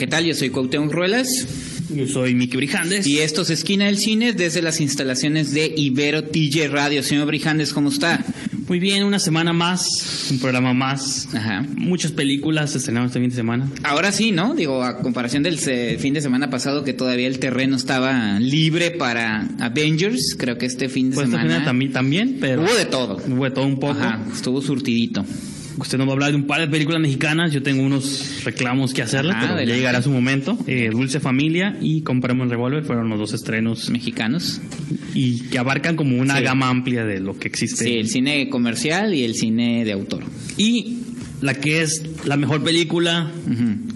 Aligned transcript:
¿Qué 0.00 0.06
tal? 0.06 0.24
Yo 0.24 0.34
soy 0.34 0.48
Cuauhtémoc 0.48 0.90
Ruelas. 0.90 1.28
Yo 1.94 2.06
soy 2.06 2.34
Miki 2.34 2.56
Brijandes. 2.56 3.06
Y 3.06 3.18
esto 3.18 3.42
es 3.42 3.50
Esquina 3.50 3.84
del 3.84 3.98
Cine 3.98 4.32
desde 4.32 4.62
las 4.62 4.80
instalaciones 4.80 5.52
de 5.52 5.74
Ibero 5.76 6.24
TJ 6.24 6.68
Radio. 6.68 7.02
Señor 7.02 7.26
Brijandes, 7.26 7.74
¿cómo 7.74 7.90
está? 7.90 8.24
Muy 8.66 8.78
bien, 8.78 9.04
una 9.04 9.18
semana 9.18 9.52
más, 9.52 10.28
un 10.30 10.38
programa 10.38 10.72
más. 10.72 11.28
Ajá. 11.34 11.66
Muchas 11.76 12.12
películas 12.12 12.74
estrenamos 12.74 13.08
este 13.08 13.20
fin 13.20 13.28
de 13.28 13.36
semana. 13.36 13.70
Ahora 13.82 14.10
sí, 14.10 14.32
¿no? 14.32 14.54
Digo, 14.54 14.82
a 14.82 15.02
comparación 15.02 15.42
del 15.42 15.58
fin 15.58 16.14
de 16.14 16.22
semana 16.22 16.48
pasado 16.48 16.82
que 16.82 16.94
todavía 16.94 17.26
el 17.26 17.38
terreno 17.38 17.76
estaba 17.76 18.40
libre 18.40 18.92
para 18.92 19.48
Avengers, 19.58 20.34
creo 20.38 20.56
que 20.56 20.64
este 20.64 20.88
fin 20.88 21.10
de 21.10 21.16
Pues 21.16 21.26
esta 21.26 21.36
semana 21.36 21.56
semana 21.56 21.70
también, 21.70 21.92
también, 21.92 22.38
pero 22.40 22.62
hubo 22.62 22.74
de 22.74 22.86
todo. 22.86 23.18
hubo 23.28 23.44
de 23.44 23.50
todo 23.50 23.66
un 23.66 23.78
poco. 23.78 24.00
Ajá, 24.00 24.24
estuvo 24.32 24.62
surtidito. 24.62 25.26
Usted 25.80 25.98
nos 25.98 26.06
va 26.06 26.10
a 26.10 26.14
hablar 26.14 26.30
de 26.30 26.36
un 26.36 26.44
par 26.46 26.60
de 26.60 26.68
películas 26.68 27.00
mexicanas. 27.00 27.52
Yo 27.52 27.62
tengo 27.62 27.82
unos 27.82 28.42
reclamos 28.44 28.92
que 28.92 29.02
hacerle, 29.02 29.32
Ajá, 29.32 29.54
pero 29.56 29.68
ya 29.68 29.74
llegará 29.76 30.02
su 30.02 30.10
momento. 30.10 30.58
Eh, 30.66 30.90
Dulce 30.92 31.20
Familia 31.20 31.76
y 31.80 32.02
Compramos 32.02 32.44
el 32.44 32.50
Revólver 32.50 32.84
fueron 32.84 33.08
los 33.08 33.18
dos 33.18 33.32
estrenos 33.32 33.88
Mexicanos. 33.90 34.60
y 35.14 35.40
que 35.48 35.58
abarcan 35.58 35.96
como 35.96 36.16
una 36.18 36.36
Sí. 36.38 36.44
gama 36.44 36.68
amplia 36.68 37.04
de 37.04 37.20
lo 37.20 37.38
que 37.38 37.48
existe. 37.48 37.84
Sí, 37.84 37.94
el 37.96 38.08
cine 38.08 38.48
comercial 38.48 39.14
y 39.14 39.24
el 39.24 39.34
cine 39.34 39.84
de 39.84 39.92
autor. 39.92 40.22
Y 40.56 40.98
la 41.40 41.54
que 41.54 41.80
es 41.82 42.02
la 42.26 42.36
mejor 42.36 42.62
película, 42.62 43.30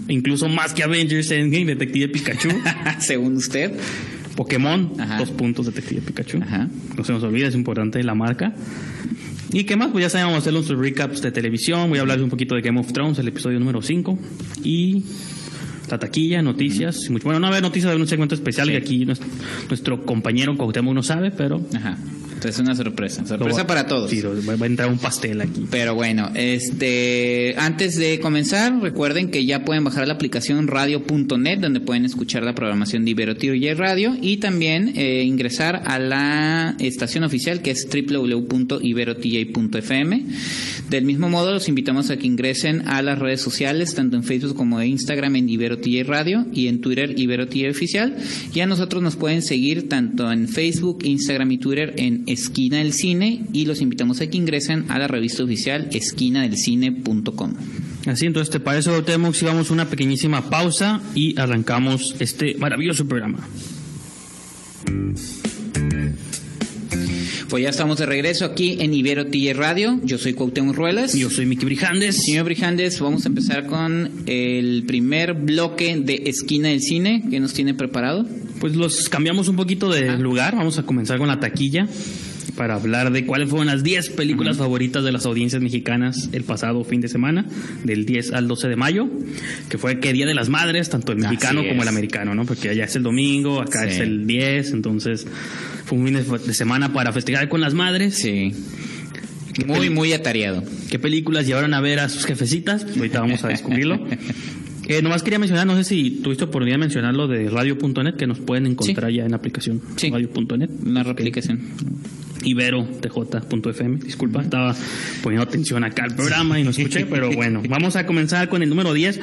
incluso 0.07 0.49
más 0.49 0.73
que 0.73 0.83
Avengers 0.83 1.29
Endgame, 1.31 1.65
Detective 1.65 2.07
Pikachu. 2.09 2.49
Según 2.99 3.35
usted. 3.35 3.71
Pokémon, 4.35 4.91
Ajá. 4.99 5.17
dos 5.17 5.31
puntos 5.31 5.65
Detective 5.67 6.01
Pikachu. 6.01 6.41
Ajá. 6.41 6.67
No 6.97 7.03
se 7.05 7.13
nos 7.13 7.23
olvide, 7.23 7.47
es 7.47 7.55
importante 7.55 8.03
la 8.03 8.15
marca. 8.15 8.53
¿Y 9.51 9.63
qué 9.63 9.75
más? 9.75 9.91
Pues 9.91 10.03
ya 10.03 10.09
sabemos 10.09 10.37
hacer 10.39 10.53
nuestros 10.53 10.79
recaps 10.79 11.21
de 11.21 11.31
televisión. 11.31 11.89
Voy 11.89 11.99
a 11.99 12.01
hablarles 12.01 12.23
un 12.23 12.29
poquito 12.29 12.55
de 12.55 12.61
Game 12.61 12.79
of 12.79 12.91
Thrones, 12.91 13.19
el 13.19 13.27
episodio 13.27 13.59
número 13.59 13.81
5. 13.81 14.17
Y 14.63 15.03
la 15.89 15.99
taquilla, 15.99 16.41
noticias. 16.41 17.09
mucho. 17.09 17.25
Bueno, 17.25 17.39
no 17.39 17.43
va 17.47 17.49
a 17.49 17.57
haber 17.57 17.63
noticias 17.63 17.93
de 17.93 18.01
un 18.01 18.07
segmento 18.07 18.35
especial 18.35 18.67
Sí. 18.67 18.71
que 18.73 18.77
aquí 18.77 19.05
nuestro, 19.05 19.27
nuestro 19.69 20.03
compañero 20.05 20.55
Cuauhtémoc 20.57 20.93
no 20.93 21.03
sabe, 21.03 21.31
pero... 21.31 21.61
Ajá. 21.75 21.97
Entonces 22.35 22.59
una 22.59 22.75
sorpresa. 22.75 23.25
Sorpresa 23.25 23.65
para 23.65 23.87
todos. 23.87 24.11
Sí, 24.11 24.21
va 24.21 24.53
a 24.53 24.67
entrar 24.67 24.89
un 24.89 24.99
pastel 24.99 25.41
aquí. 25.41 25.65
Pero 25.71 25.95
bueno, 25.95 26.29
este, 26.35 27.55
antes 27.57 27.97
de 27.97 28.19
comenzar, 28.19 28.79
recuerden 28.81 29.31
que 29.31 29.45
ya 29.45 29.63
pueden 29.63 29.83
bajar 29.83 30.07
la 30.07 30.13
aplicación 30.13 30.67
radio.net 30.67 31.57
donde 31.59 31.79
pueden 31.79 32.05
escuchar 32.05 32.43
la 32.43 32.53
programación 32.53 33.03
de 33.05 33.11
Ibero 33.11 33.37
TJ 33.37 33.73
Radio 33.75 34.17
y 34.21 34.37
también 34.37 34.93
eh, 34.95 35.23
ingresar 35.23 35.81
a 35.85 35.97
la 35.97 36.75
estación 36.79 37.23
oficial 37.23 37.61
que 37.61 37.71
es 37.71 37.87
www.iberotj.fm. 37.89 40.25
Del 40.89 41.05
mismo 41.05 41.29
modo, 41.29 41.53
los 41.53 41.69
invitamos 41.69 42.11
a 42.11 42.17
que 42.17 42.27
ingresen 42.27 42.87
a 42.87 43.01
las 43.01 43.17
redes 43.17 43.41
sociales, 43.41 43.95
tanto 43.95 44.17
en 44.17 44.23
Facebook 44.23 44.55
como 44.55 44.79
en 44.81 44.89
Instagram 44.89 45.37
en 45.37 45.49
Ibero 45.49 45.79
TJ 45.79 46.03
Radio 46.03 46.45
y 46.53 46.67
en 46.67 46.81
Twitter 46.81 47.17
Ibero 47.17 47.47
TJ 47.47 47.69
Oficial. 47.69 48.15
Y 48.53 48.59
a 48.59 48.67
nosotros 48.67 49.01
nos 49.01 49.15
pueden 49.15 49.41
seguir 49.41 49.89
tanto 49.89 50.31
en 50.31 50.47
Facebook, 50.47 50.99
Instagram 51.03 51.51
y 51.53 51.57
Twitter 51.57 51.95
en 51.97 52.24
Esquina 52.27 52.77
del 52.77 52.93
Cine 52.93 53.45
y 53.53 53.65
los 53.65 53.81
invitamos 53.81 54.21
a 54.21 54.27
que 54.27 54.37
ingresen 54.37 54.85
a 54.89 54.99
la 54.99 55.07
revista 55.07 55.43
oficial 55.43 55.89
esquinadelcine.com. 55.91 57.53
Así, 58.07 58.25
entonces, 58.25 58.51
¿te 58.51 58.59
parece, 58.59 58.89
Cuauhtémoc, 58.89 59.33
si 59.33 59.45
vamos 59.45 59.69
a 59.69 59.73
una 59.73 59.89
pequeñísima 59.89 60.49
pausa 60.49 61.01
y 61.15 61.39
arrancamos 61.39 62.15
este 62.19 62.55
maravilloso 62.55 63.07
programa? 63.07 63.39
Pues 67.49 67.63
ya 67.63 67.69
estamos 67.69 67.99
de 67.99 68.07
regreso 68.07 68.43
aquí 68.45 68.77
en 68.79 68.93
Ibero 68.93 69.27
TJ 69.27 69.53
Radio. 69.53 69.99
Yo 70.03 70.17
soy 70.17 70.33
Cuauhtémoc 70.33 70.75
Ruelas. 70.75 71.13
Yo 71.13 71.29
soy 71.29 71.45
Miki 71.45 71.63
Brijandes. 71.65 72.23
Señor 72.25 72.45
Brijandes, 72.45 72.99
vamos 72.99 73.25
a 73.25 73.29
empezar 73.29 73.67
con 73.67 74.09
el 74.25 74.83
primer 74.87 75.33
bloque 75.35 75.95
de 75.95 76.23
Esquina 76.25 76.69
del 76.69 76.81
Cine 76.81 77.23
que 77.29 77.39
nos 77.39 77.53
tiene 77.53 77.75
preparado. 77.75 78.25
Pues 78.59 78.75
los 78.75 79.09
cambiamos 79.09 79.47
un 79.47 79.55
poquito 79.57 79.89
de 79.91 80.17
lugar. 80.17 80.55
Vamos 80.55 80.79
a 80.79 80.83
comenzar 80.83 81.19
con 81.19 81.27
la 81.27 81.39
taquilla 81.39 81.87
para 82.57 82.75
hablar 82.75 83.11
de 83.11 83.25
cuáles 83.25 83.49
fueron 83.49 83.67
las 83.67 83.83
10 83.83 84.11
películas 84.11 84.57
favoritas 84.57 85.03
de 85.03 85.11
las 85.11 85.25
audiencias 85.25 85.61
mexicanas 85.61 86.29
el 86.31 86.43
pasado 86.45 86.83
fin 86.85 87.01
de 87.01 87.09
semana, 87.09 87.45
del 87.83 88.05
10 88.05 88.31
al 88.31 88.47
12 88.47 88.69
de 88.69 88.75
mayo, 88.77 89.07
que 89.69 89.77
fue 89.77 89.99
que 89.99 90.13
Día 90.13 90.25
de 90.25 90.33
las 90.33 90.47
Madres, 90.49 90.89
tanto 90.89 91.11
el 91.11 91.17
mexicano 91.19 91.63
como 91.67 91.83
el 91.83 91.87
americano, 91.89 92.33
¿no? 92.33 92.45
Porque 92.45 92.69
allá 92.69 92.85
es 92.85 92.95
el 92.95 93.03
domingo, 93.03 93.59
acá 93.61 93.83
Sí. 93.83 93.89
es 93.89 93.99
el 93.99 94.25
10, 94.25 94.71
entonces 94.71 95.27
fue 95.85 95.97
un 95.97 96.05
fin 96.05 96.13
de, 96.15 96.53
semana 96.53 96.93
para 96.93 97.13
festejar 97.13 97.47
con 97.49 97.61
las 97.61 97.73
madres. 97.73 98.15
Sí. 98.15 98.53
Muy, 99.65 99.89
muy 99.89 100.11
atareado. 100.13 100.63
¿Qué 100.89 100.99
películas 100.99 101.47
llevaron 101.47 101.73
a 101.73 101.79
ver 101.81 101.99
a 101.99 102.09
sus 102.09 102.25
jefecitas? 102.25 102.85
Ahorita 102.95 103.21
vamos 103.21 103.43
a 103.43 103.49
descubrirlo. 103.49 104.05
Eh, 104.87 105.01
nomás 105.01 105.23
quería 105.23 105.39
mencionar, 105.39 105.65
no 105.65 105.75
sé 105.75 105.83
si 105.83 106.11
tuviste 106.21 106.43
oportunidad 106.43 106.75
de 106.75 106.81
mencionar 106.81 107.15
lo 107.15 107.27
de 107.27 107.49
radio.net, 107.49 108.17
que 108.17 108.27
nos 108.27 108.37
pueden 108.37 108.67
encontrar 108.67 109.11
ya 109.11 109.25
en 109.25 109.31
la 109.31 109.37
aplicación 109.37 109.81
Sí. 109.95 110.11
radio.net. 110.11 110.69
Una 110.85 111.01
replicación. 111.01 111.59
Ibero.tj.fm. 112.45 113.97
Disculpa, 113.97 114.41
estaba 114.41 114.75
poniendo 115.21 115.43
atención 115.47 115.83
acá 115.83 116.03
al 116.05 116.15
programa 116.15 116.59
y 116.59 116.63
no 116.63 116.69
escuché, 116.69 117.05
pero 117.05 117.31
bueno, 117.31 117.61
vamos 117.69 117.95
a 117.95 118.05
comenzar 118.05 118.47
con 118.49 118.63
el 118.63 118.69
número 118.69 118.93
10, 118.93 119.19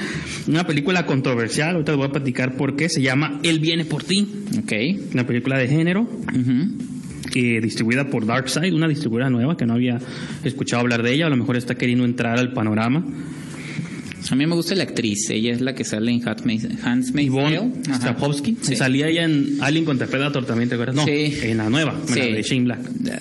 una 0.49 0.67
película 0.67 1.07
controversial, 1.07 1.73
ahorita 1.75 1.93
les 1.93 1.99
voy 1.99 2.09
a 2.09 2.13
platicar 2.13 2.57
por 2.57 2.77
qué, 2.77 2.89
se 2.89 3.01
llama 3.03 3.41
Él 3.43 3.59
viene 3.61 3.85
por 3.85 4.05
ti, 4.05 4.27
Ok. 4.59 4.73
una 5.15 5.27
película 5.27 5.59
de 5.59 5.69
género 5.69 6.03
Ujú. 6.03 6.77
eh, 7.35 7.61
distribuida 7.63 8.09
por 8.11 8.27
Darkside, 8.27 8.73
una 8.73 8.89
distribuidora 8.89 9.31
nueva 9.31 9.57
que 9.57 9.65
no 9.67 9.75
había 9.75 9.99
escuchado 10.45 10.81
hablar 10.81 11.03
de 11.03 11.15
ella, 11.15 11.27
a 11.27 11.31
lo 11.31 11.37
mejor 11.37 11.57
está 11.57 11.75
queriendo 11.77 12.05
entrar 12.05 12.39
al 12.39 12.53
panorama. 12.53 13.05
A 14.31 14.35
mí 14.35 14.47
me 14.47 14.55
gusta 14.55 14.75
la 14.75 14.85
actriz. 14.85 15.29
Ella 15.31 15.53
es 15.53 15.61
la 15.61 15.75
que 15.75 15.85
sale 15.85 16.11
en 16.13 16.27
Handmaid's 16.27 16.67
Yvonne. 17.27 17.73
Strahovski, 17.95 18.57
Sí. 18.61 18.77
salía 18.77 19.09
ella 19.09 19.25
en 19.25 19.59
Alien 19.61 19.85
contra 19.85 20.07
Predator 20.07 20.45
también, 20.47 20.69
¿te 20.69 20.75
acuerdas? 20.77 20.95
No, 20.97 21.05
Sí. 21.05 21.35
en 21.43 21.59
la 21.59 21.69
nueva, 21.71 21.95
en 22.09 22.19
la 22.19 22.25
Sí. 22.25 22.33
de 22.33 22.43
Shane 22.43 22.65
Black. 22.65 22.81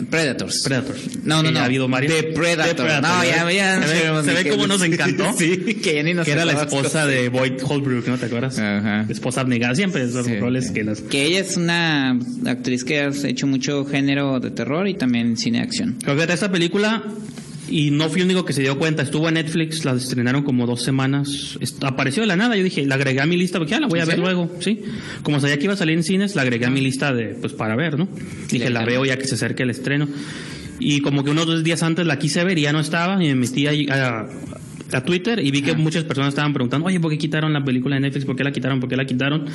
Predators. 0.09 0.61
Predators. 0.63 1.23
No, 1.25 1.41
no, 1.43 1.49
Eh, 1.49 1.51
no. 1.51 1.59
Ha 1.59 1.65
habido 1.65 1.87
varias. 1.87 2.13
De 2.13 2.23
Predator. 2.23 2.85
No, 3.01 3.23
ya, 3.23 3.51
ya 3.51 3.81
se 3.83 4.23
se 4.31 4.43
ve 4.43 4.49
cómo 4.51 4.67
nos 4.67 4.81
encantó. 4.83 5.25
Sí, 5.37 5.57
que 5.81 5.95
ya 5.95 6.03
ni 6.03 6.13
nos 6.13 6.25
Que 6.25 6.31
era 6.33 6.45
la 6.45 6.53
esposa 6.53 7.05
de 7.07 7.29
Boyd 7.29 7.53
Holbrook, 7.63 8.07
¿no 8.07 8.17
te 8.17 8.25
acuerdas? 8.27 8.57
Ajá. 8.59 9.05
Esposa 9.09 9.41
abnegada, 9.41 9.75
siempre 9.75 10.03
esos 10.03 10.25
Sí, 10.25 10.37
roles 10.39 10.67
sí. 10.67 10.73
que 10.73 10.83
las... 10.83 11.01
Que 11.01 11.25
ella 11.25 11.39
es 11.39 11.57
una 11.57 12.17
actriz 12.45 12.83
que 12.83 12.99
ha 12.99 13.09
hecho 13.09 13.47
mucho 13.47 13.85
género 13.85 14.39
de 14.39 14.51
terror 14.51 14.87
y 14.87 14.93
también 14.93 15.37
cine 15.37 15.61
acción. 15.61 15.97
Creo 16.03 16.15
que 16.15 16.31
esta 16.31 16.51
película, 16.51 17.03
y 17.71 17.89
no 17.89 18.09
fui 18.09 18.19
el 18.19 18.25
único 18.25 18.43
que 18.43 18.51
se 18.51 18.61
dio 18.61 18.77
cuenta, 18.77 19.01
estuvo 19.01 19.29
en 19.29 19.35
Netflix, 19.35 19.85
la 19.85 19.93
estrenaron 19.93 20.43
como 20.43 20.67
dos 20.67 20.83
semanas, 20.83 21.57
apareció 21.81 22.21
de 22.21 22.27
la 22.27 22.35
nada, 22.35 22.57
yo 22.57 22.63
dije, 22.63 22.85
la 22.85 22.95
agregué 22.95 23.21
a 23.21 23.25
mi 23.25 23.37
lista, 23.37 23.59
porque 23.59 23.71
ya 23.71 23.79
la 23.79 23.87
voy 23.87 23.99
a 23.99 24.03
¿En 24.03 24.09
ver 24.09 24.19
luego, 24.19 24.51
¿sí? 24.59 24.81
Como 25.23 25.39
sabía 25.39 25.57
que 25.57 25.63
iba 25.63 25.73
a 25.73 25.77
salir 25.77 25.95
en 25.95 26.03
cines, 26.03 26.35
la 26.35 26.41
agregué 26.41 26.65
a 26.65 26.69
mi 26.69 26.81
lista 26.81 27.13
de, 27.13 27.27
pues 27.27 27.53
para 27.53 27.77
ver, 27.77 27.97
¿no? 27.97 28.09
Dije, 28.49 28.69
la 28.69 28.83
veo 28.83 29.05
ya 29.05 29.17
que 29.17 29.25
se 29.25 29.35
acerque 29.35 29.63
el 29.63 29.69
estreno. 29.69 30.07
Y 30.79 31.01
como 31.01 31.23
que 31.23 31.29
unos 31.29 31.45
dos 31.45 31.63
días 31.63 31.81
antes 31.83 32.05
la 32.05 32.19
quise 32.19 32.43
ver 32.43 32.57
y 32.57 32.63
ya 32.63 32.73
no 32.73 32.81
estaba, 32.81 33.23
y 33.23 33.27
me 33.27 33.35
metí 33.35 33.67
ahí 33.67 33.87
a, 33.89 34.27
a 34.93 35.03
Twitter 35.03 35.39
y 35.39 35.51
vi 35.51 35.61
que 35.61 35.73
muchas 35.75 36.03
personas 36.03 36.29
estaban 36.29 36.53
preguntando, 36.53 36.87
oye, 36.87 36.99
¿por 36.99 37.11
qué 37.11 37.17
quitaron 37.17 37.53
la 37.53 37.63
película 37.63 37.95
de 37.95 38.01
Netflix? 38.01 38.25
¿Por 38.25 38.35
qué 38.35 38.43
la 38.43 38.51
quitaron? 38.51 38.79
¿Por 38.79 38.89
qué 38.89 38.95
la 38.95 39.05
quitaron? 39.05 39.45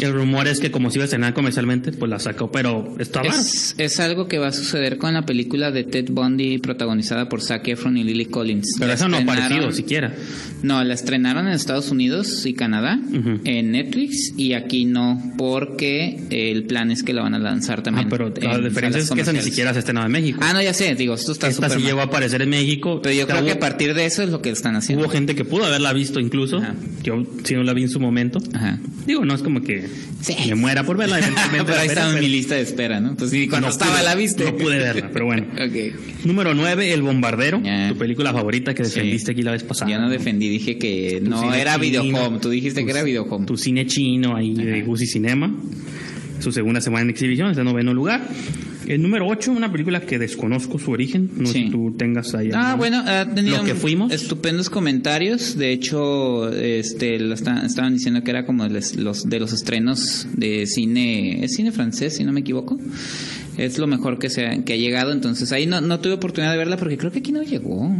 Y 0.00 0.04
el 0.04 0.12
rumor 0.12 0.48
es 0.48 0.60
que 0.60 0.70
como 0.70 0.90
se 0.90 0.98
iba 0.98 1.04
a 1.04 1.06
estrenar 1.06 1.34
comercialmente, 1.34 1.92
pues 1.92 2.10
la 2.10 2.18
sacó, 2.18 2.50
pero 2.50 2.94
está. 2.98 3.22
Es, 3.22 3.74
es 3.78 4.00
algo 4.00 4.28
que 4.28 4.38
va 4.38 4.48
a 4.48 4.52
suceder 4.52 4.98
con 4.98 5.14
la 5.14 5.26
película 5.26 5.70
de 5.70 5.84
Ted 5.84 6.06
Bundy 6.10 6.58
protagonizada 6.58 7.28
por 7.28 7.42
Zac 7.42 7.68
Efron 7.68 7.96
y 7.96 8.04
Lily 8.04 8.26
Collins. 8.26 8.76
Pero 8.78 8.88
La 8.88 8.94
eso 8.94 9.08
no 9.08 9.18
ha 9.18 9.72
siquiera. 9.72 10.14
No, 10.62 10.82
la 10.82 10.94
estrenaron 10.94 11.46
en 11.46 11.52
Estados 11.52 11.90
Unidos 11.90 12.46
y 12.46 12.54
Canadá, 12.54 12.98
Ujú. 13.12 13.40
en 13.44 13.72
Netflix, 13.72 14.32
y 14.36 14.54
aquí 14.54 14.86
no, 14.86 15.20
porque 15.36 16.18
el 16.30 16.64
plan 16.64 16.90
es 16.90 17.02
que 17.02 17.12
la 17.12 17.22
van 17.22 17.34
a 17.34 17.38
lanzar 17.38 17.82
también. 17.82 18.06
Ah, 18.06 18.10
pero 18.10 18.32
la 18.40 18.54
en 18.54 18.64
diferencia 18.64 19.00
es 19.00 19.10
que 19.10 19.20
esa 19.20 19.32
ni 19.32 19.42
siquiera 19.42 19.72
se 19.74 19.80
estrenaba 19.80 20.06
en 20.06 20.12
México. 20.12 20.38
Ah, 20.42 20.52
no, 20.54 20.62
ya 20.62 20.72
sé, 20.72 20.94
digo, 20.94 21.14
esto 21.14 21.32
está 21.32 21.48
Esta 21.48 21.68
sí 21.68 21.80
llegó 21.80 22.00
a 22.00 22.04
aparecer 22.04 22.40
en 22.42 22.50
México. 22.50 23.00
Pero 23.02 23.14
yo 23.14 23.26
creo 23.26 23.44
que 23.44 23.52
a 23.52 23.60
partir 23.60 23.94
de 23.94 24.06
eso 24.06 24.22
es 24.22 24.30
lo 24.30 24.40
que 24.40 24.53
están 24.54 24.74
haciendo. 24.76 25.04
Hubo 25.04 25.12
gente 25.12 25.34
que 25.34 25.44
pudo 25.44 25.64
haberla 25.66 25.92
visto 25.92 26.18
incluso. 26.20 26.58
Ajá. 26.58 26.74
Yo 27.02 27.22
sí 27.44 27.54
no 27.54 27.62
la 27.62 27.74
vi 27.74 27.82
en 27.82 27.90
su 27.90 28.00
momento. 28.00 28.40
Ajá. 28.54 28.78
Digo, 29.06 29.24
no 29.24 29.34
es 29.34 29.42
como 29.42 29.60
que 29.62 29.86
Sí. 30.22 30.34
me 30.48 30.54
muera 30.54 30.84
por 30.84 30.96
verla. 30.96 31.20
pero 31.66 31.78
ahí 31.78 31.88
estaba 31.88 32.14
en 32.14 32.20
mi 32.20 32.28
lista 32.28 32.54
de 32.54 32.62
espera, 32.62 33.00
¿no? 33.00 33.14
Pues 33.16 33.30
sí, 33.30 33.46
cuando 33.48 33.68
no 33.68 33.72
estaba 33.72 33.96
pude- 33.98 34.04
la 34.04 34.14
viste. 34.14 34.44
No 34.44 34.56
pude 34.56 34.78
verla, 34.78 35.10
pero 35.12 35.26
bueno. 35.26 35.46
ok. 35.52 36.24
Número 36.24 36.54
9, 36.54 36.92
El 36.94 37.02
Bombardero. 37.02 37.60
Ya. 37.62 37.88
Tu 37.90 37.96
película 37.98 38.32
favorita 38.32 38.72
que 38.74 38.84
Sí. 38.84 38.90
defendiste 38.94 39.32
aquí 39.32 39.42
la 39.42 39.52
vez 39.52 39.62
pasada. 39.62 39.90
Yo 39.90 39.98
no 40.00 40.08
defendí, 40.08 40.48
dije 40.48 40.78
que 40.78 41.20
Tu 41.22 41.28
no 41.28 41.52
era 41.52 41.72
chino, 41.78 42.02
Videohome. 42.02 42.38
Tú 42.38 42.48
dijiste 42.48 42.80
tu- 42.80 42.86
que 42.86 42.92
era 42.92 43.02
Videohome. 43.02 43.44
Tu 43.46 43.56
cine 43.56 43.86
chino 43.86 44.34
ahí 44.36 44.54
de 44.54 44.82
Gucci 44.82 45.06
Cinema. 45.06 45.54
Su 46.44 46.52
segunda 46.52 46.82
semana 46.82 47.04
en 47.04 47.10
exhibición, 47.10 47.50
es 47.50 47.56
de 47.56 47.64
noveno 47.64 47.94
lugar. 47.94 48.20
El 48.86 49.00
número 49.00 49.26
8, 49.26 49.50
una 49.50 49.72
película 49.72 50.02
que 50.02 50.18
desconozco 50.18 50.78
su 50.78 50.90
origen. 50.90 51.30
No 51.38 51.46
sé 51.46 51.52
Sí. 51.54 51.64
si 51.64 51.70
tú 51.70 51.94
tengas 51.96 52.34
ahí. 52.34 52.50
Ah, 52.52 52.74
bueno, 52.76 53.02
ha 53.06 53.24
tenido 53.34 53.56
Lo 53.56 53.64
que 53.64 53.74
fuimos. 53.74 54.12
estupendos 54.12 54.68
comentarios. 54.68 55.56
De 55.56 55.72
hecho, 55.72 56.50
este, 56.52 57.18
lo 57.18 57.32
está- 57.32 57.64
estaban 57.64 57.94
diciendo 57.94 58.22
que 58.22 58.30
era 58.30 58.44
como 58.44 58.68
les- 58.68 58.94
los 58.96 59.24
de 59.26 59.40
los 59.40 59.54
estrenos 59.54 60.26
de 60.36 60.66
cine, 60.66 61.42
es 61.42 61.54
cine 61.54 61.72
francés, 61.72 62.16
si 62.16 62.24
no 62.24 62.32
me 62.32 62.40
equivoco. 62.40 62.78
Es 63.56 63.78
lo 63.78 63.86
mejor 63.86 64.18
que 64.18 64.28
se 64.28 64.44
ha, 64.46 64.62
que 64.64 64.74
ha 64.74 64.76
llegado. 64.76 65.12
Entonces 65.12 65.50
ahí 65.50 65.64
no, 65.64 65.80
no 65.80 66.00
tuve 66.00 66.12
oportunidad 66.12 66.52
de 66.52 66.58
verla 66.58 66.76
porque 66.76 66.98
creo 66.98 67.10
que 67.10 67.20
aquí 67.20 67.32
no 67.32 67.42
llegó. 67.42 67.90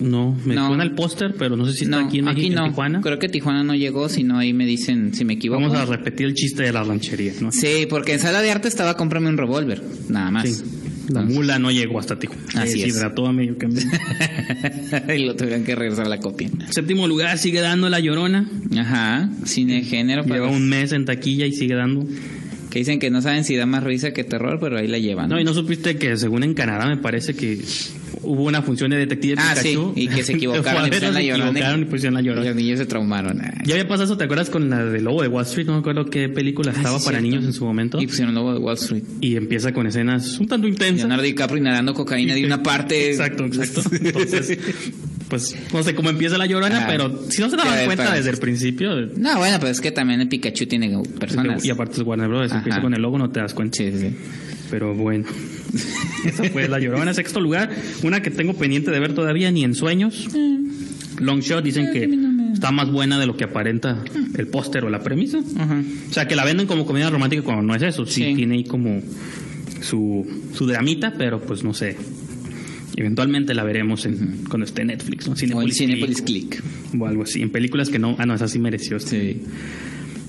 No, 0.00 0.36
me 0.44 0.54
No. 0.54 0.68
suena 0.68 0.82
el 0.84 0.92
póster, 0.92 1.34
pero 1.38 1.56
no 1.56 1.64
sé 1.66 1.72
si 1.72 1.84
está 1.84 2.00
no, 2.00 2.06
aquí 2.06 2.18
en 2.18 2.24
México, 2.26 2.46
en 2.48 2.54
no. 2.54 2.64
Tijuana. 2.68 3.00
Creo 3.00 3.18
que 3.18 3.28
Tijuana 3.28 3.62
no 3.64 3.74
llegó, 3.74 4.08
sino 4.08 4.38
ahí 4.38 4.52
me 4.52 4.66
dicen 4.66 5.14
si 5.14 5.24
me 5.24 5.34
equivoco. 5.34 5.62
Vamos 5.62 5.76
a 5.78 5.86
repetir 5.86 6.26
el 6.26 6.34
chiste 6.34 6.62
de 6.64 6.72
la 6.72 6.82
ranchería, 6.84 7.32
¿no? 7.40 7.50
Sí, 7.52 7.86
porque 7.88 8.12
en 8.14 8.20
sala 8.20 8.42
de 8.42 8.50
arte 8.50 8.68
estaba 8.68 8.96
cómprame 8.96 9.28
un 9.28 9.36
revólver, 9.38 9.82
nada 10.08 10.30
más. 10.30 10.48
Sí. 10.48 10.64
La 11.08 11.22
mula 11.22 11.60
no 11.60 11.70
llegó 11.70 12.00
hasta 12.00 12.18
Tijuana. 12.18 12.42
Así 12.62 12.72
Se 12.72 12.78
es. 12.78 12.84
deshidrató 12.86 13.26
a 13.26 13.32
medio 13.32 13.56
camino. 13.56 13.80
y 15.16 15.24
lo 15.24 15.36
tuvieron 15.36 15.62
que 15.62 15.74
regresar 15.76 16.06
a 16.06 16.08
la 16.08 16.18
copia. 16.18 16.50
Séptimo 16.70 17.06
lugar 17.06 17.38
sigue 17.38 17.60
dando 17.60 17.88
La 17.88 18.00
Llorona. 18.00 18.50
Ajá, 18.76 19.30
cine 19.44 19.82
género. 19.82 20.24
Lleva 20.24 20.46
los 20.48 20.56
un 20.56 20.68
mes 20.68 20.90
en 20.92 21.04
taquilla 21.04 21.46
y 21.46 21.52
sigue 21.52 21.74
dando. 21.76 22.04
Que 22.76 22.80
dicen 22.80 22.98
que 22.98 23.08
no 23.10 23.22
saben 23.22 23.42
si 23.44 23.56
da 23.56 23.64
más 23.64 23.82
risa 23.82 24.12
que 24.12 24.22
terror, 24.22 24.58
pero 24.60 24.76
ahí 24.76 24.86
la 24.86 24.98
llevan. 24.98 25.30
No, 25.30 25.40
y 25.40 25.44
no 25.44 25.54
supiste 25.54 25.96
que 25.96 26.14
según 26.18 26.42
en 26.44 26.52
Canadá 26.52 26.86
me 26.86 26.98
parece 26.98 27.32
que 27.34 27.58
hubo 28.20 28.44
una 28.44 28.60
función 28.60 28.90
de 28.90 28.98
Detective 28.98 29.36
Ah, 29.38 29.54
Pikachu. 29.56 29.92
sí, 29.94 30.02
y 30.02 30.08
que 30.08 30.22
se 30.22 30.32
equivocaron 30.36 30.84
y 30.86 30.90
pusieron 30.90 31.14
la 31.14 31.22
llorona. 31.22 31.50
equivocaron 31.52 31.80
y 31.80 31.84
pusieron 31.86 32.14
La 32.16 32.20
Y 32.20 32.24
Llorona. 32.24 32.46
los 32.48 32.56
niños 32.56 32.78
se 32.78 32.84
traumaron. 32.84 33.40
Ay. 33.40 33.50
Ya 33.64 33.76
había 33.76 33.88
pasado 33.88 34.04
eso, 34.04 34.18
¿te 34.18 34.24
acuerdas 34.24 34.50
con 34.50 34.68
la 34.68 34.84
de 34.84 35.00
Lobo 35.00 35.22
de 35.22 35.28
Wall 35.28 35.44
Street? 35.46 35.64
No 35.66 35.72
me 35.72 35.78
acuerdo 35.78 36.04
qué 36.04 36.28
película 36.28 36.70
Ah, 36.74 36.76
estaba 36.76 36.98
sí, 36.98 37.06
para 37.06 37.18
cierto. 37.20 37.30
niños 37.36 37.44
en 37.46 37.52
su 37.54 37.64
momento. 37.64 37.98
Y 37.98 38.06
pusieron 38.08 38.34
Lobo 38.34 38.52
de 38.52 38.58
Wall 38.58 38.74
Street. 38.74 39.04
Y 39.22 39.36
empieza 39.36 39.72
con 39.72 39.86
escenas 39.86 40.38
un 40.38 40.46
tanto 40.46 40.68
intensas. 40.68 40.98
Leonardo 40.98 41.22
DiCaprio 41.22 41.56
inhalando 41.58 41.94
cocaína 41.94 42.34
de 42.34 42.44
una 42.44 42.62
parte. 42.62 43.08
Exacto, 43.12 43.46
exacto. 43.46 43.80
Entonces, 44.02 44.58
pues 45.28 45.56
no 45.72 45.82
sé 45.82 45.94
cómo 45.94 46.10
empieza 46.10 46.38
la 46.38 46.46
llorona, 46.46 46.86
pero 46.86 47.22
si 47.30 47.40
no 47.40 47.50
se 47.50 47.56
daban 47.56 47.84
cuenta 47.84 48.14
desde 48.14 48.30
el 48.30 48.38
principio. 48.38 48.94
No, 49.16 49.38
bueno, 49.38 49.56
pero 49.58 49.70
es 49.72 49.80
que 49.80 49.90
también 49.90 50.20
el 50.20 50.28
Pikachu 50.28 50.66
tiene 50.66 50.96
personas. 51.18 51.64
Y 51.64 51.70
aparte 51.70 51.94
es 51.94 52.02
Warner 52.06 52.28
Bros. 52.28 52.52
Empieza 52.52 52.80
con 52.80 52.94
el 52.94 53.02
logo, 53.02 53.18
no 53.18 53.30
te 53.30 53.40
das 53.40 53.54
cuenta. 53.54 53.76
Sí, 53.78 53.90
sí, 53.92 53.98
sí. 53.98 54.16
Pero 54.70 54.94
bueno. 54.94 55.24
Esa 56.24 56.44
fue 56.44 56.68
la 56.68 56.78
llorona. 56.78 57.12
Sexto 57.14 57.40
lugar. 57.40 57.70
Una 58.02 58.20
que 58.22 58.30
tengo 58.30 58.54
pendiente 58.54 58.90
de 58.90 58.98
ver 59.00 59.14
todavía, 59.14 59.50
ni 59.50 59.64
en 59.64 59.74
sueños. 59.74 60.28
Long 61.18 61.40
Shot 61.40 61.64
dicen 61.64 61.92
que 61.92 62.08
está 62.52 62.70
más 62.72 62.90
buena 62.90 63.18
de 63.18 63.26
lo 63.26 63.36
que 63.36 63.44
aparenta 63.44 64.02
el 64.36 64.46
póster 64.48 64.84
o 64.84 64.90
la 64.90 65.02
premisa. 65.02 65.38
Ajá. 65.58 65.82
O 66.10 66.12
sea, 66.12 66.28
que 66.28 66.36
la 66.36 66.44
venden 66.44 66.66
como 66.66 66.84
comedia 66.86 67.10
romántica 67.10 67.42
cuando 67.42 67.62
no 67.62 67.74
es 67.74 67.82
eso. 67.82 68.04
Sí, 68.06 68.22
Sí. 68.24 68.34
tiene 68.34 68.56
ahí 68.56 68.64
como 68.64 69.00
su, 69.82 70.26
su 70.54 70.66
dramita, 70.66 71.14
pero 71.16 71.40
pues 71.40 71.62
no 71.64 71.72
sé. 71.74 71.96
Eventualmente 72.96 73.52
la 73.54 73.62
veremos 73.62 74.06
en, 74.06 74.44
cuando 74.48 74.64
esté 74.64 74.84
Netflix, 74.84 75.26
¿no? 75.26 75.32
O 75.32 75.34
en 75.34 75.38
Cinepolis 75.38 75.76
Cinepolis 75.76 76.22
Click 76.22 76.60
Click. 76.60 77.00
o 77.00 77.06
algo 77.06 77.24
así. 77.24 77.42
En 77.42 77.50
películas 77.50 77.90
que 77.90 77.98
no. 77.98 78.16
Ah, 78.18 78.24
no, 78.26 78.34
esa 78.34 78.48
sí 78.48 78.58
mereció. 78.58 78.96
Este, 78.96 79.34
Sí. 79.34 79.40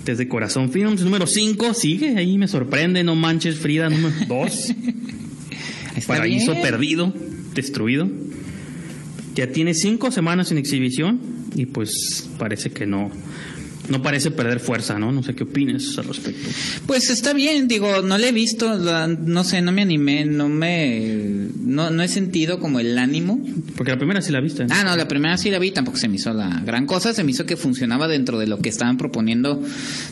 Desde 0.05 0.29
Corazón 0.29 0.71
Films, 0.71 1.01
número 1.01 1.27
5, 1.27 1.73
sigue 1.73 2.15
ahí, 2.15 2.37
me 2.37 2.47
sorprende. 2.47 3.03
No 3.03 3.15
manches, 3.15 3.57
Frida, 3.57 3.89
número 3.89 4.13
2. 4.27 4.73
Está 5.97 6.13
Paraíso 6.13 6.51
bien. 6.53 6.63
perdido, 6.63 7.13
destruido. 7.53 8.09
Ya 9.35 9.51
tiene 9.51 9.73
cinco 9.73 10.09
semanas 10.11 10.51
en 10.51 10.57
exhibición 10.59 11.19
y 11.55 11.65
pues 11.65 12.29
parece 12.39 12.69
que 12.71 12.85
no, 12.85 13.11
no 13.89 14.01
parece 14.01 14.31
perder 14.31 14.59
fuerza, 14.59 14.97
¿no? 14.99 15.11
No 15.11 15.23
sé 15.23 15.33
qué 15.35 15.43
opinas 15.43 15.97
al 15.97 16.05
respecto. 16.05 16.47
Pues 16.85 17.09
está 17.09 17.33
bien, 17.33 17.67
digo, 17.67 18.01
no 18.01 18.17
le 18.17 18.29
he 18.29 18.31
visto, 18.31 18.77
no 18.77 19.43
sé, 19.43 19.61
no 19.61 19.71
me 19.71 19.81
animé, 19.81 20.25
no 20.25 20.49
me, 20.49 21.47
no, 21.63 21.89
no 21.89 22.03
he 22.03 22.07
sentido 22.07 22.59
como 22.59 22.79
el 22.79 22.97
ánimo. 22.97 23.39
Porque 23.75 23.91
la 23.91 23.97
primera 23.97 24.21
sí 24.21 24.31
la 24.31 24.41
viste. 24.41 24.65
¿no? 24.65 24.73
Ah, 24.73 24.83
no, 24.83 24.95
la 24.95 25.07
primera 25.07 25.37
sí 25.37 25.49
la 25.49 25.59
vi, 25.59 25.71
tampoco 25.71 25.97
se 25.97 26.07
me 26.07 26.15
hizo 26.15 26.33
la 26.33 26.61
gran 26.65 26.85
cosa, 26.85 27.13
se 27.13 27.23
me 27.23 27.31
hizo 27.31 27.45
que 27.45 27.57
funcionaba 27.57 28.07
dentro 28.07 28.39
de 28.39 28.47
lo 28.47 28.59
que 28.59 28.69
estaban 28.69 28.97
proponiendo 28.97 29.63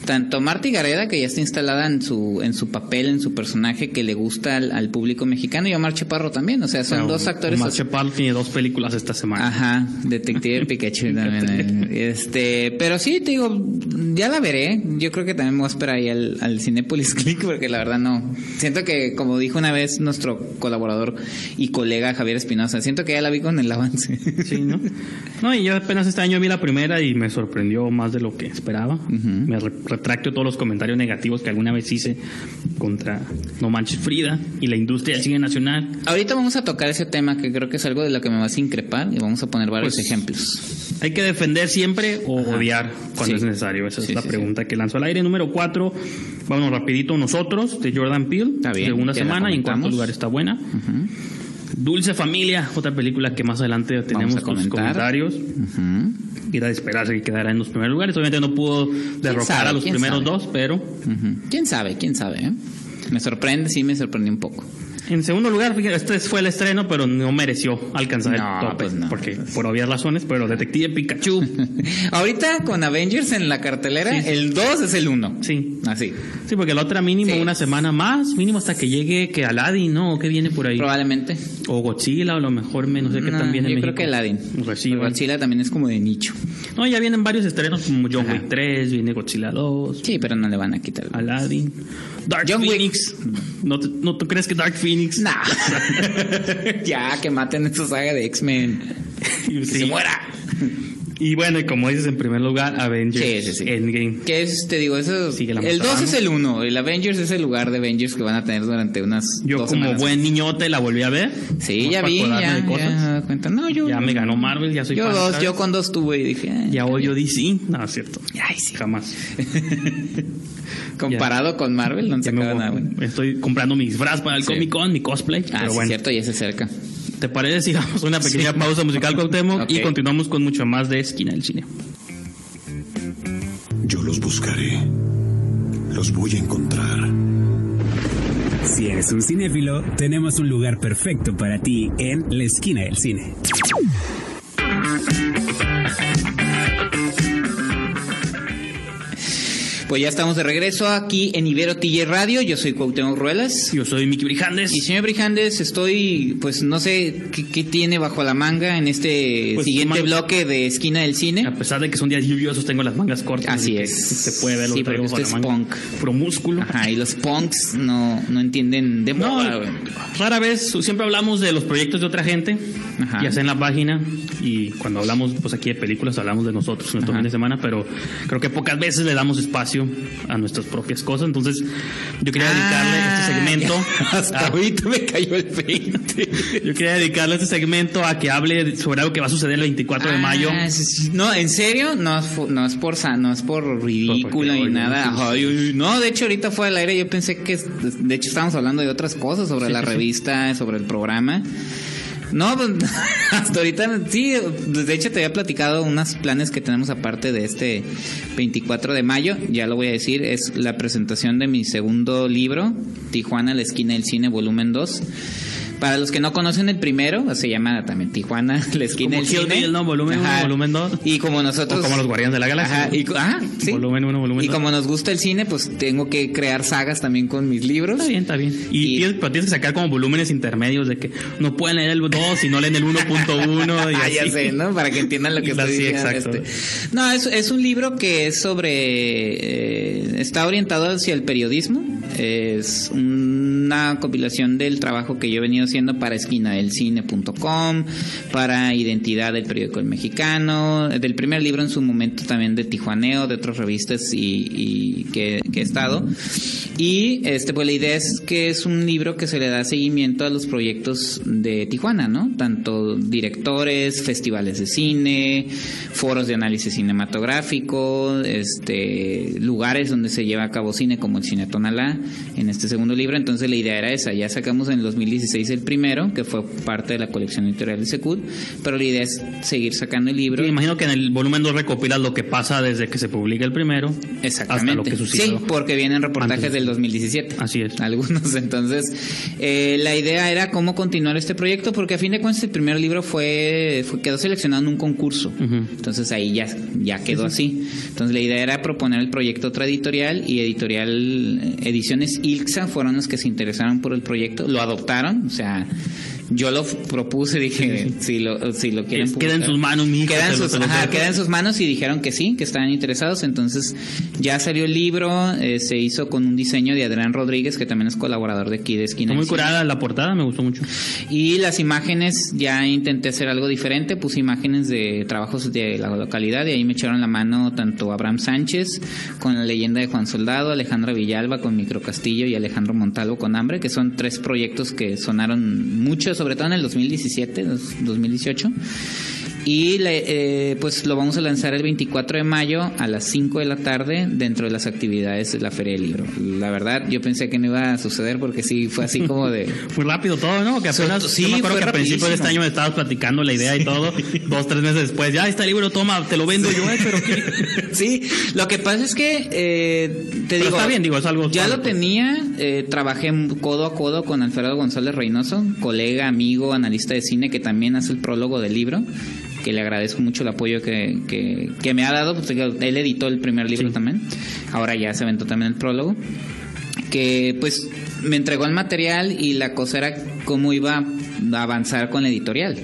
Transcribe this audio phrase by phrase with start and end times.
[0.06, 3.92] tanto Marta Gareda, que ya está instalada en su, en su papel, en su personaje
[3.92, 7.08] que le gusta al, al público mexicano, y Omar Chaparro también, o sea, son sea,
[7.08, 7.60] dos actores.
[7.60, 9.48] Omar Chaparro tiene dos películas esta semana.
[9.48, 11.88] Ajá, Detective Pikachu también.
[11.92, 12.10] eh.
[12.10, 13.65] Este, pero sí, te digo,
[14.14, 14.82] ya la veré.
[14.98, 17.78] Yo creo que también me voy a esperar ahí al, al Cinepolis Click porque la
[17.80, 18.36] verdad no.
[18.58, 21.16] Siento que, como dijo una vez nuestro colaborador
[21.58, 24.20] y colega Javier Espinosa, siento que ya la vi con el avance.
[24.46, 24.80] Sí, ¿no?
[25.42, 28.38] No, y yo apenas este año vi la primera y me sorprendió más de lo
[28.38, 29.00] que esperaba.
[29.10, 32.18] Me re- retracto todos los comentarios negativos que alguna vez hice
[32.78, 33.22] contra
[33.62, 35.90] No Manches Frida y la industria del cine nacional.
[36.06, 38.38] Ahorita vamos a tocar ese tema que creo que es algo de lo que me
[38.40, 40.98] vas a increpar y vamos a poner varios Pues, ejemplos.
[41.02, 42.56] ¿Hay que defender siempre o Ajá.
[42.56, 43.34] odiar cuando Sí.
[43.34, 43.55] es necesario?
[43.88, 45.22] Esa es la sí, pregunta que lanzó al aire.
[45.24, 45.94] Número 4,
[46.48, 48.52] vámonos rapidito nosotros, de Jordan Peele.
[48.58, 49.92] Está bien, Segunda semana y en cuarto comentamos.
[49.94, 50.60] lugar está buena.
[51.78, 54.70] Dulce Familia, otra película que más adelante tenemos tus comentar.
[54.70, 55.34] comentarios.
[55.34, 56.12] Ujú.
[56.54, 58.16] Y era de esperarse que quedara en los primeros lugares.
[58.16, 58.88] Obviamente no pudo
[59.22, 60.32] derrocar a los ¿Quién primeros sabe?
[60.32, 60.82] dos, pero.
[61.50, 61.98] ¿Quién sabe?
[61.98, 62.46] ¿Quién sabe?
[62.46, 62.52] eh?
[63.12, 64.64] Me sorprende, sí, me sorprendió un poco.
[65.10, 68.84] En segundo lugar, fíjate, este fue el estreno, pero no mereció alcanzar No, el tope.
[68.86, 69.10] pues no.
[69.10, 71.44] Porque por obvias razones, pero Detective Pikachu.
[72.12, 75.38] Ahorita con Avengers en la cartelera, Sí, el 2 es el 1.
[75.42, 75.80] sí.
[75.88, 76.14] Así.
[76.48, 77.40] Sí, porque la otra mínimo Sí.
[77.40, 80.14] una semana más, mínimo hasta que llegue que Aladdin, ¿no?
[80.14, 80.78] ¿O qué viene por ahí?
[80.78, 81.38] Probablemente.
[81.68, 83.96] O Godzilla, o a lo mejor menos, sé qué No, viene yo en creo México.
[83.96, 84.40] que Aladdin.
[84.98, 86.34] Godzilla también es como de nicho.
[86.76, 88.34] No, ya vienen varios estrenos como John Ajá.
[88.34, 91.08] Wick 3, viene Godzilla 2, Sí, pero no le van a quitar.
[91.14, 91.72] Aladdin,
[92.28, 92.72] Dark John Wick.
[92.72, 93.16] Phoenix.
[93.64, 94.95] ¿No, te- ¿No tú crees que Dark Phoenix?
[95.22, 95.44] Nah.
[96.86, 98.80] ya, que maten esa saga de X-Men.
[99.46, 99.80] Que sí.
[99.80, 100.22] se muera.
[101.18, 103.64] Y bueno, y como dices en primer lugar, Avengers Sí, sí, sí.
[103.70, 104.20] Endgame.
[104.26, 105.30] Que es, te digo, eso.
[105.30, 106.04] El 2 mostrando.
[106.04, 106.64] es el 1.
[106.64, 109.42] El Avengers es el lugar de Avengers que van a tener durante unas.
[109.46, 110.02] Yo dos como semanas.
[110.02, 111.32] buen niñote la volví a ver.
[111.60, 112.60] Sí, ya vi, ya.
[112.60, 113.50] Ya, cuenta.
[113.50, 113.88] No, yo.
[113.88, 116.50] Ya me ganó Marvel, ya soy Yo dos, yo con dos tuve y dije.
[116.52, 117.60] ah, Ya odio DC.
[117.70, 118.20] No, es cierto.
[118.42, 118.76] Ay, sí.
[118.76, 119.16] Jamás.
[120.98, 122.92] Comparado con Marvel, no me sacado nada bueno.
[123.02, 124.46] Estoy comprando mis disfraz para el.
[124.46, 125.46] Comic Con, mi cosplay.
[125.54, 126.70] Ah, pero bueno, cierto, ya se acerca.
[127.26, 129.68] ¿Te parece si damos una pequeña pausa musical, Cuauhtémoc?
[129.72, 129.84] Y Ok.
[129.84, 131.66] continuamos con mucho más de Esquina del Cine.
[133.86, 134.80] Yo los buscaré.
[135.92, 137.00] Los voy a encontrar.
[138.64, 143.34] Si eres un cinéfilo, tenemos un lugar perfecto para ti en la esquina del cine.
[149.88, 152.42] Pues ya estamos de regreso aquí en Ibero TJ Radio.
[152.42, 153.72] Yo soy Cuauhtémoc Ruelas.
[153.72, 154.74] Yo soy Miki Brijandes.
[154.74, 159.52] Y señor Brijandes, estoy, pues no sé qué, qué tiene bajo la manga en este
[159.54, 161.46] Pues, siguiente bloque de Esquina del Cine.
[161.46, 163.54] A pesar de que son días lluviosos, tengo las mangas cortas.
[163.54, 163.96] Así es.
[164.08, 165.50] Se puede ver lo Sí, que usted la es manga.
[165.50, 165.76] punk.
[166.00, 166.64] Puro músculo.
[166.64, 169.70] Ajá, y los punks no, no entienden de No, moda, güey.
[170.18, 172.58] rara vez, siempre hablamos de los proyectos de otra gente,
[173.02, 173.22] Ajá.
[173.22, 174.02] ya sea en la página,
[174.42, 177.20] y cuando hablamos pues aquí de películas hablamos de nosotros en nuestro Ajá.
[177.20, 177.86] fin de semana, pero
[178.28, 179.75] creo que pocas veces le damos espacio
[180.30, 181.64] a nuestras propias cosas, entonces
[182.22, 186.30] yo quería dedicarle Ah, este segmento Hasta a- ahorita me cayó el 20.
[186.66, 189.62] yo quería dedicarle este segmento a que hable sobre algo que va a suceder el
[189.62, 190.50] 24 de mayo.
[190.52, 191.10] Ah, sí.
[191.14, 195.14] No, en serio, no no es por no es por ridículo ni nada.
[195.30, 198.82] Ay, no, de hecho ahorita fue al aire, yo pensé que de hecho estábamos hablando
[198.82, 199.86] de otras cosas sobre Sí, la sí.
[199.86, 201.44] revista, sobre el programa.
[202.36, 202.70] No, pues,
[203.32, 204.34] hasta ahorita sí,
[204.68, 207.82] de hecho te había platicado unos planes que tenemos aparte de este
[208.36, 212.74] 24 de mayo, ya lo voy a decir, es la presentación de mi segundo libro,
[213.12, 215.02] Tijuana, la esquina del cine, volumen 2.
[215.80, 219.30] Para los que no conocen el primero, se llama también Tijuana, la esquina Como del
[219.30, 219.56] Kill cine.
[219.62, 219.84] Bill, ¿no?
[219.84, 220.42] Volumen uno, Ajá.
[220.44, 220.94] volumen dos.
[221.04, 221.80] Y como nosotros...
[221.80, 222.84] O como los Guardianes de la Galaxia.
[222.86, 223.72] Ajá, y, ah, sí.
[223.72, 224.56] Volumen uno, volumen Y dos.
[224.56, 227.98] como nos gusta el cine, pues tengo que crear sagas también con mis libros.
[228.00, 228.54] Está bien, está bien.
[228.72, 231.92] Y, Y- tienes, pero tienes que sacar como volúmenes intermedios de que no pueden leer
[231.92, 232.12] el 2
[232.44, 234.74] y no leen el 1.1 y Ah, ya sé, ¿no?
[234.74, 236.00] Para que entiendan lo que estoy diciendo.
[236.10, 236.32] exacto.
[236.38, 236.44] este.
[236.96, 238.70] No, es, es un libro que es sobre...
[239.34, 241.84] eh, está orientado hacia el periodismo.
[242.18, 247.86] Es una compilación del trabajo que yo he venido haciendo para esquinadelcine.com,
[248.32, 253.28] para Identidad del periódico El Mexicano, del primer libro en su momento también de Tijuaneo,
[253.28, 256.06] de otras revistas y, que, que he estado.
[256.78, 260.26] Y este, pues la idea es que es un libro que se le da seguimiento
[260.26, 262.32] a los proyectos de Tijuana, ¿no?
[262.38, 265.48] Tanto directores, festivales de cine,
[265.94, 271.48] foros de análisis cinematográfico, este, lugares donde se lleva a cabo cine como el Cine
[271.48, 271.98] Tonalá
[272.36, 273.16] en este segundo libro.
[273.16, 274.14] Entonces la idea era esa.
[274.14, 277.86] Ya sacamos en el 2016 el primero, que fue parte de la colección editorial de
[277.86, 278.20] Secud,
[278.64, 280.44] pero la idea es seguir sacando el libro.
[280.44, 283.46] Me imagino que en el volumen 2 recopilas lo que pasa desde que se publica
[283.46, 284.72] el primero Exactamente.
[284.72, 285.38] hasta lo que sucedió.
[285.40, 286.54] Sí, porque vienen reportajes Antes.
[286.54, 287.36] del 2017.
[287.40, 287.80] Así es.
[287.82, 288.36] Algunos.
[288.36, 292.50] Entonces, eh, la idea era cómo continuar este proyecto, porque a fin de cuentas el
[292.50, 295.32] primer libro fue, fue- quedó seleccionado en un concurso.
[295.40, 296.48] Entonces ahí ya,
[296.82, 297.68] ya quedó así.
[297.90, 302.96] Entonces la idea era proponer el proyecto otra editorial y editorial eh, Ediciones Ilxa fueron
[302.96, 307.40] los que se interesaron por el proyecto, lo adoptaron, o sea, that yo lo propuse,
[307.40, 309.46] dije, si lo, si lo quieren Queda en publicar.
[309.46, 312.36] sus manos, mi Queda en sus, ajá, queda en sus manos y dijeron que sí,
[312.36, 313.24] que estaban interesados.
[313.24, 313.76] Entonces
[314.20, 317.88] ya salió el libro, eh, se hizo con un diseño de Adrián Rodríguez, que también
[317.88, 319.14] es colaborador de aquí de Esquina.
[319.14, 320.64] Está muy curada la portada, me gustó mucho.
[321.10, 326.46] Y las imágenes, ya intenté hacer algo diferente, puse imágenes de trabajos de la localidad
[326.48, 328.82] y ahí me echaron la mano tanto Abraham Sánchez
[329.20, 333.36] con la leyenda de Juan Soldado, Alejandra Villalba con Micro Castillo y Alejandro Montalvo con
[333.36, 338.52] Hambre, que son tres proyectos que sonaron mucho, sobre todo en el 2017, dos- 2018.
[339.48, 343.38] Y le- eh, pues lo vamos a lanzar el 24 de mayo a las 5
[343.40, 346.04] de la tarde dentro de las actividades de la Feria del Libro.
[346.20, 349.48] La verdad, yo pensé que no iba a suceder porque sí fue así como de...
[349.76, 350.62] Muy rápido todo, ¿no?
[350.64, 352.72] Que apenas, Sí, yo me acuerdo fue que a principios de este año me estabas
[352.72, 353.94] platicando la idea y todo.
[354.28, 356.98] dos, tres meses después, ya está el libro, toma, te lo vendo yo, eh, pero
[357.04, 357.24] qué.
[357.76, 358.02] Sí,
[358.34, 361.48] lo que pasa es que eh, te Pero digo, está bien, digo, es algo- ya
[361.48, 363.12] lo tenía, eh, trabajé
[363.42, 367.92] codo a codo con Alfredo González Reynoso, colega, amigo, analista de cine que también hace
[367.92, 368.82] el prólogo del libro,
[369.46, 373.06] que le agradezco mucho el apoyo que, que, que me ha dado, digo, él editó
[373.08, 373.74] el primer libro Sí.
[373.76, 374.02] también,
[374.52, 375.96] ahora ya se aventó también el prólogo,
[376.90, 377.70] que pues
[378.02, 380.84] me entregó el material y la cosa era cómo iba
[381.34, 382.58] a avanzar con la editorial.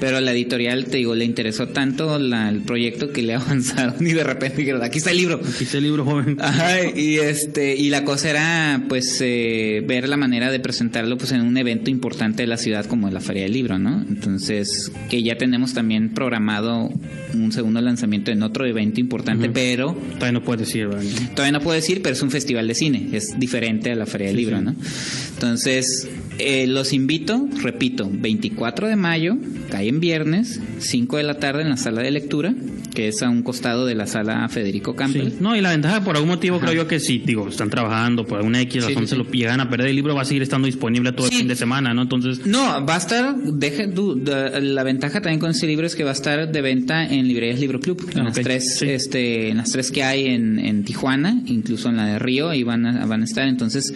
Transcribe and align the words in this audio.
Pero 0.00 0.20
la 0.20 0.32
editorial, 0.32 0.84
te 0.86 0.98
digo, 0.98 1.14
le 1.14 1.24
interesó 1.24 1.68
tanto 1.68 2.18
la- 2.18 2.48
el 2.50 2.62
proyecto 2.62 3.10
que 3.12 3.22
le 3.22 3.34
avanzaron 3.36 3.94
y 4.06 4.12
de 4.12 4.22
repente 4.24 4.58
dijeron, 4.58 4.82
aquí 4.82 4.98
está 4.98 5.10
el 5.10 5.16
libro. 5.16 5.40
Aquí 5.44 5.64
está 5.64 5.78
el 5.78 5.84
libro, 5.84 6.04
joven. 6.04 6.36
Ajá, 6.40 6.84
y 6.96 7.16
este 7.16 7.74
y 7.76 7.90
la 7.90 8.04
cosa 8.04 8.30
era 8.30 8.84
pues 8.88 9.18
eh, 9.20 9.82
ver 9.86 10.08
la 10.08 10.16
manera 10.16 10.50
de 10.50 10.60
presentarlo 10.60 11.18
pues 11.18 11.32
en 11.32 11.40
un 11.40 11.56
evento 11.56 11.90
importante 11.90 12.42
de 12.42 12.46
la 12.46 12.56
ciudad 12.56 12.86
como 12.86 13.10
la 13.10 13.20
Feria 13.20 13.42
del 13.42 13.52
Libro, 13.52 13.78
¿no? 13.78 14.04
Entonces, 14.08 14.92
que 15.10 15.22
ya 15.22 15.36
tenemos 15.36 15.74
también 15.74 16.10
programado 16.14 16.90
un 17.34 17.52
segundo 17.52 17.80
lanzamiento 17.80 18.30
en 18.30 18.42
otro 18.42 18.66
evento 18.66 19.00
importante, 19.00 19.48
pero 19.50 19.94
Todavía 20.14 20.32
no 20.32 20.42
puedes 20.44 20.66
decir, 20.66 20.86
¿verdad? 20.86 21.02
Todavía 21.34 21.52
no 21.52 21.60
puedo 21.60 21.74
decir, 21.74 22.02
pero 22.02 22.14
es 22.14 22.22
un 22.22 22.30
festival 22.30 22.68
de 22.68 22.74
cine, 22.74 23.08
es 23.12 23.38
diferente 23.38 23.90
a 23.90 23.94
la 23.96 24.06
Feria 24.06 24.28
del 24.28 24.36
Sí, 24.36 24.42
Libro, 24.42 24.58
sí. 24.58 24.64
¿no? 24.64 24.74
Entonces, 25.34 26.08
eh, 26.38 26.66
los 26.66 26.92
invito, 26.92 27.48
repito, 27.62 28.08
24 28.10 28.88
de 28.88 28.96
mayo, 28.96 29.36
cae 29.70 29.88
en 29.88 30.00
viernes, 30.00 30.60
5 30.78 31.16
de 31.16 31.22
la 31.22 31.38
tarde 31.38 31.62
en 31.62 31.70
la 31.70 31.76
sala 31.76 32.02
de 32.02 32.10
lectura, 32.10 32.54
que 32.98 33.06
es 33.06 33.22
a 33.22 33.28
un 33.30 33.44
costado 33.44 33.86
de 33.86 33.94
la 33.94 34.08
sala 34.08 34.48
Federico 34.48 34.96
Campbell. 34.96 35.28
Sí. 35.30 35.36
No, 35.38 35.54
y 35.54 35.60
la 35.60 35.70
ventaja, 35.70 36.02
por 36.02 36.16
algún 36.16 36.30
motivo, 36.30 36.56
Ajá. 36.56 36.66
creo 36.66 36.82
yo 36.82 36.88
que 36.88 36.98
si, 36.98 37.18
digo, 37.18 37.46
están 37.48 37.70
trabajando, 37.70 38.24
por 38.26 38.38
alguna 38.38 38.60
X 38.62 38.82
Sí, 38.82 38.88
razón 38.88 39.04
sí, 39.04 39.10
se 39.10 39.14
sí. 39.14 39.22
lo 39.22 39.30
llegan 39.30 39.60
a 39.60 39.70
perder, 39.70 39.86
el 39.90 39.94
libro 39.94 40.16
va 40.16 40.22
a 40.22 40.24
seguir 40.24 40.42
estando 40.42 40.66
disponible 40.66 41.12
todo 41.12 41.28
Sí. 41.28 41.34
el 41.34 41.38
fin 41.42 41.48
de 41.48 41.54
semana, 41.54 41.94
¿no? 41.94 42.02
Entonces, 42.02 42.44
No, 42.44 42.84
va 42.84 42.96
a 42.96 42.98
estar, 42.98 43.36
deje, 43.36 43.88
la 44.60 44.82
ventaja 44.82 45.20
también 45.20 45.38
con 45.38 45.50
este 45.52 45.68
libro 45.68 45.86
es 45.86 45.94
que 45.94 46.02
va 46.02 46.10
a 46.10 46.12
estar 46.14 46.50
de 46.50 46.60
venta 46.60 47.04
en 47.06 47.28
librerías 47.28 47.60
Libro 47.60 47.78
Club, 47.78 48.04
en 48.12 48.18
Ah, 48.18 48.24
las 48.24 48.34
tres, 48.34 48.78
sí. 48.78 48.88
este, 48.90 49.50
en 49.50 49.58
las 49.58 49.70
tres 49.70 49.92
que 49.92 50.02
hay 50.02 50.26
en, 50.26 50.58
en 50.58 50.82
Tijuana, 50.82 51.40
incluso 51.46 51.88
en 51.90 51.98
la 51.98 52.06
de 52.06 52.18
Río, 52.18 52.48
ahí 52.50 52.64
van 52.64 52.84
a, 52.84 53.06
van 53.06 53.20
a 53.22 53.24
estar. 53.26 53.46
Entonces, 53.46 53.94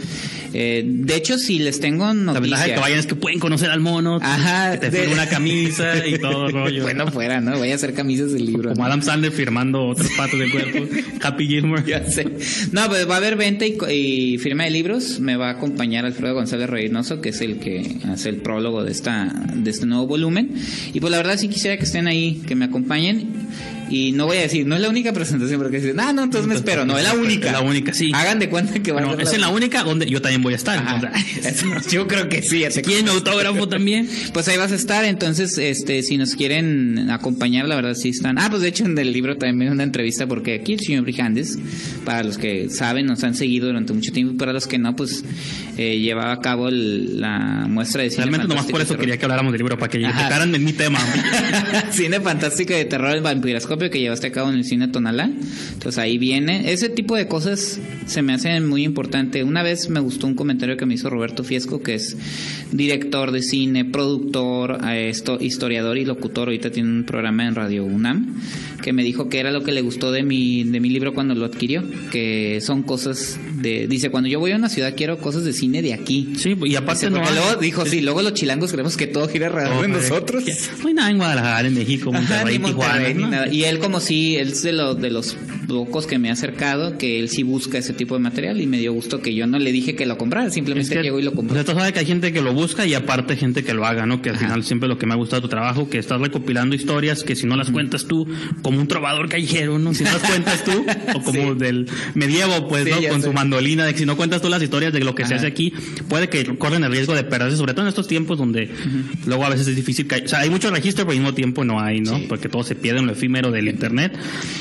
eh, 0.53 0.85
de 0.87 1.17
hecho, 1.17 1.39
si 1.39 1.59
les 1.59 1.81
tengo 1.81 2.07
La 2.07 2.15
noticia. 2.15 2.41
ventaja 2.41 2.65
de 2.67 2.75
que 2.75 2.81
vayan 2.81 2.99
es 3.01 3.07
que 3.07 3.15
pueden 3.17 3.41
conocer 3.41 3.71
al 3.71 3.81
mono, 3.81 4.19
Ajá, 4.23 4.79
que 4.79 4.91
te 4.91 5.07
de- 5.07 5.09
una 5.13 5.27
camisa 5.27 6.07
y 6.07 6.19
todo 6.19 6.49
rollo. 6.53 6.83
bueno 6.83 7.07
fuera, 7.09 7.41
¿no? 7.41 7.59
Voy 7.59 7.73
a 7.73 7.75
hacer 7.75 7.95
camisas 7.95 8.33
del 8.33 8.47
libro. 8.47 8.71
Como 8.71 8.85
¿no? 8.85 8.92
Adam 8.93 9.03
Sandler 9.03 9.33
firmando 9.33 9.87
otras 9.87 10.11
partes 10.11 10.39
del 10.39 10.51
cuerpo. 10.51 10.87
Happy 11.23 11.47
Gilmore. 11.47 11.83
Ya 11.87 12.05
sé. 12.05 12.27
No, 12.73 12.89
pues 12.89 13.09
va 13.09 13.15
a 13.15 13.17
haber 13.17 13.37
venta 13.37 13.65
y, 13.67 13.79
y 13.91 14.37
firma 14.37 14.65
de 14.65 14.71
libros. 14.71 15.19
Me 15.19 15.37
va 15.37 15.49
a 15.49 15.53
acompañar 15.53 16.05
Alfredo 16.05 16.35
González 16.35 16.69
Reynoso, 16.69 17.23
que 17.23 17.31
es 17.31 17.41
el 17.41 17.59
que 17.59 17.97
hace 18.11 18.29
el 18.29 18.37
prólogo 18.37 18.85
de 18.85 18.93
esta 18.93 19.33
de 19.55 19.71
este 19.71 19.87
nuevo 19.87 20.07
volumen. 20.07 20.51
Y 20.93 21.01
pues 21.01 21.11
la 21.11 21.17
verdad 21.17 21.39
sí 21.39 21.49
quisiera 21.49 21.79
que 21.79 21.85
estén 21.85 22.07
ahí, 22.07 22.43
que 22.47 22.55
me 22.55 22.67
acompañen. 22.67 23.49
Y 23.93 24.13
no 24.13 24.25
voy 24.27 24.39
a 24.39 24.41
decir, 24.41 24.67
no 24.67 24.75
es 24.75 24.81
la 24.81 24.89
única 24.89 25.13
presentación, 25.13 25.61
porque 25.61 25.79
dicen, 25.79 26.01
ah, 26.01 26.13
no, 26.15 26.23
entonces 26.25 26.49
me 26.49 26.55
espero. 26.55 26.87
No, 26.87 26.97
es 26.97 27.05
la 27.05 27.13
única. 27.13 27.47
Es 27.49 27.53
la 27.53 27.61
única, 27.61 27.93
sí. 27.93 28.11
Hagan 28.15 28.39
de 28.39 28.49
cuenta 28.49 28.83
que 28.83 28.91
va 28.91 29.01
Bueno, 29.01 29.13
a 29.13 29.17
ser 29.17 29.27
es 29.27 29.35
en 29.35 29.41
la 29.43 29.51
única 29.51 29.83
donde 29.85 30.07
yo 30.09 30.23
también 30.23 30.43
voy 30.43 30.55
a 30.55 30.57
estar. 30.57 30.83
Entonces, 30.83 31.63
Yo 31.93 32.09
creo 32.09 32.29
que 32.29 32.41
sí. 32.43 32.65
¿Quieren 32.83 33.05
mi 33.05 33.11
autógrafo 33.11 33.69
también? 33.69 34.09
Pues 34.33 34.49
ahí 34.49 34.57
vas 34.57 34.73
a 34.73 34.77
estar, 34.77 35.05
entonces, 35.05 35.59
este, 35.59 36.03
si 36.03 36.17
nos 36.17 36.35
quieren 36.37 37.11
acompañar, 37.11 37.69
la 37.69 37.77
verdad 37.77 37.95
sí 37.95 38.09
están. 38.09 38.39
Ah, 38.39 38.47
pues 38.49 38.63
de 38.63 38.69
hecho 38.69 38.85
en 38.87 38.97
el 38.97 39.13
libro 39.13 39.37
también 39.37 39.71
una 39.73 39.83
entrevista 39.83 40.27
porque 40.27 40.55
aquí 40.55 40.73
el 40.73 40.81
señor 40.81 41.03
Brijandes, 41.03 41.59
para 42.07 42.23
los 42.23 42.39
que 42.39 42.71
saben, 42.71 43.05
nos 43.07 43.23
han 43.25 43.35
seguido 43.35 43.67
durante 43.67 43.93
mucho 43.93 44.11
tiempo, 44.11 44.39
para 44.39 44.55
los 44.55 44.67
que 44.67 44.79
no, 44.79 44.97
pues 44.97 45.23
eh, 45.77 45.99
llevaba 45.99 46.33
a 46.33 46.41
cabo 46.41 46.69
el- 46.69 47.21
la 47.21 47.67
muestra 47.69 48.03
de 48.03 48.11
cine 48.11 48.23
Realmente 48.23 48.49
nomás 48.49 48.67
por 48.67 48.81
eso 48.81 48.97
quería 48.97 49.19
que 49.19 49.25
habláramos 49.27 49.53
del 49.53 49.59
libro, 49.61 49.79
para 49.79 49.91
que 49.91 49.99
tocaran 50.01 50.51
de 50.51 50.59
mi 50.59 50.73
tema. 50.73 50.99
cine 51.91 52.21
fantástico 52.21 52.73
de 52.73 52.85
terror, 52.87 53.11
el 53.15 53.21
que 53.91 54.01
llevaste 54.01 54.27
a 54.29 54.33
cabo 54.33 54.51
en 54.51 54.57
el 54.57 54.65
cine 54.65 54.89
Tonalá. 54.89 55.31
Entonces 55.73 55.99
ahí 55.99 56.19
viene. 56.19 56.73
Ese 56.73 56.89
tipo 56.89 57.17
de 57.17 57.27
cosas 57.29 57.79
se 58.07 58.23
me 58.23 58.33
hacen 58.33 58.67
muy 58.69 58.85
importante. 58.85 59.45
Una 59.45 59.63
vez 59.63 59.89
me 59.89 60.01
gustó 60.01 60.27
un 60.27 60.35
comentario 60.35 60.77
que 60.77 60.87
me 60.87 60.95
hizo 60.95 61.11
Roberto 61.11 61.45
Fiesco, 61.45 61.83
que 61.83 61.95
es 61.95 62.17
director 62.71 63.31
de 63.33 63.43
cine, 63.43 63.85
productor, 63.85 64.79
eh, 64.89 65.09
esto- 65.11 65.39
historiador 65.41 65.99
y 65.99 66.05
locutor. 66.05 66.49
Ahorita 66.49 66.71
tiene 66.71 66.89
un 66.91 67.05
programa 67.05 67.47
en 67.47 67.55
Radio 67.55 67.85
UNAM 67.85 68.35
que 68.83 68.93
me 68.93 69.05
dijo 69.05 69.29
que 69.29 69.39
era 69.39 69.53
lo 69.53 69.63
que 69.63 69.71
le 69.71 69.81
gustó 69.81 70.11
de 70.11 70.25
mi, 70.25 70.65
de 70.65 70.81
mi 70.81 70.91
libro 70.91 71.15
cuando 71.15 71.35
lo 71.37 71.45
adquirió, 71.45 71.85
que 72.11 72.61
son 72.61 72.83
cosas 72.83 73.39
de... 73.61 73.87
Dice, 73.87 74.11
cuando 74.11 74.29
yo 74.29 74.41
voy 74.41 74.51
a 74.51 74.57
una 74.57 74.69
ciudad 74.69 74.95
quiero 74.97 75.19
cosas 75.19 75.45
de 75.45 75.53
cine 75.53 75.83
de 75.83 75.95
aquí. 75.95 76.33
Sí, 76.37 76.57
y 76.65 76.75
aparte 76.75 77.07
Dice, 77.07 77.11
no 77.11 77.19
porque 77.23 77.29
hay- 77.29 77.45
luego 77.45 77.61
dijo, 77.61 77.87
sí, 77.87 78.01
luego 78.01 78.23
los 78.23 78.35
chilangos 78.35 78.73
creemos 78.73 78.97
que 78.97 79.07
todo 79.07 79.29
gira 79.29 79.47
alrededor 79.47 79.87
de 79.87 79.93
Oh, 79.93 79.97
nosotros. 80.01 80.43
No 80.83 80.89
hay 80.89 80.95
nada 80.95 81.11
en 81.13 81.17
Guadalajara, 81.19 81.69
en 81.69 81.75
México, 81.75 82.11
Ajá, 82.13 82.21
Monterrey, 82.21 82.59
ni 82.59 82.73
Monterrey, 82.73 82.93
Tijuana. 82.93 83.09
ni 83.15 83.23
¿no? 83.23 83.29
nada. 83.29 83.53
Y 83.55 83.65
él 83.73 83.79
como 83.79 84.01
si, 84.01 84.37
él 84.37 84.49
es 84.49 84.63
de, 84.63 84.73
los 84.73 85.01
de 85.01 85.11
los 85.11 85.37
pocos 85.69 86.07
que 86.07 86.19
me 86.19 86.31
ha 86.31 86.33
acercado, 86.33 86.99
que 86.99 87.19
él 87.21 87.29
sí 87.29 87.43
busca 87.43 87.79
ese 87.79 87.93
tipo 87.93 88.15
de 88.15 88.21
material 88.21 88.61
y 88.61 88.67
me 88.67 88.79
dio 88.79 88.93
gusto 88.93 89.21
que 89.21 89.35
yo 89.35 89.47
no 89.47 89.59
le 89.59 89.73
dije 89.73 89.95
que 89.95 90.07
lo 90.07 90.19
comprara, 90.19 90.51
simplemente 90.51 90.93
Es 90.95 90.99
que, 90.99 91.03
llegó 91.03 91.19
y 91.19 91.23
lo 91.23 91.33
compró. 91.33 91.63
tú 91.65 91.73
sabes 91.73 91.93
que 91.93 92.01
hay 92.01 92.07
gente 92.07 92.33
que 92.33 92.43
lo 92.43 92.53
busca 92.53 92.87
y 92.87 92.95
aparte 92.95 93.37
gente 93.37 93.65
que 93.65 93.75
lo 93.75 93.87
haga, 93.87 94.07
¿no? 94.07 94.23
Que 94.23 94.31
al 94.31 94.37
Ajá. 94.37 94.45
final 94.47 94.65
siempre 94.65 94.89
lo 94.89 94.99
que 94.99 95.07
me 95.07 95.13
ha 95.15 95.17
gustado 95.17 95.41
de 95.41 95.47
tu 95.47 95.49
trabajo, 95.51 95.89
que 95.89 95.99
estás 95.99 96.21
recopilando 96.21 96.75
historias 96.75 97.23
que 97.25 97.37
si 97.37 97.47
no 97.47 97.57
las 97.57 97.71
cuentas 97.71 98.07
tú, 98.07 98.27
como 98.63 98.81
un 98.81 98.89
trovador 98.89 99.29
callejero, 99.29 99.79
¿no? 99.79 99.95
Si 99.95 100.05
no 100.05 100.13
las 100.13 100.23
cuentas 100.23 100.65
tú, 100.65 100.85
o 101.15 101.23
como 101.23 101.53
Sí. 101.55 101.59
del 101.59 101.87
medievo, 102.15 102.69
pues, 102.69 102.85
Sí, 102.85 102.91
¿no? 102.91 103.09
Con 103.11 103.21
sé. 103.23 103.27
su 103.29 103.33
mandolina, 103.33 103.85
de 103.87 103.93
que 103.93 103.99
si 104.01 104.07
no 104.07 104.17
cuentas 104.17 104.43
tú 104.43 104.49
las 104.49 104.63
historias 104.63 104.93
de 104.93 105.01
lo 105.01 105.15
que 105.15 105.25
se 105.27 105.35
hace 105.35 105.47
aquí, 105.47 105.73
puede 106.09 106.29
que 106.29 106.45
corren 106.57 106.85
el 106.85 106.91
riesgo 106.93 107.15
de 107.15 107.25
perderse, 107.25 107.57
sobre 107.57 107.73
todo 107.75 107.83
en 107.83 107.89
estos 107.89 108.09
tiempos 108.09 108.39
donde 108.39 108.69
luego 109.27 109.45
a 109.45 109.51
veces 109.51 109.69
es 109.69 109.77
difícil 109.77 110.07
que, 110.07 110.17
o 110.17 110.29
sea, 110.29 110.41
hay 110.41 110.51
mucho 110.51 110.71
registro, 110.71 111.05
pero 111.05 111.13
al 111.13 111.19
mismo 111.19 111.35
tiempo 111.35 111.65
no 111.65 111.81
hay, 111.81 112.01
¿no? 112.01 112.17
Sí. 112.19 112.27
Porque 112.29 112.49
todo 112.49 112.63
se 112.65 112.75
pierde 112.75 113.01
en 113.01 113.07
lo 113.07 113.13
efímero 113.13 113.51
del 113.51 113.69
internet. 113.69 114.13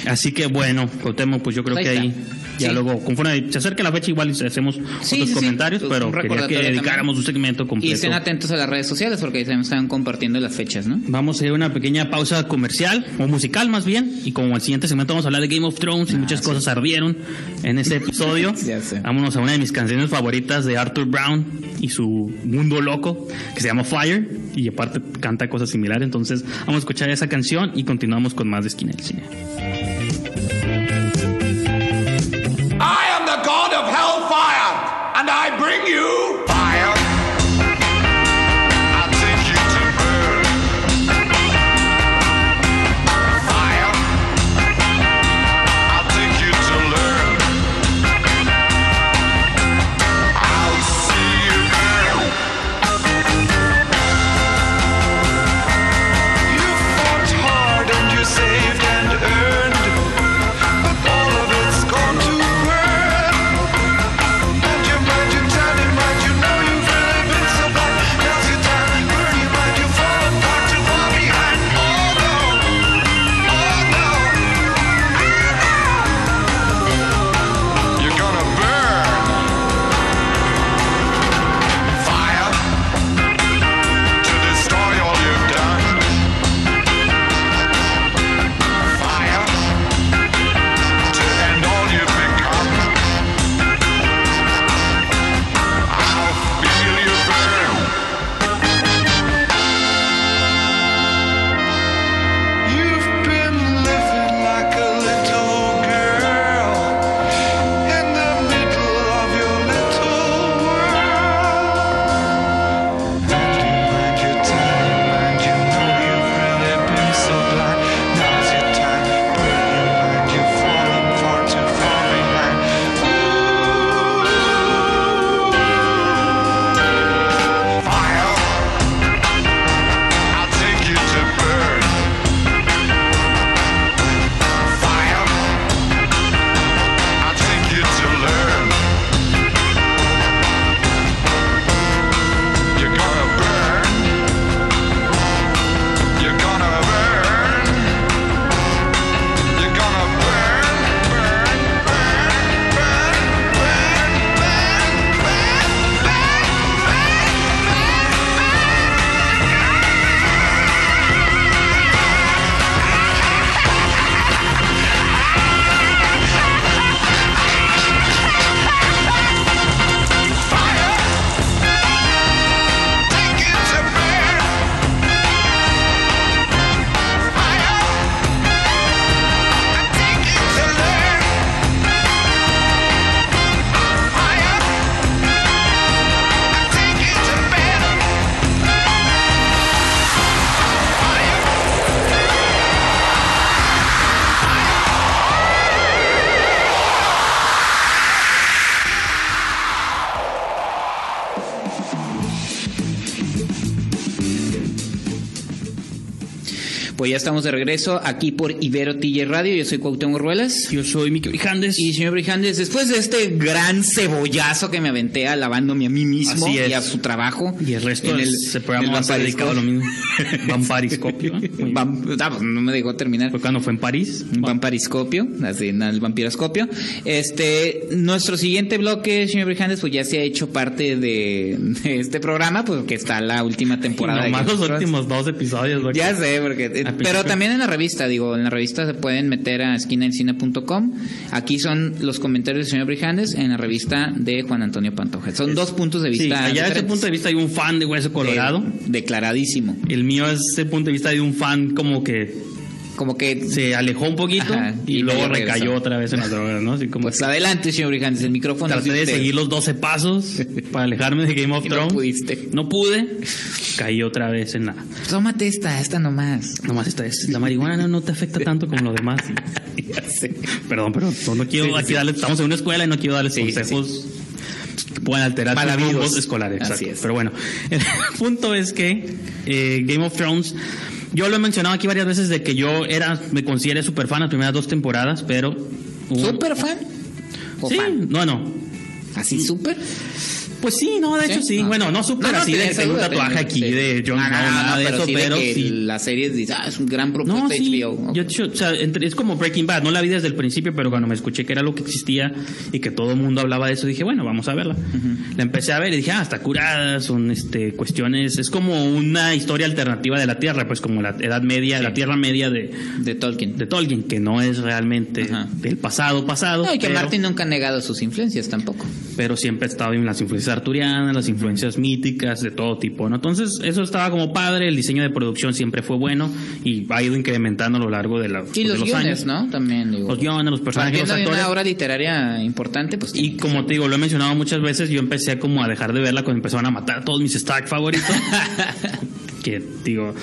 Así 0.06 0.32
que 0.32 0.48
bueno, 0.48 0.90
Cuauhtémoc, 1.02 1.42
pues 1.42 1.56
yo 1.56 1.64
creo 1.64 1.78
Ahí 1.78 1.84
que 1.84 1.90
está. 1.92 2.02
ahí 2.02 2.14
ya 2.60 2.68
Sí. 2.70 2.74
luego, 2.76 3.00
conforme 3.04 3.52
se 3.52 3.58
acerque 3.58 3.82
la 3.82 3.92
fecha, 3.92 4.12
igual 4.12 4.30
y 4.30 4.46
hacemos 4.46 4.76
Sí, 5.02 5.16
otros 5.16 5.30
sí, 5.30 5.34
comentarios, 5.36 5.82
Pues, 5.82 5.92
pero 6.00 6.12
quería 6.12 6.48
que 6.48 6.56
dedicáramos 6.58 7.16
también. 7.16 7.18
un 7.18 7.24
segmento 7.24 7.64
Y 7.64 7.68
completo. 7.68 7.96
estén 7.96 8.14
atentos 8.14 8.52
a 8.52 8.56
las 8.58 8.70
redes 8.70 8.88
sociales 8.88 9.20
porque 9.20 9.40
ahí 9.40 9.44
también 9.46 9.62
están 9.62 9.88
compartiendo 9.88 10.40
las 10.40 10.54
fechas, 10.56 10.86
¿no? 10.86 11.00
Vamos 11.08 11.42
a 11.42 11.46
ir 11.46 11.52
a 11.52 11.54
una 11.56 11.74
pequeña 11.74 12.10
pausa 12.12 12.48
comercial, 12.48 13.06
o 13.18 13.28
musical 13.28 13.70
más 13.70 13.86
bien, 13.86 14.20
y 14.26 14.32
como 14.32 14.56
el 14.56 14.62
siguiente 14.62 14.88
segmento 14.88 15.14
vamos 15.14 15.26
a 15.26 15.30
hablar 15.30 15.42
de 15.42 15.48
Game 15.48 15.66
of 15.66 15.80
Thrones 15.80 16.12
y 16.12 16.16
muchas 16.18 16.42
cosas 16.42 16.68
ardieron 16.68 17.18
en 17.64 17.80
ese 17.80 17.96
episodio. 17.96 18.54
Ya 18.66 18.80
sé. 18.82 19.00
Vámonos 19.00 19.36
a 19.36 19.40
una 19.40 19.54
de 19.54 19.58
mis 19.58 19.72
canciones 19.72 20.10
favoritas 20.10 20.66
de 20.66 20.78
Arthur 20.78 21.06
Brown 21.06 21.46
y 21.80 21.90
su 21.90 22.32
mundo 22.44 22.80
loco, 22.80 23.28
que 23.56 23.62
se 23.62 23.68
llama 23.70 23.84
Fire, 23.84 24.30
y 24.56 24.68
aparte 24.68 25.02
canta 25.20 25.50
cosas 25.50 25.70
similares. 25.72 26.04
Entonces 26.04 26.44
vamos 26.60 26.76
a 26.76 26.80
escuchar 26.80 27.10
esa 27.10 27.28
canción 27.28 27.72
y 27.76 27.84
continuamos 27.86 28.34
con 28.36 28.48
más 28.50 28.64
de 28.66 28.68
Esquina 28.68 28.92
del 28.92 29.02
Cine. 29.04 29.24
You 35.92 36.21
Pues 207.02 207.10
ya 207.10 207.18
estamos 207.18 207.44
de 207.44 207.50
regreso 207.50 208.00
aquí 208.04 208.32
por 208.32 208.54
Ibero 208.64 208.96
TJ 208.98 209.26
Radio. 209.26 209.56
Yo 209.56 209.66
soy 209.66 209.80
Cuauhtémoc 209.80 210.20
Ruelas. 210.22 210.70
Yo 210.70 210.84
soy 210.84 211.10
Miki 211.10 211.30
Brijandes. 211.30 211.80
Y 211.80 211.96
señor 211.96 212.12
Brijandes, 212.12 212.58
después 212.58 212.90
de 212.90 213.00
este 213.00 213.30
gran 213.38 213.84
cebollazo 213.84 214.70
que 214.70 214.80
me 214.82 214.90
aventé 214.90 215.28
alabándome 215.28 215.88
a 215.88 215.90
mí 215.90 216.06
mismo 216.06 216.46
Así 216.46 216.60
y 216.60 216.74
a 216.74 216.80
su 216.80 217.00
trabajo. 217.00 217.58
Y 217.66 217.74
el 217.74 217.82
resto 217.82 218.12
en 218.12 218.18
del 218.18 218.30
el- 218.30 218.62
programa 218.62 219.02
va 219.02 219.16
a 219.16 219.18
dedicado 219.18 219.50
a 219.50 219.54
lo 219.56 219.64
mismo. 219.64 219.84
Vampariscopio. 220.48 221.38
¿eh? 221.42 221.74
Ah, 222.20 222.30
pues 222.30 222.44
no 222.44 222.62
me 222.62 222.72
dejó 222.72 222.96
terminar. 222.96 223.32
Fue 223.32 223.40
cuando 223.42 223.62
fue 223.62 223.74
en 223.74 223.80
París. 223.80 224.24
Vampiriscopio, 224.38 225.28
así 225.44 225.70
en 225.70 225.82
el 225.82 226.00
vampiroscopio. 226.02 226.70
Este, 227.04 227.88
nuestro 227.94 228.38
siguiente 228.38 228.78
bloque, 228.78 229.28
señor 229.28 229.48
Brijandes, 229.48 229.80
pues 229.80 229.92
ya 229.92 230.04
se 230.04 230.20
ha 230.20 230.22
hecho 230.22 230.52
parte 230.52 230.98
de, 230.98 231.58
de 231.84 232.00
este 232.00 232.20
programa, 232.20 232.64
pues 232.64 232.84
que 232.84 232.94
está 232.94 233.22
la 233.22 233.44
última 233.44 233.80
temporada. 233.80 234.22
de 234.22 234.30
Nomás 234.30 234.46
Game 234.46 234.60
los 234.60 234.70
últimos 234.70 235.08
dos 235.08 235.28
episodios. 235.28 235.82
Ya 235.96 236.16
sé, 236.16 236.40
porque. 236.44 236.91
Eh, 236.92 237.04
pero 237.04 237.24
también 237.24 237.52
en 237.52 237.60
la 237.60 237.68
revista, 237.68 238.08
digo, 238.08 238.36
en 238.36 238.44
la 238.44 238.50
revista 238.50 238.86
se 238.86 238.94
pueden 238.94 239.30
meter 239.30 239.62
a 239.62 239.76
esquinaelcine.com. 239.76 240.92
Aquí 241.32 241.60
son 241.60 241.96
los 242.02 242.20
comentarios 242.20 242.66
del 242.66 242.72
señor 242.72 242.86
Brijandes 242.88 243.34
en 243.34 243.50
la 243.50 243.58
revista 243.58 244.12
de 244.16 244.42
Juan 244.44 244.62
Antonio 244.64 244.94
Pantoja. 244.94 245.32
Son 245.36 245.56
dos 245.56 245.72
puntos 245.72 246.02
de 246.04 246.14
Sí, 246.14 246.20
vista. 246.20 246.46
allá 246.46 246.46
desde 246.46 246.52
ese 246.52 246.64
diferentes. 246.64 246.92
punto 246.92 247.06
de 247.06 247.12
vista 247.12 247.30
hay 247.30 247.36
un 247.36 247.50
fan 247.50 247.80
de 247.80 247.86
Hueso 247.86 248.14
Colorado. 248.14 248.60
De- 248.60 249.00
declaradísimo. 249.02 249.76
El 249.90 250.04
mío 250.04 250.30
es 250.30 250.42
el 250.58 250.68
punto 250.68 250.88
de 250.88 250.94
vista 250.94 251.10
de 251.10 251.22
un 251.22 251.34
fan 251.34 251.74
como 251.74 252.04
que 252.04 252.34
Como 253.02 253.18
que. 253.18 253.50
se 253.50 253.74
alejó 253.74 254.08
un 254.08 254.16
poquito 254.16 254.54
Ajá, 254.54 254.76
y, 254.86 254.98
y 254.98 255.00
luego 255.00 255.28
recayó 255.28 255.74
otra 255.74 255.98
vez 255.98 256.14
en 256.14 256.20
las 256.20 256.30
drogas, 256.30 256.62
¿no? 256.62 256.74
Así 256.74 256.88
como 256.88 257.04
Pues 257.08 257.20
adelante, 257.24 257.72
señor 257.72 257.90
Brijandes, 257.90 258.22
el 258.22 258.30
micrófono 258.30 258.72
traté 258.72 258.94
de 258.94 259.00
usted. 259.02 259.16
seguir 259.16 259.34
los 259.34 259.50
12 259.50 259.74
pasos 259.74 260.36
para 260.72 260.84
alejarme 260.86 261.26
de 261.26 261.34
Game 261.34 261.52
of 261.58 261.64
no 261.66 261.70
Thrones. 261.72 261.94
pudiste. 261.94 262.50
No 262.54 262.70
pude. 262.70 263.08
Caí 263.76 264.04
otra 264.04 264.30
vez 264.30 264.54
en 264.54 264.68
la... 264.68 264.76
Tómate 265.10 265.48
esta, 265.48 265.82
esta 265.82 265.98
nomás. 265.98 266.64
Nomás 266.64 266.86
esta 266.86 267.04
es... 267.08 267.28
La 267.30 267.40
marihuana 267.40 267.76
no, 267.76 267.88
no 267.88 268.02
te 268.02 268.12
afecta 268.12 268.40
tanto 268.40 268.68
como 268.68 268.82
lo 268.84 268.94
demás. 268.94 269.20
Ya 269.78 270.04
sé. 270.08 270.36
Perdón, 270.70 270.94
pero 270.94 271.12
no, 271.36 271.48
quiero 271.48 271.66
Sí, 271.66 271.72
aquí 271.76 271.88
sí. 271.88 271.94
darle... 271.96 272.12
Estamos 272.12 272.40
en 272.40 272.46
una 272.46 272.56
escuela 272.56 272.84
y 272.84 272.88
no 272.88 272.98
quiero 273.00 273.16
darles 273.16 273.34
Sí, 273.34 273.42
consejos 273.42 274.06
puedan 275.04 275.24
alterar 275.26 275.56
tus 275.78 275.94
rumbos 275.94 276.18
escolares. 276.18 276.62
Así 276.70 276.86
es. 276.86 277.00
Pero 277.02 277.14
bueno, 277.14 277.32
el 277.70 277.82
punto 278.18 278.54
es 278.56 278.74
que 278.74 279.16
eh, 279.46 279.84
Game 279.86 280.06
of 280.06 280.16
Thrones... 280.16 280.56
Yo 281.14 281.28
lo 281.28 281.36
he 281.36 281.40
mencionado 281.40 281.76
aquí 281.76 281.88
varias 281.88 282.06
veces 282.06 282.30
de 282.30 282.42
que 282.42 282.56
yo 282.56 282.86
era, 282.86 283.22
me 283.34 283.44
consideré 283.44 283.84
super 283.84 284.08
fan 284.08 284.22
las 284.22 284.30
primeras 284.30 284.54
dos 284.54 284.68
temporadas, 284.70 285.24
pero... 285.24 285.54
¿Súper 286.08 286.56
fan? 286.56 286.78
¿O 287.60 287.68
Sí, 287.70 287.76
fan? 287.76 288.08
no, 288.10 288.26
no. 288.26 288.50
¿Así 289.16 289.44
súper? 289.44 289.76
Pues 290.62 290.78
sí, 290.78 290.98
no, 291.02 291.18
de 291.18 291.26
¿Sí? 291.26 291.32
hecho 291.34 291.42
sí. 291.42 291.60
Ah. 291.64 291.68
Bueno, 291.68 291.92
no 291.92 292.04
súper 292.04 292.28
No, 292.28 292.34
no, 292.34 292.38
así 292.44 292.54
de 292.54 292.70
que 292.70 292.76
tengo 292.76 292.94
un 292.94 293.00
tatuaje 293.00 293.40
aquí 293.40 293.60
sí. 293.60 293.72
de 293.72 294.04
John 294.06 294.18
No, 294.18 294.24
no, 294.24 294.30
Snow, 294.30 294.42
no, 294.46 294.52
nada 294.52 294.78
de 294.78 294.84
pero 294.86 294.96
eso, 294.98 295.06
sí 295.06 295.16
de 295.16 295.22
pero 295.24 295.36
que 295.38 295.54
sí. 295.54 295.70
la 295.70 296.00
serie 296.00 296.30
dice, 296.30 296.54
ah, 296.54 296.66
es 296.68 296.78
un 296.80 296.86
gran 296.86 297.12
propuesta 297.14 297.48
de. 297.48 297.60
HBO. 297.60 298.14
Yo, 298.14 298.24
yo, 298.24 298.46
o 298.46 298.56
sea, 298.56 298.74
entre- 298.76 299.06
es 299.08 299.16
como 299.16 299.36
Breaking 299.36 299.66
Bad. 299.68 299.84
No 299.84 299.92
la 299.92 300.02
vi 300.02 300.10
desde 300.10 300.28
el 300.28 300.36
principio, 300.36 300.74
pero 300.76 300.90
cuando 300.90 301.08
me 301.08 301.16
escuché 301.16 301.46
que 301.46 301.54
era 301.54 301.62
lo 301.64 301.74
que 301.76 301.82
existía 301.82 302.32
y 302.72 302.80
que 302.80 302.92
todo 302.92 303.12
el 303.12 303.18
mundo 303.18 303.42
hablaba 303.42 303.68
de 303.68 303.74
eso, 303.74 303.88
dije, 303.88 304.04
bueno, 304.04 304.24
vamos 304.24 304.48
a 304.48 304.54
verla. 304.54 304.76
La 305.36 305.44
empecé 305.44 305.74
a 305.74 305.80
ver 305.80 305.94
y 305.94 305.98
dije, 305.98 306.12
ah, 306.12 306.22
está 306.22 306.40
curada. 306.40 307.00
Son 307.00 307.32
este, 307.32 307.74
cuestiones. 307.74 308.38
Es 308.38 308.50
como 308.50 308.86
una 308.86 309.34
historia 309.36 309.66
alternativa 309.66 310.20
de 310.20 310.26
la 310.28 310.40
Tierra, 310.40 310.68
pues 310.68 310.82
como 310.82 311.02
la 311.02 311.16
Edad 311.20 311.42
Media, 311.42 311.82
la 311.82 311.94
Tierra 311.94 312.16
Media 312.16 312.50
de, 312.50 312.72
de 313.00 313.16
Tolkien. 313.16 313.58
de 313.58 313.66
Tolkien, 313.66 314.04
que 314.04 314.20
no 314.20 314.42
es 314.42 314.60
realmente 314.60 315.24
Ajá. 315.24 315.48
del 315.56 315.78
pasado, 315.78 316.26
pasado. 316.26 316.66
No, 316.66 316.74
y 316.74 316.78
que 316.80 316.88
pero- 316.88 317.00
Martin 317.00 317.22
nunca 317.24 317.44
ha 317.44 317.46
negado 317.48 317.82
sus 317.82 318.02
influencias 318.02 318.48
tampoco. 318.50 318.86
pero 319.18 319.36
siempre 319.38 319.68
ha 319.68 319.72
estado 319.72 319.94
en 319.94 320.06
las 320.06 320.20
influencias 320.22 320.51
arturianas, 320.52 321.16
las 321.16 321.28
influencias 321.28 321.78
míticas, 321.78 322.42
de 322.42 322.52
todo 322.52 322.78
tipo, 322.78 323.10
¿no? 323.10 323.16
Entonces, 323.16 323.60
eso 323.64 323.82
estaba 323.84 324.10
como 324.12 324.34
padre, 324.34 324.68
el 324.68 324.76
diseño 324.76 325.04
de 325.04 325.10
producción 325.10 325.54
siempre 325.54 325.82
fue 325.82 325.98
bueno 325.98 326.30
y 326.64 326.86
ha 326.90 327.02
ido 327.02 327.16
incrementando 327.16 327.78
a 327.78 327.82
lo 327.82 327.90
largo 327.90 328.20
de, 328.20 328.30
la, 328.30 328.40
Y 328.42 328.44
pues, 328.44 328.54
de 328.56 328.64
los, 328.66 328.80
los 328.80 328.88
guiones, 328.90 329.06
años. 329.06 329.26
¿no? 329.26 329.50
También, 329.50 329.92
digo. 329.92 330.10
Los 330.10 330.20
guiones, 330.20 330.52
los 330.52 330.62
personajes, 330.62 331.00
los 331.02 331.10
actores. 331.10 331.40
una 331.40 331.50
obra 331.50 331.64
literaria 331.64 332.44
importante, 332.44 332.98
pues... 332.98 333.16
Y 333.16 333.38
como 333.38 333.66
te 333.66 333.74
digo, 333.74 333.88
lo 333.88 333.96
he 333.96 333.98
mencionado 333.98 334.36
muchas 334.36 334.62
veces, 334.62 334.90
yo 334.90 335.00
empecé 335.00 335.40
como 335.40 335.64
a 335.64 335.68
dejar 335.68 335.94
de 335.94 336.02
verla 336.02 336.24
cuando 336.24 336.40
empezaron 336.40 336.66
a 336.66 336.72
matar 336.72 337.00
a 337.00 337.04
todos 337.06 337.22
mis 337.22 337.36
Stark 337.36 337.68
favoritos. 337.68 338.06
que 339.44 339.60
digo, 339.84 340.14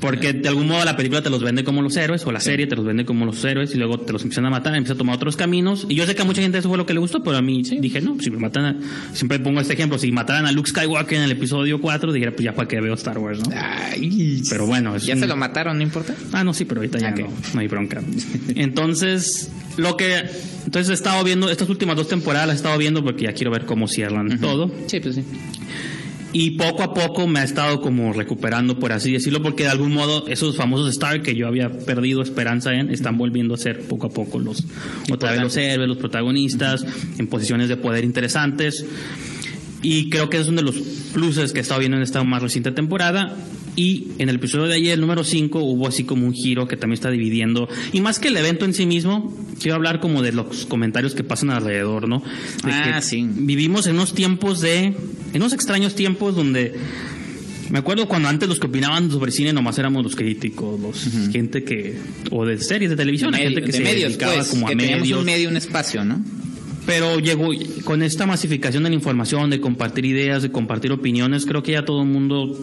porque 0.00 0.32
de 0.32 0.48
algún 0.48 0.66
modo 0.66 0.84
la 0.84 0.96
película 0.96 1.22
te 1.22 1.30
los 1.30 1.40
vende 1.42 1.62
como 1.62 1.82
los 1.82 1.96
héroes, 1.96 2.26
o 2.26 2.32
la 2.32 2.40
serie 2.40 2.66
te 2.66 2.74
los 2.74 2.84
vende 2.84 3.04
como 3.04 3.24
los 3.24 3.44
héroes, 3.44 3.72
y 3.74 3.78
luego 3.78 4.00
te 4.00 4.12
los 4.12 4.22
empiezan 4.22 4.44
a 4.46 4.50
matar, 4.50 4.74
empiezan 4.74 4.96
a 4.96 4.98
tomar 4.98 5.16
otros 5.16 5.36
caminos. 5.36 5.86
Y 5.88 5.94
yo 5.94 6.04
sé 6.06 6.14
que 6.16 6.22
a 6.22 6.24
mucha 6.24 6.42
gente 6.42 6.58
eso 6.58 6.68
fue 6.68 6.76
lo 6.76 6.84
que 6.84 6.92
le 6.92 6.98
gustó, 7.00 7.22
pero 7.22 7.36
a 7.36 7.42
mí 7.42 7.62
dije, 7.62 8.00
no, 8.00 8.16
si 8.20 8.30
me 8.30 8.38
matan 8.38 8.64
a- 8.64 8.76
siempre 9.14 9.38
pongo 9.38 9.60
este 9.66 9.74
ejemplo, 9.74 9.98
si 9.98 10.12
mataran 10.12 10.46
a 10.46 10.52
Luke 10.52 10.70
Skywalker 10.70 11.18
en 11.18 11.24
el 11.24 11.32
episodio 11.32 11.80
4, 11.80 12.12
dijera, 12.12 12.30
pues 12.32 12.44
ya 12.44 12.54
para 12.54 12.68
qué 12.68 12.80
veo 12.80 12.94
Star 12.94 13.18
Wars, 13.18 13.40
¿no? 13.40 13.54
Ay, 13.56 14.42
Pero 14.48 14.66
bueno, 14.66 14.94
es 14.94 15.04
ya 15.04 15.14
un- 15.14 15.20
se 15.20 15.26
lo 15.26 15.36
mataron, 15.36 15.76
no 15.76 15.82
importa. 15.82 16.14
Ah, 16.32 16.44
no, 16.44 16.54
sí, 16.54 16.64
pero 16.64 16.80
ahorita 16.80 16.98
ya 16.98 17.08
Ah, 17.08 17.12
ok. 17.12 17.18
no, 17.20 17.28
no 17.54 17.60
hay 17.60 17.66
bronca. 17.68 18.02
Entonces, 18.54 19.50
lo 19.76 19.96
que. 19.96 20.24
Entonces 20.64 20.90
he 20.90 20.94
estado 20.94 21.22
viendo, 21.24 21.50
estas 21.50 21.68
últimas 21.68 21.96
dos 21.96 22.08
temporadas 22.08 22.48
las 22.48 22.56
he 22.56 22.58
estado 22.58 22.78
viendo 22.78 23.02
porque 23.04 23.24
ya 23.24 23.32
quiero 23.32 23.50
ver 23.50 23.64
cómo 23.66 23.86
cierran 23.88 24.40
todo. 24.40 24.70
Sí, 24.86 25.00
pues 25.00 25.14
sí. 25.16 25.22
Y 26.32 26.50
poco 26.58 26.82
a 26.82 26.92
poco 26.92 27.26
me 27.26 27.38
ha 27.40 27.44
estado 27.44 27.80
como 27.80 28.12
recuperando, 28.12 28.78
por 28.78 28.92
así 28.92 29.10
decirlo, 29.12 29.40
porque 29.42 29.62
de 29.62 29.70
algún 29.70 29.94
modo 29.94 30.26
esos 30.28 30.54
famosos 30.56 30.90
Star 30.90 31.22
que 31.22 31.34
yo 31.34 31.46
había 31.46 31.70
perdido 31.70 32.20
esperanza 32.20 32.74
en, 32.74 32.90
están 32.90 33.16
volviendo 33.16 33.54
a 33.54 33.56
ser 33.56 33.80
poco 33.86 34.08
a 34.08 34.10
poco 34.10 34.38
los, 34.38 34.62
otra 35.10 35.30
vez 35.30 35.40
los 35.40 35.56
héroes, 35.56 35.88
los 35.88 35.96
protagonistas, 35.96 36.84
en 37.16 37.26
posiciones 37.28 37.68
de 37.70 37.76
poder 37.78 38.04
interesantes. 38.04 38.84
Y 39.82 40.08
creo 40.10 40.28
que 40.30 40.38
es 40.38 40.48
uno 40.48 40.56
de 40.56 40.62
los 40.62 40.76
pluses 41.12 41.52
que 41.52 41.58
he 41.58 41.62
estado 41.62 41.80
viendo 41.80 41.96
en 41.96 42.02
esta 42.02 42.22
más 42.24 42.42
reciente 42.42 42.72
temporada. 42.72 43.36
Y 43.76 44.08
en 44.18 44.30
el 44.30 44.36
episodio 44.36 44.64
de 44.66 44.74
ayer, 44.74 44.94
el 44.94 45.00
número 45.02 45.22
5, 45.22 45.58
hubo 45.60 45.86
así 45.86 46.04
como 46.04 46.26
un 46.26 46.32
giro 46.32 46.66
que 46.66 46.76
también 46.78 46.94
está 46.94 47.10
dividiendo. 47.10 47.68
Y 47.92 48.00
más 48.00 48.18
que 48.18 48.28
el 48.28 48.36
evento 48.38 48.64
en 48.64 48.72
sí 48.72 48.86
mismo, 48.86 49.36
quiero 49.60 49.74
hablar 49.76 50.00
como 50.00 50.22
de 50.22 50.32
los 50.32 50.64
comentarios 50.64 51.14
que 51.14 51.22
pasan 51.24 51.50
alrededor, 51.50 52.08
¿no? 52.08 52.20
De 52.64 52.72
Ah, 52.72 52.92
que 52.96 53.02
sí. 53.02 53.28
Vivimos 53.30 53.86
en 53.86 53.96
unos 53.96 54.14
tiempos 54.14 54.62
de. 54.62 54.84
En 54.86 54.96
unos 55.42 55.52
extraños 55.52 55.94
tiempos 55.94 56.34
donde. 56.34 56.74
Me 57.68 57.78
acuerdo 57.80 58.08
cuando 58.08 58.28
antes 58.28 58.48
los 58.48 58.58
que 58.60 58.68
opinaban 58.68 59.10
sobre 59.10 59.30
cine 59.32 59.52
nomás 59.52 59.76
éramos 59.78 60.02
los 60.02 60.16
críticos, 60.16 60.80
los 60.80 61.30
gente 61.32 61.62
que. 61.62 61.98
O 62.30 62.46
de 62.46 62.58
series 62.58 62.90
de 62.90 62.96
televisión, 62.96 63.32
de, 63.32 63.38
la 63.38 63.44
gente 63.44 63.60
medio- 63.60 63.66
que 63.66 63.72
de 63.72 63.78
se 63.78 63.84
medios, 63.84 64.08
dedicaba 64.12 64.34
pues, 64.36 64.48
como 64.48 64.66
a 64.66 64.70
que 64.70 64.76
teníamos 64.76 65.02
medios. 65.02 65.18
un 65.20 65.26
medio, 65.26 65.48
un 65.50 65.56
espacio, 65.58 66.02
¿no? 66.04 66.24
Pero 66.86 67.18
llegó 67.18 67.50
con 67.84 68.02
esta 68.02 68.26
masificación 68.26 68.84
de 68.84 68.90
la 68.90 68.94
información, 68.94 69.50
de 69.50 69.60
compartir 69.60 70.04
ideas, 70.04 70.42
de 70.42 70.52
compartir 70.52 70.92
opiniones, 70.92 71.44
creo 71.44 71.62
que 71.62 71.72
ya 71.72 71.84
todo 71.84 72.02
el 72.02 72.08
mundo 72.08 72.56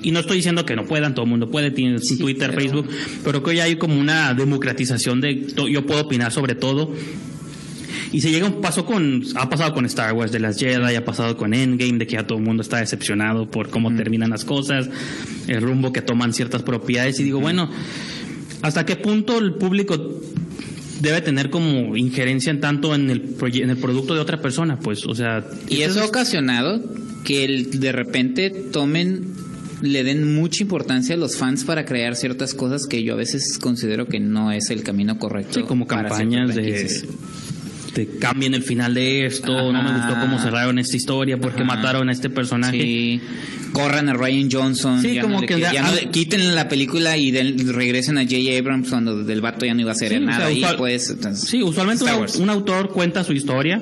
y 0.00 0.12
no 0.12 0.20
estoy 0.20 0.36
diciendo 0.36 0.64
que 0.64 0.76
no 0.76 0.84
puedan, 0.84 1.14
todo 1.14 1.24
el 1.24 1.30
mundo 1.30 1.50
puede, 1.50 1.70
tiene 1.72 1.98
Sí, 1.98 2.18
Twitter, 2.18 2.50
pero- 2.54 2.60
Facebook, 2.60 2.88
pero 3.24 3.42
creo 3.42 3.52
que 3.52 3.56
ya 3.56 3.64
hay 3.64 3.76
como 3.76 3.98
una 3.98 4.32
democratización 4.34 5.20
de 5.20 5.46
yo 5.70 5.86
puedo 5.86 6.02
opinar 6.02 6.30
sobre 6.30 6.54
todo. 6.54 6.92
Y 8.12 8.20
se 8.22 8.30
llega 8.30 8.46
un 8.46 8.60
paso 8.62 8.86
con, 8.86 9.22
ha 9.34 9.50
pasado 9.50 9.74
con 9.74 9.84
Star 9.84 10.14
Wars 10.14 10.32
de 10.32 10.40
las 10.40 10.58
Jedi, 10.58 10.94
ha 10.94 11.04
pasado 11.04 11.36
con 11.36 11.52
Endgame, 11.52 11.98
de 11.98 12.06
que 12.06 12.14
ya 12.14 12.26
todo 12.26 12.38
el 12.38 12.44
mundo 12.44 12.62
está 12.62 12.78
decepcionado 12.78 13.50
por 13.50 13.68
cómo 13.70 13.94
terminan 13.94 14.30
las 14.30 14.44
cosas, 14.46 14.88
el 15.46 15.60
rumbo 15.60 15.92
que 15.92 16.00
toman 16.00 16.32
ciertas 16.32 16.62
propiedades. 16.62 17.20
Y 17.20 17.24
digo, 17.24 17.40
bueno, 17.40 17.68
¿hasta 18.62 18.86
qué 18.86 18.96
punto 18.96 19.38
el 19.38 19.54
público 19.54 20.20
debe 21.00 21.20
tener 21.20 21.50
como 21.50 21.96
injerencia 21.96 22.50
en 22.50 22.60
tanto 22.60 22.94
en 22.94 23.10
el, 23.10 23.34
en 23.54 23.70
el 23.70 23.76
producto 23.76 24.14
de 24.14 24.20
otra 24.20 24.40
persona? 24.40 24.78
Pues, 24.78 25.04
o 25.06 25.14
sea. 25.14 25.44
Y 25.68 25.82
eso 25.82 26.00
ha 26.00 26.04
ocasionado 26.06 26.80
que 27.24 27.44
el- 27.44 27.80
de 27.80 27.92
repente 27.92 28.50
tomen, 28.50 29.34
le 29.82 30.02
den 30.04 30.34
mucha 30.34 30.62
importancia 30.62 31.14
a 31.14 31.18
los 31.18 31.36
fans 31.36 31.64
para 31.64 31.84
crear 31.84 32.16
ciertas 32.16 32.54
cosas 32.54 32.86
que 32.86 33.02
yo 33.02 33.14
a 33.14 33.16
veces 33.16 33.58
considero 33.58 34.06
que 34.06 34.18
no 34.20 34.50
es 34.52 34.70
el 34.70 34.82
camino 34.82 35.18
correcto. 35.18 35.60
Sí, 35.60 35.66
como 35.66 35.86
campañas 35.86 36.54
de, 36.54 36.88
de 37.94 38.06
cambien 38.18 38.54
el 38.54 38.62
final 38.62 38.94
de 38.94 39.26
esto, 39.26 39.72
no 39.72 39.82
me 39.82 39.92
gustó 39.92 40.18
cómo 40.20 40.38
cerraron 40.40 40.78
esta 40.78 40.96
historia, 40.96 41.38
porque 41.38 41.62
Ajá. 41.62 41.76
mataron 41.76 42.08
a 42.08 42.12
este 42.12 42.28
personaje. 42.30 42.80
Sí. 42.80 43.20
Corran 43.82 44.08
a 44.08 44.14
Ryan 44.14 44.48
Johnson. 44.50 45.00
Sí, 45.02 45.14
ya 45.14 45.22
como 45.22 45.40
no 45.40 45.46
que 45.46 45.58
ya- 45.60 45.82
no 45.82 46.10
quiten 46.10 46.54
la 46.54 46.68
película 46.68 47.16
y 47.16 47.30
regresen 47.32 48.18
a 48.18 48.22
J.J. 48.22 48.58
Abrams 48.58 48.88
cuando 48.88 49.22
del 49.24 49.40
vato 49.40 49.64
ya 49.66 49.74
no 49.74 49.80
iba 49.80 49.90
a 49.90 49.94
hacer 49.94 50.08
Sí, 50.10 50.16
o 50.16 50.20
nada. 50.20 50.38
sea, 50.38 50.46
ahí, 50.48 50.58
usual- 50.58 50.76
pues, 50.76 51.10
entonces, 51.10 51.48
Sí, 51.48 51.62
usualmente 51.62 52.04
un, 52.38 52.50
autor 52.50 52.90
cuenta 52.90 53.24
su 53.24 53.32
historia, 53.32 53.80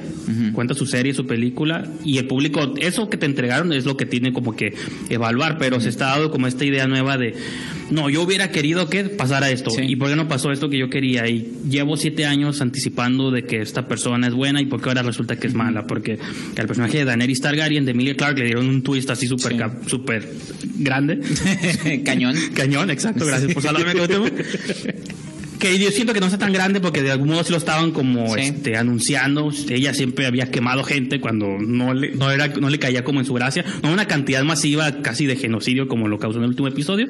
cuenta 0.53 0.75
su 0.75 0.87
serie, 0.87 1.15
su 1.15 1.27
película, 1.27 1.85
y 2.05 2.19
el 2.19 2.27
público, 2.27 2.75
eso 2.81 3.09
que 3.09 3.17
te 3.17 3.27
entregaron 3.27 3.73
es 3.73 3.85
lo 3.85 3.97
que 3.97 4.07
tiene 4.07 4.33
como 4.33 4.55
que 4.57 4.75
evaluar, 5.09 5.59
pero 5.59 5.81
se 5.81 5.89
está 5.89 6.07
dando 6.07 6.31
como 6.31 6.47
esta 6.47 6.65
idea 6.65 6.87
nueva 6.87 7.17
de, 7.19 7.35
no, 7.91 8.11
yo 8.11 8.23
hubiera 8.23 8.51
querido 8.51 8.89
que 8.89 9.05
pasara 9.05 9.51
esto, 9.51 9.71
Sí. 9.71 9.83
y 9.87 9.97
por 9.97 10.09
qué 10.09 10.17
no 10.17 10.29
pasó 10.29 10.51
esto 10.53 10.69
que 10.69 10.79
yo 10.79 10.91
quería, 10.91 11.29
y 11.29 11.53
llevo 11.69 11.97
siete 11.97 12.27
años 12.27 12.61
anticipando 12.61 13.31
de 13.31 13.45
que 13.45 13.61
esta 13.61 13.87
persona 13.89 14.27
es 14.27 14.35
buena, 14.35 14.61
y 14.61 14.67
por 14.67 14.81
qué 14.83 14.89
ahora 14.91 15.03
resulta 15.03 15.37
que 15.37 15.47
es 15.47 15.55
mala, 15.55 15.87
porque 15.87 16.19
al 16.57 16.67
personaje 16.67 16.99
de 16.99 17.05
Daenerys 17.05 17.41
Targaryen, 17.41 17.85
de 17.85 17.93
Emilia 17.93 18.15
Clarke, 18.17 18.39
le 18.41 18.45
dieron 18.47 18.69
un 18.69 18.83
twist 18.83 19.09
así 19.11 19.27
súper 19.27 19.53
Sí. 19.53 19.59
Súper 19.87 20.29
grande. 20.79 21.21
Cañón. 22.05 22.37
Cañón, 22.55 22.91
exacto, 22.91 23.25
gracias 23.27 23.53
por 23.55 23.63
salvarme 23.63 23.93
con 23.93 24.03
el 24.03 24.09
tema. 24.09 24.31
Que 25.59 25.79
yo 25.79 25.91
siento 25.91 26.13
que 26.13 26.21
no 26.21 26.27
está 26.27 26.37
tan 26.37 26.53
grande 26.53 26.81
porque 26.81 27.03
de 27.03 27.11
algún 27.11 27.29
modo 27.29 27.43
sí 27.43 27.51
lo 27.51 27.57
estaban 27.57 27.91
como 27.93 28.35
Sí. 28.35 28.41
este, 28.43 28.77
anunciando. 28.77 29.51
Ella 29.71 29.95
siempre 29.95 30.27
había 30.27 30.51
quemado 30.51 30.85
gente 30.85 31.19
cuando 31.19 31.57
no 31.59 31.95
le, 31.95 32.11
no, 32.13 32.31
era, 32.31 32.49
no 32.49 32.69
le 32.69 32.79
caía 32.79 33.05
como 33.05 33.21
en 33.21 33.27
su 33.27 33.33
gracia. 33.33 33.65
No 33.83 33.91
una 33.91 34.07
cantidad 34.07 34.45
masiva 34.45 35.01
casi 35.01 35.25
de 35.25 35.35
genocidio 35.37 35.89
como 35.89 36.09
lo 36.09 36.19
causó 36.19 36.37
en 36.39 36.45
el 36.45 36.51
último 36.51 36.69
episodio. 36.69 37.09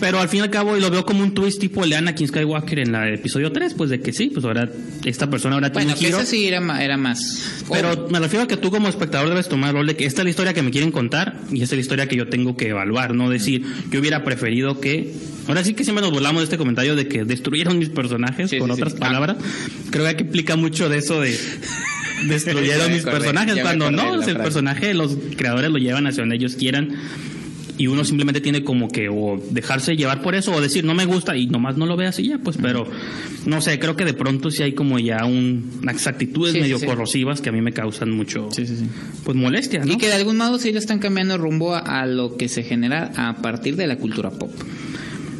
Pero 0.00 0.18
al 0.18 0.28
fin 0.30 0.38
y 0.38 0.42
al 0.44 0.50
cabo 0.50 0.74
lo 0.76 0.90
veo 0.90 1.04
como 1.04 1.22
un 1.22 1.34
twist 1.34 1.60
tipo 1.60 1.84
el 1.84 1.90
de 1.90 1.96
Anakin 1.96 2.26
Skywalker 2.28 2.78
en 2.80 2.94
el 2.94 3.14
episodio 3.14 3.52
3, 3.52 3.74
pues 3.74 3.90
de 3.90 4.00
que 4.00 4.12
sí, 4.14 4.30
pues 4.32 4.44
ahora 4.46 4.68
esta 5.04 5.28
persona 5.28 5.56
ahora 5.56 5.70
tiene 5.70 5.92
Bueno, 5.92 5.98
un 5.98 6.00
que 6.00 6.06
giro. 6.06 6.24
sí 6.26 6.48
era, 6.48 6.60
ma- 6.60 6.82
era 6.82 6.96
más. 6.96 7.62
Pero 7.70 8.08
me 8.10 8.18
refiero 8.18 8.44
a 8.44 8.48
que 8.48 8.56
tú 8.56 8.70
como 8.70 8.88
espectador 8.88 9.28
debes 9.28 9.48
tomar 9.48 9.70
el 9.70 9.76
rol 9.76 9.86
de 9.86 9.96
que 9.96 10.06
esta 10.06 10.22
es 10.22 10.24
la 10.24 10.30
historia 10.30 10.54
que 10.54 10.62
me 10.62 10.70
quieren 10.70 10.90
contar 10.90 11.38
y 11.52 11.62
esta 11.62 11.74
es 11.74 11.78
la 11.78 11.82
historia 11.82 12.06
que 12.08 12.16
yo 12.16 12.28
tengo 12.28 12.56
que 12.56 12.68
evaluar, 12.68 13.14
no 13.14 13.28
decir, 13.28 13.62
yo 13.90 14.00
hubiera 14.00 14.24
preferido 14.24 14.80
que... 14.80 15.12
Ahora 15.48 15.64
sí 15.64 15.74
que 15.74 15.84
siempre 15.84 16.02
nos 16.02 16.12
burlamos 16.12 16.40
de 16.42 16.44
este 16.44 16.56
comentario 16.58 16.96
de 16.96 17.06
que 17.08 17.24
destruyeron 17.24 17.78
mis 17.78 17.88
personajes, 17.90 18.48
Sí, 18.50 18.58
con 18.58 18.70
sí, 18.70 18.76
sí. 18.76 18.82
otras 18.82 18.94
Ah. 18.96 19.00
palabras. 19.00 19.36
Creo 19.90 20.04
que 20.04 20.10
aquí 20.10 20.22
implica 20.24 20.56
mucho 20.56 20.88
de 20.88 20.98
eso 20.98 21.20
de... 21.20 21.36
Destruyeron 22.26 22.92
mis 22.92 23.00
acordé, 23.02 23.18
personajes 23.18 23.58
cuando 23.62 23.90
no, 23.90 24.02
la 24.02 24.14
el 24.14 24.22
frase. 24.24 24.34
personaje 24.38 24.94
los 24.94 25.16
creadores 25.36 25.70
lo 25.70 25.78
llevan 25.78 26.06
hacia 26.06 26.22
donde 26.22 26.36
ellos 26.36 26.54
quieran 26.56 26.94
y 27.80 27.86
uno 27.86 28.04
simplemente 28.04 28.42
tiene 28.42 28.62
como 28.62 28.88
que 28.88 29.08
o 29.08 29.42
dejarse 29.50 29.96
llevar 29.96 30.20
por 30.20 30.34
eso 30.34 30.52
o 30.52 30.60
decir 30.60 30.84
no 30.84 30.92
me 30.94 31.06
gusta 31.06 31.34
y 31.36 31.46
nomás 31.46 31.78
no 31.78 31.86
lo 31.86 31.96
veas 31.96 32.18
y 32.18 32.28
ya 32.28 32.36
pues 32.38 32.58
pero 32.60 32.86
no 33.46 33.60
sé 33.62 33.78
creo 33.78 33.96
que 33.96 34.04
de 34.04 34.12
pronto 34.12 34.50
sí 34.50 34.62
hay 34.62 34.74
como 34.74 34.98
ya 34.98 35.24
un, 35.24 35.78
unas 35.82 36.06
actitudes 36.06 36.52
Sí, 36.52 36.60
medio 36.60 36.78
sí. 36.78 36.84
corrosivas 36.84 37.40
que 37.40 37.48
a 37.48 37.52
mí 37.52 37.62
me 37.62 37.72
causan 37.72 38.10
mucho 38.10 38.48
Sí, 38.50 38.64
pues 39.24 39.34
molestia 39.36 39.84
¿no? 39.84 39.94
Y 39.94 39.96
que 39.96 40.08
de 40.08 40.12
algún 40.14 40.36
modo 40.36 40.58
sí 40.58 40.72
le 40.72 40.78
están 40.78 40.98
cambiando 40.98 41.38
rumbo 41.38 41.74
a, 41.74 41.78
a 41.78 42.06
lo 42.06 42.36
que 42.36 42.48
se 42.48 42.62
genera 42.64 43.12
a 43.16 43.36
partir 43.40 43.76
de 43.76 43.86
la 43.86 43.96
cultura 43.96 44.28
pop. 44.30 44.50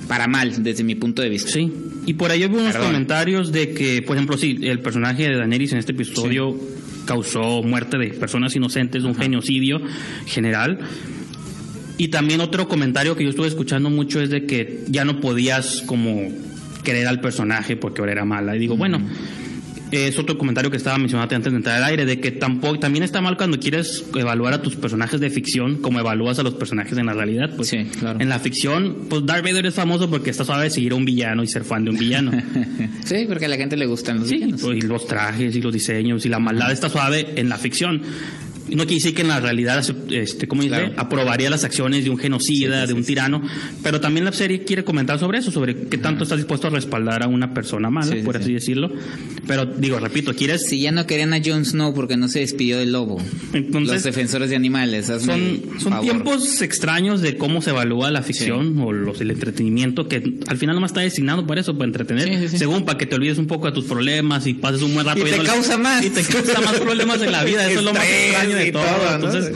Para 0.09 0.27
mal, 0.27 0.63
desde 0.65 0.83
mi 0.83 0.95
punto 0.95 1.21
de 1.23 1.29
vista. 1.29 1.51
sí 1.51 1.71
y 2.07 2.15
por 2.15 2.31
ahí 2.31 2.45
hubo 2.47 2.57
unos 2.57 2.73
Perdón. 2.73 2.89
comentarios 2.93 3.53
de 3.53 3.75
que 3.75 4.01
por 4.03 4.17
ejemplo 4.17 4.39
sí 4.39 4.59
el 4.63 4.81
personaje 4.81 5.25
de 5.29 5.37
Daenerys 5.37 5.73
en 5.73 5.79
este 5.79 5.93
episodio 5.93 6.57
causó 7.05 7.63
muerte 7.63 7.99
de 7.99 8.09
personas 8.15 8.57
inocentes 8.57 9.05
un 9.05 9.15
genocidio 9.15 9.81
general 10.27 10.79
Y 12.01 12.09
también 12.09 12.41
otro 12.41 12.67
comentario 12.67 13.15
que 13.15 13.25
yo 13.25 13.29
estuve 13.31 13.47
escuchando 13.49 13.91
mucho 13.91 14.23
es 14.23 14.31
de 14.31 14.47
que 14.47 14.85
ya 14.89 15.05
no 15.05 15.21
podías 15.21 15.83
como 15.85 16.31
querer 16.83 17.07
al 17.07 17.21
personaje 17.21 17.77
porque 17.77 18.01
ahora 18.01 18.13
era 18.13 18.25
mala. 18.25 18.57
Y 18.57 18.59
digo, 18.59 18.75
bueno, 18.75 19.03
es 19.91 20.19
otro 20.19 20.39
comentario 20.39 20.71
que 20.71 20.79
estaba 20.79 20.97
mencionando 20.97 21.37
antes 21.37 21.53
de 21.53 21.57
entrar 21.59 21.77
al 21.77 21.85
aire, 21.85 22.07
de 22.07 22.19
que 22.19 22.31
tampoco, 22.31 22.79
también 22.79 23.03
está 23.03 23.21
mal 23.21 23.37
cuando 23.37 23.59
quieres 23.59 24.03
evaluar 24.15 24.55
a 24.55 24.63
tus 24.63 24.77
personajes 24.77 25.21
de 25.21 25.29
ficción 25.29 25.77
como 25.83 25.99
evalúas 26.01 26.39
a 26.39 26.43
los 26.43 26.55
personajes 26.55 26.97
en 26.97 27.05
la 27.05 27.13
realidad. 27.13 27.51
Pues, 27.55 27.69
Sí, 27.69 27.85
claro. 27.99 28.19
En 28.19 28.31
la 28.31 28.39
ficción, 28.39 28.97
pues 29.11 29.27
Darth 29.27 29.45
Vader 29.45 29.67
es 29.67 29.75
famoso 29.75 30.09
porque 30.09 30.31
está 30.31 30.47
suave 30.47 30.71
seguir 30.71 30.93
a 30.93 30.95
un 30.95 31.05
villano 31.05 31.43
y 31.43 31.49
ser 31.49 31.65
fan 31.65 31.85
de 31.85 31.91
un 31.91 31.99
villano. 31.99 32.31
Sí, 33.05 33.25
porque 33.29 33.45
a 33.45 33.49
la 33.49 33.57
gente 33.57 33.77
le 33.77 33.85
gustan 33.87 34.21
los 34.21 34.29
Sí, 34.29 34.37
villanos. 34.37 34.63
pues, 34.63 34.79
y 34.79 34.83
los 34.83 35.07
trajes 35.07 35.55
y 35.55 35.61
los 35.61 35.73
diseños 35.73 36.25
y 36.25 36.31
la 36.31 36.39
maldad 36.39 36.71
está 36.73 36.89
suave 36.89 37.27
en 37.37 37.49
la 37.51 37.59
ficción. 37.59 38.01
No 38.71 38.85
quiere 38.85 38.95
decir 38.97 39.15
que 39.15 39.23
en 39.23 39.29
la 39.29 39.41
realidad, 39.41 39.85
este, 40.11 40.49
¿cómo 40.49 40.63
dice? 40.63 40.77
Claro. 40.77 40.93
Aprobaría 40.97 41.51
las 41.51 41.65
acciones 41.65 42.05
de 42.05 42.11
un 42.11 42.19
genocida, 42.19 42.81
Sí, 42.83 42.87
sí, 42.87 42.89
de 42.89 42.95
un 42.95 43.05
tirano, 43.05 43.43
pero 43.83 44.01
también 44.01 44.25
la 44.25 44.33
serie 44.33 44.65
quiere 44.65 44.85
comentar 44.85 45.19
sobre 45.19 45.39
eso, 45.39 45.51
sobre 45.51 45.75
qué 45.89 45.99
tanto 45.99 46.25
estás 46.25 46.39
dispuesto 46.39 46.69
a 46.69 46.71
respaldar 46.71 47.23
a 47.23 47.29
una 47.29 47.53
persona 47.55 47.91
mala, 47.91 48.15
por 48.25 48.37
sí. 48.37 48.43
así 48.43 48.53
decirlo. 48.55 48.91
Pero 49.47 49.67
digo, 49.67 49.99
repito, 49.99 50.35
quieres 50.35 50.67
Si 50.69 50.81
ya 50.81 50.93
no 50.93 51.07
querían 51.07 51.33
a 51.33 51.41
Jon 51.45 51.65
Snow 51.65 51.95
porque 51.95 52.17
no 52.17 52.29
se 52.29 52.41
despidió 52.41 52.79
del 52.79 52.93
lobo. 52.93 53.21
Entonces, 53.53 53.95
los 53.95 54.03
defensores 54.05 54.51
de 54.51 54.57
animales. 54.57 55.07
son, 55.07 55.21
son 55.79 55.93
favor. 55.93 56.01
tiempos 56.03 56.63
extraños 56.63 57.21
de 57.21 57.37
cómo 57.37 57.63
se 57.63 57.71
evalúa 57.71 58.11
la 58.11 58.23
ficción 58.23 58.79
o 58.79 58.93
los, 58.93 59.21
el 59.21 59.31
entretenimiento 59.31 60.09
que 60.09 60.39
al 60.47 60.57
final 60.57 60.75
nomás 60.77 60.91
está 60.91 61.01
designado 61.01 61.47
para 61.47 61.61
eso, 61.61 61.75
para 61.75 61.87
entretener, 61.87 62.49
según 62.51 62.85
para 62.85 62.99
que 62.99 63.07
te 63.07 63.15
olvides 63.17 63.39
un 63.39 63.47
poco 63.47 63.67
de 63.67 63.73
tus 63.73 63.85
problemas 63.85 64.47
y 64.47 64.55
pases 64.55 64.83
un 64.83 64.95
buen 64.95 65.07
rato 65.07 65.27
Y 65.27 65.31
te 65.31 65.39
causa 65.43 65.77
más. 65.79 66.05
y 66.05 66.11
te 66.11 66.23
causa 66.23 66.61
más 66.61 66.79
problemas 66.79 67.21
en 67.23 67.33
la 67.33 67.45
vida, 67.45 67.69
eso 67.69 67.81
es 67.81 67.85
lo 67.85 67.93
más 67.95 68.05
extraño 68.05 68.57
de 68.63 68.69
y 68.69 68.73
todo. 68.73 68.83
todo, 68.85 69.19
¿no? 69.19 69.27
Entonces, 69.27 69.53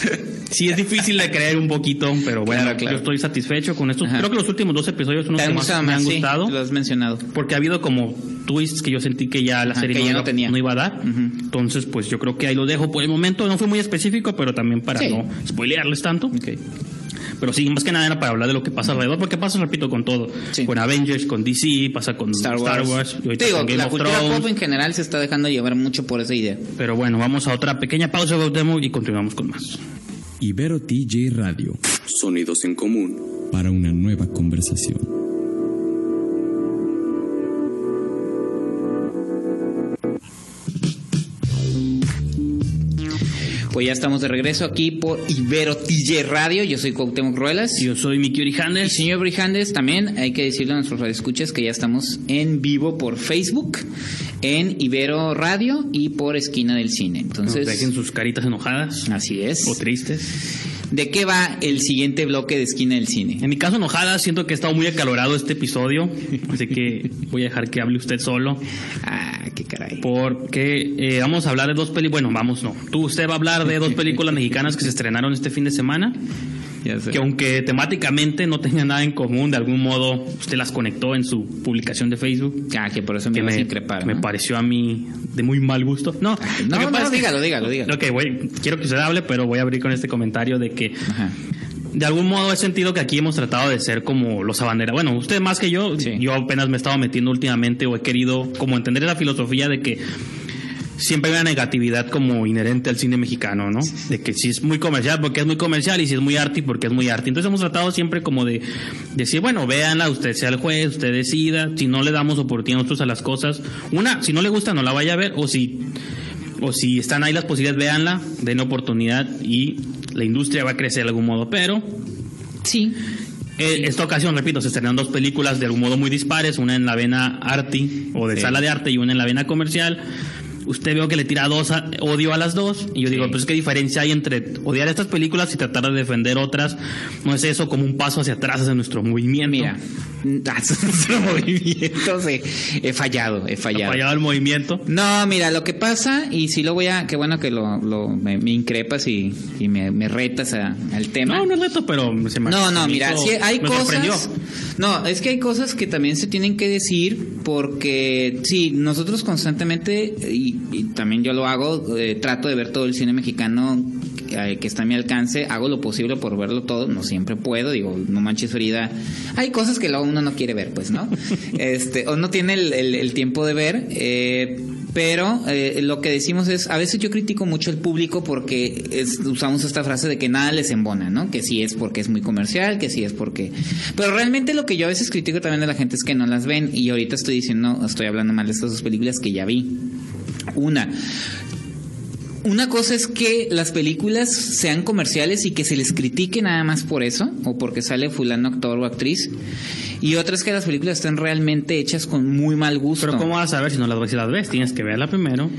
sí 0.50 0.68
es 0.68 0.76
difícil 0.76 1.18
de 1.18 1.30
creer 1.30 1.58
un 1.58 1.68
poquito, 1.68 2.12
pero 2.24 2.44
bueno, 2.44 2.62
Claro, 2.62 2.76
claro. 2.78 2.92
yo 2.96 2.98
estoy 2.98 3.18
satisfecho 3.18 3.74
con 3.76 3.90
esto. 3.90 4.04
Ajá. 4.04 4.18
Creo 4.18 4.30
que 4.30 4.36
los 4.36 4.48
últimos 4.48 4.74
dos 4.74 4.88
episodios 4.88 5.26
son 5.26 5.34
los 5.34 5.40
¿Te 5.42 5.46
que 5.46 5.50
han 5.50 5.54
más 5.56 5.64
gustado 5.66 5.82
me 5.82 5.92
han 5.94 6.00
Sí, 6.00 6.12
gustado. 6.12 6.50
lo 6.50 6.58
has 6.58 6.70
mencionado. 6.70 7.18
Porque 7.34 7.54
ha 7.54 7.58
habido 7.58 7.80
como 7.80 8.14
twists 8.46 8.80
que 8.82 8.90
yo 8.90 9.00
sentí 9.00 9.28
que 9.28 9.42
ya 9.44 9.64
la 9.66 9.72
Ajá, 9.72 9.80
serie 9.82 9.94
que 9.96 10.00
no, 10.00 10.06
ya 10.06 10.10
iba, 10.12 10.20
no 10.20 10.24
tenía. 10.24 10.50
no 10.50 10.56
iba 10.56 10.72
a 10.72 10.74
dar. 10.74 10.98
Ujú. 11.00 11.08
Entonces, 11.40 11.84
pues 11.86 12.08
yo 12.08 12.18
creo 12.18 12.38
que 12.38 12.46
ahí 12.46 12.54
lo 12.54 12.64
dejo 12.66 12.90
por 12.90 13.02
el 13.02 13.08
momento. 13.10 13.46
No 13.46 13.58
fue 13.58 13.66
muy 13.66 13.78
específico, 13.78 14.34
pero 14.36 14.54
también 14.54 14.80
para 14.80 15.00
Sí. 15.00 15.08
no 15.10 15.28
spoilearles 15.46 16.00
tanto. 16.02 16.28
Ok. 16.28 16.48
Pero 17.40 17.52
sí, 17.52 17.68
más 17.70 17.84
que 17.84 17.92
nada 17.92 18.06
era 18.06 18.18
para 18.18 18.32
hablar 18.32 18.48
de 18.48 18.54
lo 18.54 18.62
que 18.62 18.70
pasa 18.70 18.92
alrededor, 18.92 19.18
porque 19.18 19.36
pasa, 19.36 19.58
repito, 19.60 19.88
con 19.88 20.04
todo. 20.04 20.28
Sí. 20.52 20.66
Con 20.66 20.78
Avengers, 20.78 21.26
con 21.26 21.44
DC, 21.44 21.90
pasa 21.92 22.16
con 22.16 22.30
Star 22.30 22.56
Wars. 22.58 23.16
y 23.22 23.26
ahorita 23.26 23.36
Te 23.38 23.44
digo, 23.46 23.58
con 23.58 23.66
Game 23.66 23.76
la 23.78 23.84
of 23.86 23.90
cultura 23.90 24.18
Thrones. 24.18 24.40
pop 24.40 24.48
en 24.48 24.56
general 24.56 24.94
se 24.94 25.02
está 25.02 25.18
dejando 25.20 25.48
llevar 25.48 25.74
mucho 25.74 26.06
por 26.06 26.20
esa 26.20 26.34
idea. 26.34 26.58
Pero 26.76 26.96
bueno, 26.96 27.18
vamos 27.18 27.46
a 27.48 27.54
otra 27.54 27.78
pequeña 27.78 28.10
pausa, 28.10 28.36
Gautemo, 28.36 28.78
y 28.80 28.90
continuamos 28.90 29.34
con 29.34 29.48
más. 29.48 29.78
Ibero 30.40 30.80
TJ 30.80 31.30
Radio, 31.34 31.76
Sonidos 32.06 32.64
en 32.64 32.74
común. 32.74 33.16
para 33.50 33.70
una 33.70 33.92
nueva 33.92 34.26
conversación. 34.26 35.17
Pues 43.78 43.86
ya 43.86 43.92
estamos 43.92 44.20
de 44.22 44.26
regreso 44.26 44.64
aquí 44.64 44.90
por 44.90 45.20
Ibero 45.28 45.76
TJ 45.76 46.24
Radio. 46.24 46.64
Yo 46.64 46.78
soy 46.78 46.90
Cuauhtémoc 46.90 47.36
Ruelas. 47.36 47.80
Y 47.80 47.84
Yo 47.84 47.94
soy 47.94 48.18
Miki 48.18 48.38
Y 48.40 48.42
Orijandes. 48.42 48.92
señor 48.92 49.20
Brijandes, 49.20 49.72
también 49.72 50.18
hay 50.18 50.32
que 50.32 50.42
decirle 50.42 50.72
a 50.72 50.76
nuestros 50.78 50.98
radioescuchas 50.98 51.52
que 51.52 51.62
ya 51.62 51.70
estamos 51.70 52.18
en 52.26 52.60
vivo 52.60 52.98
por 52.98 53.16
Facebook, 53.18 53.78
en 54.42 54.74
Ibero 54.80 55.32
Radio 55.32 55.86
y 55.92 56.08
por 56.08 56.36
Esquina 56.36 56.74
del 56.74 56.90
Cine. 56.90 57.20
Nos 57.22 57.38
Entonces, 57.38 57.66
dejen 57.68 57.92
sus 57.92 58.10
caritas 58.10 58.44
enojadas 58.44 59.08
así 59.10 59.42
es. 59.42 59.68
o 59.68 59.76
tristes. 59.76 60.22
¿De 60.90 61.10
qué 61.10 61.24
va 61.24 61.58
el 61.60 61.80
siguiente 61.80 62.24
bloque 62.24 62.56
de 62.56 62.62
Esquina 62.62 62.94
del 62.94 63.08
Cine? 63.08 63.38
En 63.42 63.50
mi 63.50 63.56
caso, 63.56 63.76
enojadas, 63.76 64.22
siento 64.22 64.46
que 64.46 64.54
ha 64.54 64.56
estado 64.56 64.74
muy 64.74 64.86
acalorado 64.86 65.36
este 65.36 65.52
episodio, 65.52 66.08
así 66.50 66.66
que 66.66 67.10
voy 67.30 67.42
a 67.42 67.44
dejar 67.46 67.68
que 67.68 67.80
hable 67.80 67.98
usted 67.98 68.18
solo. 68.18 68.58
Ah, 69.04 69.44
qué 69.54 69.64
caray. 69.64 70.00
Porque 70.00 70.94
eh, 70.98 71.20
vamos 71.20 71.46
a 71.46 71.50
hablar 71.50 71.68
de 71.68 71.74
dos 71.74 71.90
películas. 71.90 72.22
Bueno, 72.22 72.30
vamos, 72.32 72.62
no. 72.62 72.74
Tú, 72.90 73.04
usted 73.04 73.28
va 73.28 73.32
a 73.32 73.36
hablar 73.36 73.66
de 73.66 73.78
dos 73.78 73.92
películas 73.94 74.34
mexicanas 74.34 74.76
que 74.76 74.84
se 74.84 74.88
estrenaron 74.88 75.32
este 75.32 75.50
fin 75.50 75.64
de 75.64 75.70
semana. 75.70 76.14
Que 76.82 77.18
aunque 77.18 77.62
temáticamente 77.62 78.46
no 78.46 78.60
tenían 78.60 78.88
nada 78.88 79.02
en 79.02 79.12
común, 79.12 79.50
de 79.50 79.56
algún 79.56 79.80
modo 79.80 80.22
usted 80.22 80.56
las 80.56 80.72
conectó 80.72 81.14
en 81.14 81.24
su 81.24 81.44
publicación 81.62 82.08
de 82.10 82.16
Facebook. 82.16 82.68
Ah, 82.78 82.88
que 82.92 83.02
por 83.02 83.16
eso 83.16 83.30
me 83.30 83.34
Que 83.34 83.40
a 83.40 83.44
me, 83.44 83.60
increpar. 83.60 84.00
que 84.00 84.06
me 84.06 84.14
¿no? 84.14 84.20
pareció 84.20 84.56
a 84.56 84.62
mí 84.62 85.06
de 85.34 85.42
muy 85.42 85.60
mal 85.60 85.84
gusto. 85.84 86.14
No, 86.20 86.30
No, 86.68 86.78
que 86.78 86.86
no, 86.90 86.98
es 86.98 87.10
que- 87.10 87.16
dígalo, 87.16 87.40
dígalo, 87.40 87.68
dígalo. 87.68 87.94
Ok, 87.94 88.10
voy- 88.12 88.50
quiero 88.62 88.76
que 88.78 88.84
usted 88.84 88.98
hable, 88.98 89.22
pero 89.22 89.46
voy 89.46 89.58
a 89.58 89.62
abrir 89.62 89.80
con 89.82 89.92
este 89.92 90.08
comentario 90.08 90.58
de 90.58 90.70
que 90.70 90.92
Ajá. 91.10 91.30
de 91.92 92.06
algún 92.06 92.26
modo 92.28 92.52
he 92.52 92.56
sentido 92.56 92.94
que 92.94 93.00
aquí 93.00 93.18
hemos 93.18 93.34
tratado 93.36 93.70
de 93.70 93.80
ser 93.80 94.02
como 94.04 94.44
los 94.44 94.60
abanderas. 94.62 94.92
Bueno, 94.92 95.16
usted 95.16 95.40
más 95.40 95.58
que 95.58 95.70
yo, 95.70 95.98
Sí. 95.98 96.16
yo 96.20 96.32
apenas 96.34 96.68
me 96.68 96.76
he 96.76 96.78
estado 96.78 96.96
metiendo 96.98 97.30
últimamente 97.30 97.86
o 97.86 97.96
he 97.96 98.00
querido 98.02 98.50
como 98.58 98.76
entender 98.76 99.02
la 99.02 99.16
filosofía 99.16 99.68
de 99.68 99.80
que 99.80 99.98
siempre 100.98 101.30
hay 101.30 101.36
una 101.40 101.44
negatividad 101.50 102.08
como 102.10 102.46
inherente 102.46 102.90
al 102.90 102.96
cine 102.98 103.16
mexicano, 103.16 103.70
¿no? 103.70 103.80
De 104.10 104.20
que 104.20 104.34
si 104.34 104.48
es 104.48 104.62
muy 104.62 104.78
comercial 104.78 105.20
porque 105.20 105.40
es 105.40 105.46
muy 105.46 105.56
comercial 105.56 106.00
y 106.00 106.06
si 106.06 106.14
es 106.14 106.20
muy 106.20 106.36
arte 106.36 106.62
porque 106.62 106.88
es 106.88 106.92
muy 106.92 107.08
arte. 107.08 107.28
Entonces 107.30 107.48
hemos 107.48 107.60
tratado 107.60 107.90
siempre 107.92 108.22
como 108.22 108.44
de 108.44 108.60
decir, 109.14 109.40
bueno, 109.40 109.66
véanla, 109.66 110.10
usted 110.10 110.34
sea 110.34 110.48
el 110.50 110.56
juez, 110.56 110.88
usted 110.88 111.12
decida, 111.12 111.70
si 111.76 111.86
no 111.86 112.02
le 112.02 112.10
damos 112.10 112.38
oportunidad 112.38 112.78
nosotros 112.78 113.00
a 113.00 113.06
las 113.06 113.22
cosas, 113.22 113.62
una, 113.92 114.22
si 114.22 114.32
no 114.32 114.42
le 114.42 114.48
gusta 114.48 114.74
no 114.74 114.82
la 114.82 114.92
vaya 114.92 115.14
a 115.14 115.16
ver 115.16 115.32
o 115.36 115.46
si 115.48 115.78
o 116.60 116.72
si 116.72 116.98
están 116.98 117.22
ahí 117.22 117.32
las 117.32 117.44
posibilidades, 117.44 117.78
véanla, 117.78 118.20
den 118.42 118.58
oportunidad 118.60 119.28
y 119.40 119.76
la 120.12 120.24
industria 120.24 120.64
va 120.64 120.72
a 120.72 120.76
crecer 120.76 121.04
de 121.04 121.10
algún 121.10 121.24
modo, 121.26 121.48
pero 121.48 121.80
Sí. 122.64 122.92
eh, 123.58 123.82
esta 123.84 124.04
ocasión, 124.04 124.36
repito, 124.36 124.60
se 124.60 124.66
estrenaron 124.68 124.96
dos 124.96 125.08
películas 125.08 125.60
de 125.60 125.66
algún 125.66 125.80
modo 125.80 125.96
muy 125.96 126.10
dispares, 126.10 126.58
una 126.58 126.74
en 126.74 126.84
la 126.84 126.96
vena 126.96 127.38
arty 127.40 128.10
o 128.14 128.26
de 128.26 128.36
Sí. 128.36 128.42
sala 128.42 128.60
de 128.60 128.68
arte 128.68 128.90
y 128.90 128.98
una 128.98 129.12
en 129.12 129.18
la 129.18 129.24
vena 129.24 129.46
comercial. 129.46 130.00
Usted 130.68 130.94
veo 130.94 131.08
que 131.08 131.16
le 131.16 131.24
tira 131.24 131.48
dos 131.48 131.70
a- 131.70 131.90
odio 132.00 132.32
a 132.32 132.36
las 132.38 132.54
dos 132.54 132.86
y 132.94 133.02
yo 133.02 133.10
digo, 133.10 133.24
Sí. 133.24 133.30
pues 133.32 133.44
qué 133.46 133.54
diferencia 133.54 134.02
hay 134.02 134.12
entre 134.12 134.52
odiar 134.64 134.86
estas 134.88 135.06
películas 135.08 135.52
y 135.54 135.56
tratar 135.56 135.84
de 135.84 135.92
defender 135.92 136.38
otras. 136.38 136.76
No 137.24 137.34
es 137.34 137.42
eso 137.44 137.68
como 137.68 137.84
un 137.84 137.96
paso 137.96 138.20
hacia 138.20 138.34
atrás 138.34 138.60
hacia 138.60 138.74
nuestro 138.74 139.02
movimiento. 139.02 139.50
Mira, 139.50 139.76
nuestro 140.24 141.20
movimiento 141.20 142.20
se- 142.20 142.42
he 142.82 142.92
fallado, 142.92 143.46
he 143.48 143.54
ha 143.54 143.56
fallado. 143.56 143.92
fallado 143.92 144.12
el 144.12 144.20
movimiento. 144.20 144.80
No, 144.86 145.26
mira, 145.26 145.50
lo 145.50 145.64
que 145.64 145.74
pasa, 145.74 146.26
y 146.30 146.48
si 146.48 146.62
lo 146.62 146.74
voy 146.74 146.86
a, 146.88 147.06
qué 147.06 147.16
bueno 147.16 147.38
que 147.38 147.50
lo, 147.50 147.78
lo- 147.78 148.08
me, 148.08 148.38
me 148.38 148.50
increpas 148.50 149.06
y, 149.06 149.32
y 149.58 149.68
me, 149.68 149.90
me 149.90 150.08
retas 150.08 150.52
a- 150.54 150.76
al 150.92 151.08
tema. 151.08 151.36
No, 151.38 151.46
no 151.46 151.54
es 151.54 151.60
reto, 151.60 151.86
pero 151.86 152.12
se 152.28 152.40
me 152.40 152.50
No, 152.50 152.70
no, 152.70 152.86
me 152.86 152.92
mira, 152.94 153.12
hizo- 153.14 153.22
sí 153.24 153.30
hay 153.40 153.60
me 153.60 153.68
sorprendió. 153.68 154.12
cosas. 154.12 154.30
No, 154.76 155.06
es 155.06 155.20
que 155.20 155.30
hay 155.30 155.38
cosas 155.38 155.74
que 155.74 155.86
también 155.86 156.16
se 156.16 156.26
tienen 156.26 156.56
que 156.56 156.68
decir 156.68 157.38
porque 157.44 158.40
sí, 158.44 158.70
nosotros 158.72 159.24
constantemente 159.24 160.14
y, 160.30 160.57
y 160.72 160.84
también 160.84 161.22
yo 161.24 161.32
lo 161.32 161.46
hago, 161.46 161.96
eh, 161.96 162.14
trato 162.16 162.48
de 162.48 162.54
ver 162.54 162.72
todo 162.72 162.84
el 162.84 162.94
cine 162.94 163.12
mexicano 163.12 163.82
eh, 164.30 164.58
que 164.60 164.66
está 164.68 164.82
a 164.82 164.84
mi 164.86 164.94
alcance, 164.94 165.46
hago 165.46 165.68
lo 165.68 165.80
posible 165.80 166.16
por 166.16 166.36
verlo 166.36 166.62
todo, 166.64 166.86
no 166.88 167.02
siempre 167.02 167.36
puedo, 167.36 167.70
digo, 167.70 167.98
no 168.08 168.20
manches 168.20 168.50
Frida, 168.50 168.90
hay 169.36 169.50
cosas 169.50 169.78
que 169.78 169.88
luego 169.88 170.04
uno 170.04 170.20
no 170.22 170.32
quiere 170.32 170.54
ver, 170.54 170.70
pues, 170.74 170.90
¿no? 170.90 171.08
este, 171.58 172.06
o 172.08 172.16
no 172.16 172.28
tiene 172.30 172.54
el, 172.54 172.72
el- 172.72 172.94
el 172.94 173.12
tiempo 173.14 173.46
de 173.46 173.54
ver, 173.54 173.86
eh, 173.90 174.60
Pero 174.94 175.42
eh, 175.46 175.80
lo 175.82 176.00
que 176.00 176.10
decimos 176.10 176.48
es, 176.48 176.68
a 176.70 176.76
veces 176.78 176.98
yo 176.98 177.10
critico 177.10 177.44
mucho 177.46 177.70
el 177.70 177.76
público 177.76 178.24
porque 178.24 178.84
es- 178.90 179.18
usamos 179.20 179.62
esta 179.64 179.84
frase 179.84 180.08
de 180.08 180.18
que 180.18 180.28
nada 180.30 180.50
les 180.50 180.70
embona, 180.70 181.10
¿no? 181.10 181.30
Que 181.30 181.42
sí 181.42 181.62
es 181.62 181.74
porque 181.74 182.00
es 182.00 182.08
muy 182.08 182.22
comercial, 182.22 182.78
que 182.78 182.88
sí 182.88 183.04
es 183.04 183.12
porque... 183.12 183.52
Pero 183.96 184.12
realmente 184.12 184.54
lo 184.54 184.64
que 184.64 184.76
yo 184.78 184.86
a 184.86 184.88
veces 184.88 185.10
critico 185.10 185.40
también 185.42 185.60
de 185.60 185.66
la 185.66 185.74
gente 185.74 185.94
es 185.94 186.02
que 186.04 186.14
no 186.14 186.26
las 186.26 186.46
ven 186.46 186.70
y 186.72 186.88
ahorita 186.88 187.14
estoy 187.16 187.34
diciendo, 187.36 187.78
estoy 187.84 188.06
hablando 188.06 188.32
mal 188.32 188.46
de 188.46 188.52
estas 188.52 188.70
dos 188.72 188.82
películas 188.82 189.18
que 189.20 189.30
ya 189.30 189.44
vi. 189.44 189.66
Una, 190.58 190.88
una 192.44 192.68
cosa 192.68 192.94
es 192.94 193.06
que 193.06 193.48
las 193.50 193.72
películas 193.72 194.30
sean 194.32 194.82
comerciales 194.82 195.44
y 195.44 195.52
que 195.52 195.64
se 195.64 195.76
les 195.76 195.92
critique 195.92 196.42
nada 196.42 196.64
más 196.64 196.82
por 196.82 197.02
eso, 197.02 197.30
o 197.44 197.58
porque 197.58 197.82
sale 197.82 198.10
fulano 198.10 198.48
actor 198.48 198.78
o 198.78 198.84
actriz. 198.84 199.30
Y 200.00 200.14
otra 200.16 200.34
es 200.34 200.44
que 200.44 200.52
las 200.52 200.64
películas 200.64 200.98
estén 200.98 201.16
realmente 201.16 201.78
hechas 201.78 202.06
con 202.06 202.36
muy 202.36 202.56
mal 202.56 202.78
gusto. 202.78 203.06
Pero 203.06 203.18
¿cómo 203.18 203.34
vas 203.34 203.52
a 203.54 203.60
ver 203.60 203.70
si 203.70 203.78
no 203.78 203.86
las 203.86 203.98
ves 203.98 204.10
si 204.10 204.16
las 204.16 204.30
ves? 204.30 204.48
Tienes 204.48 204.72
que 204.72 204.82
verla 204.82 205.08
primero. 205.08 205.50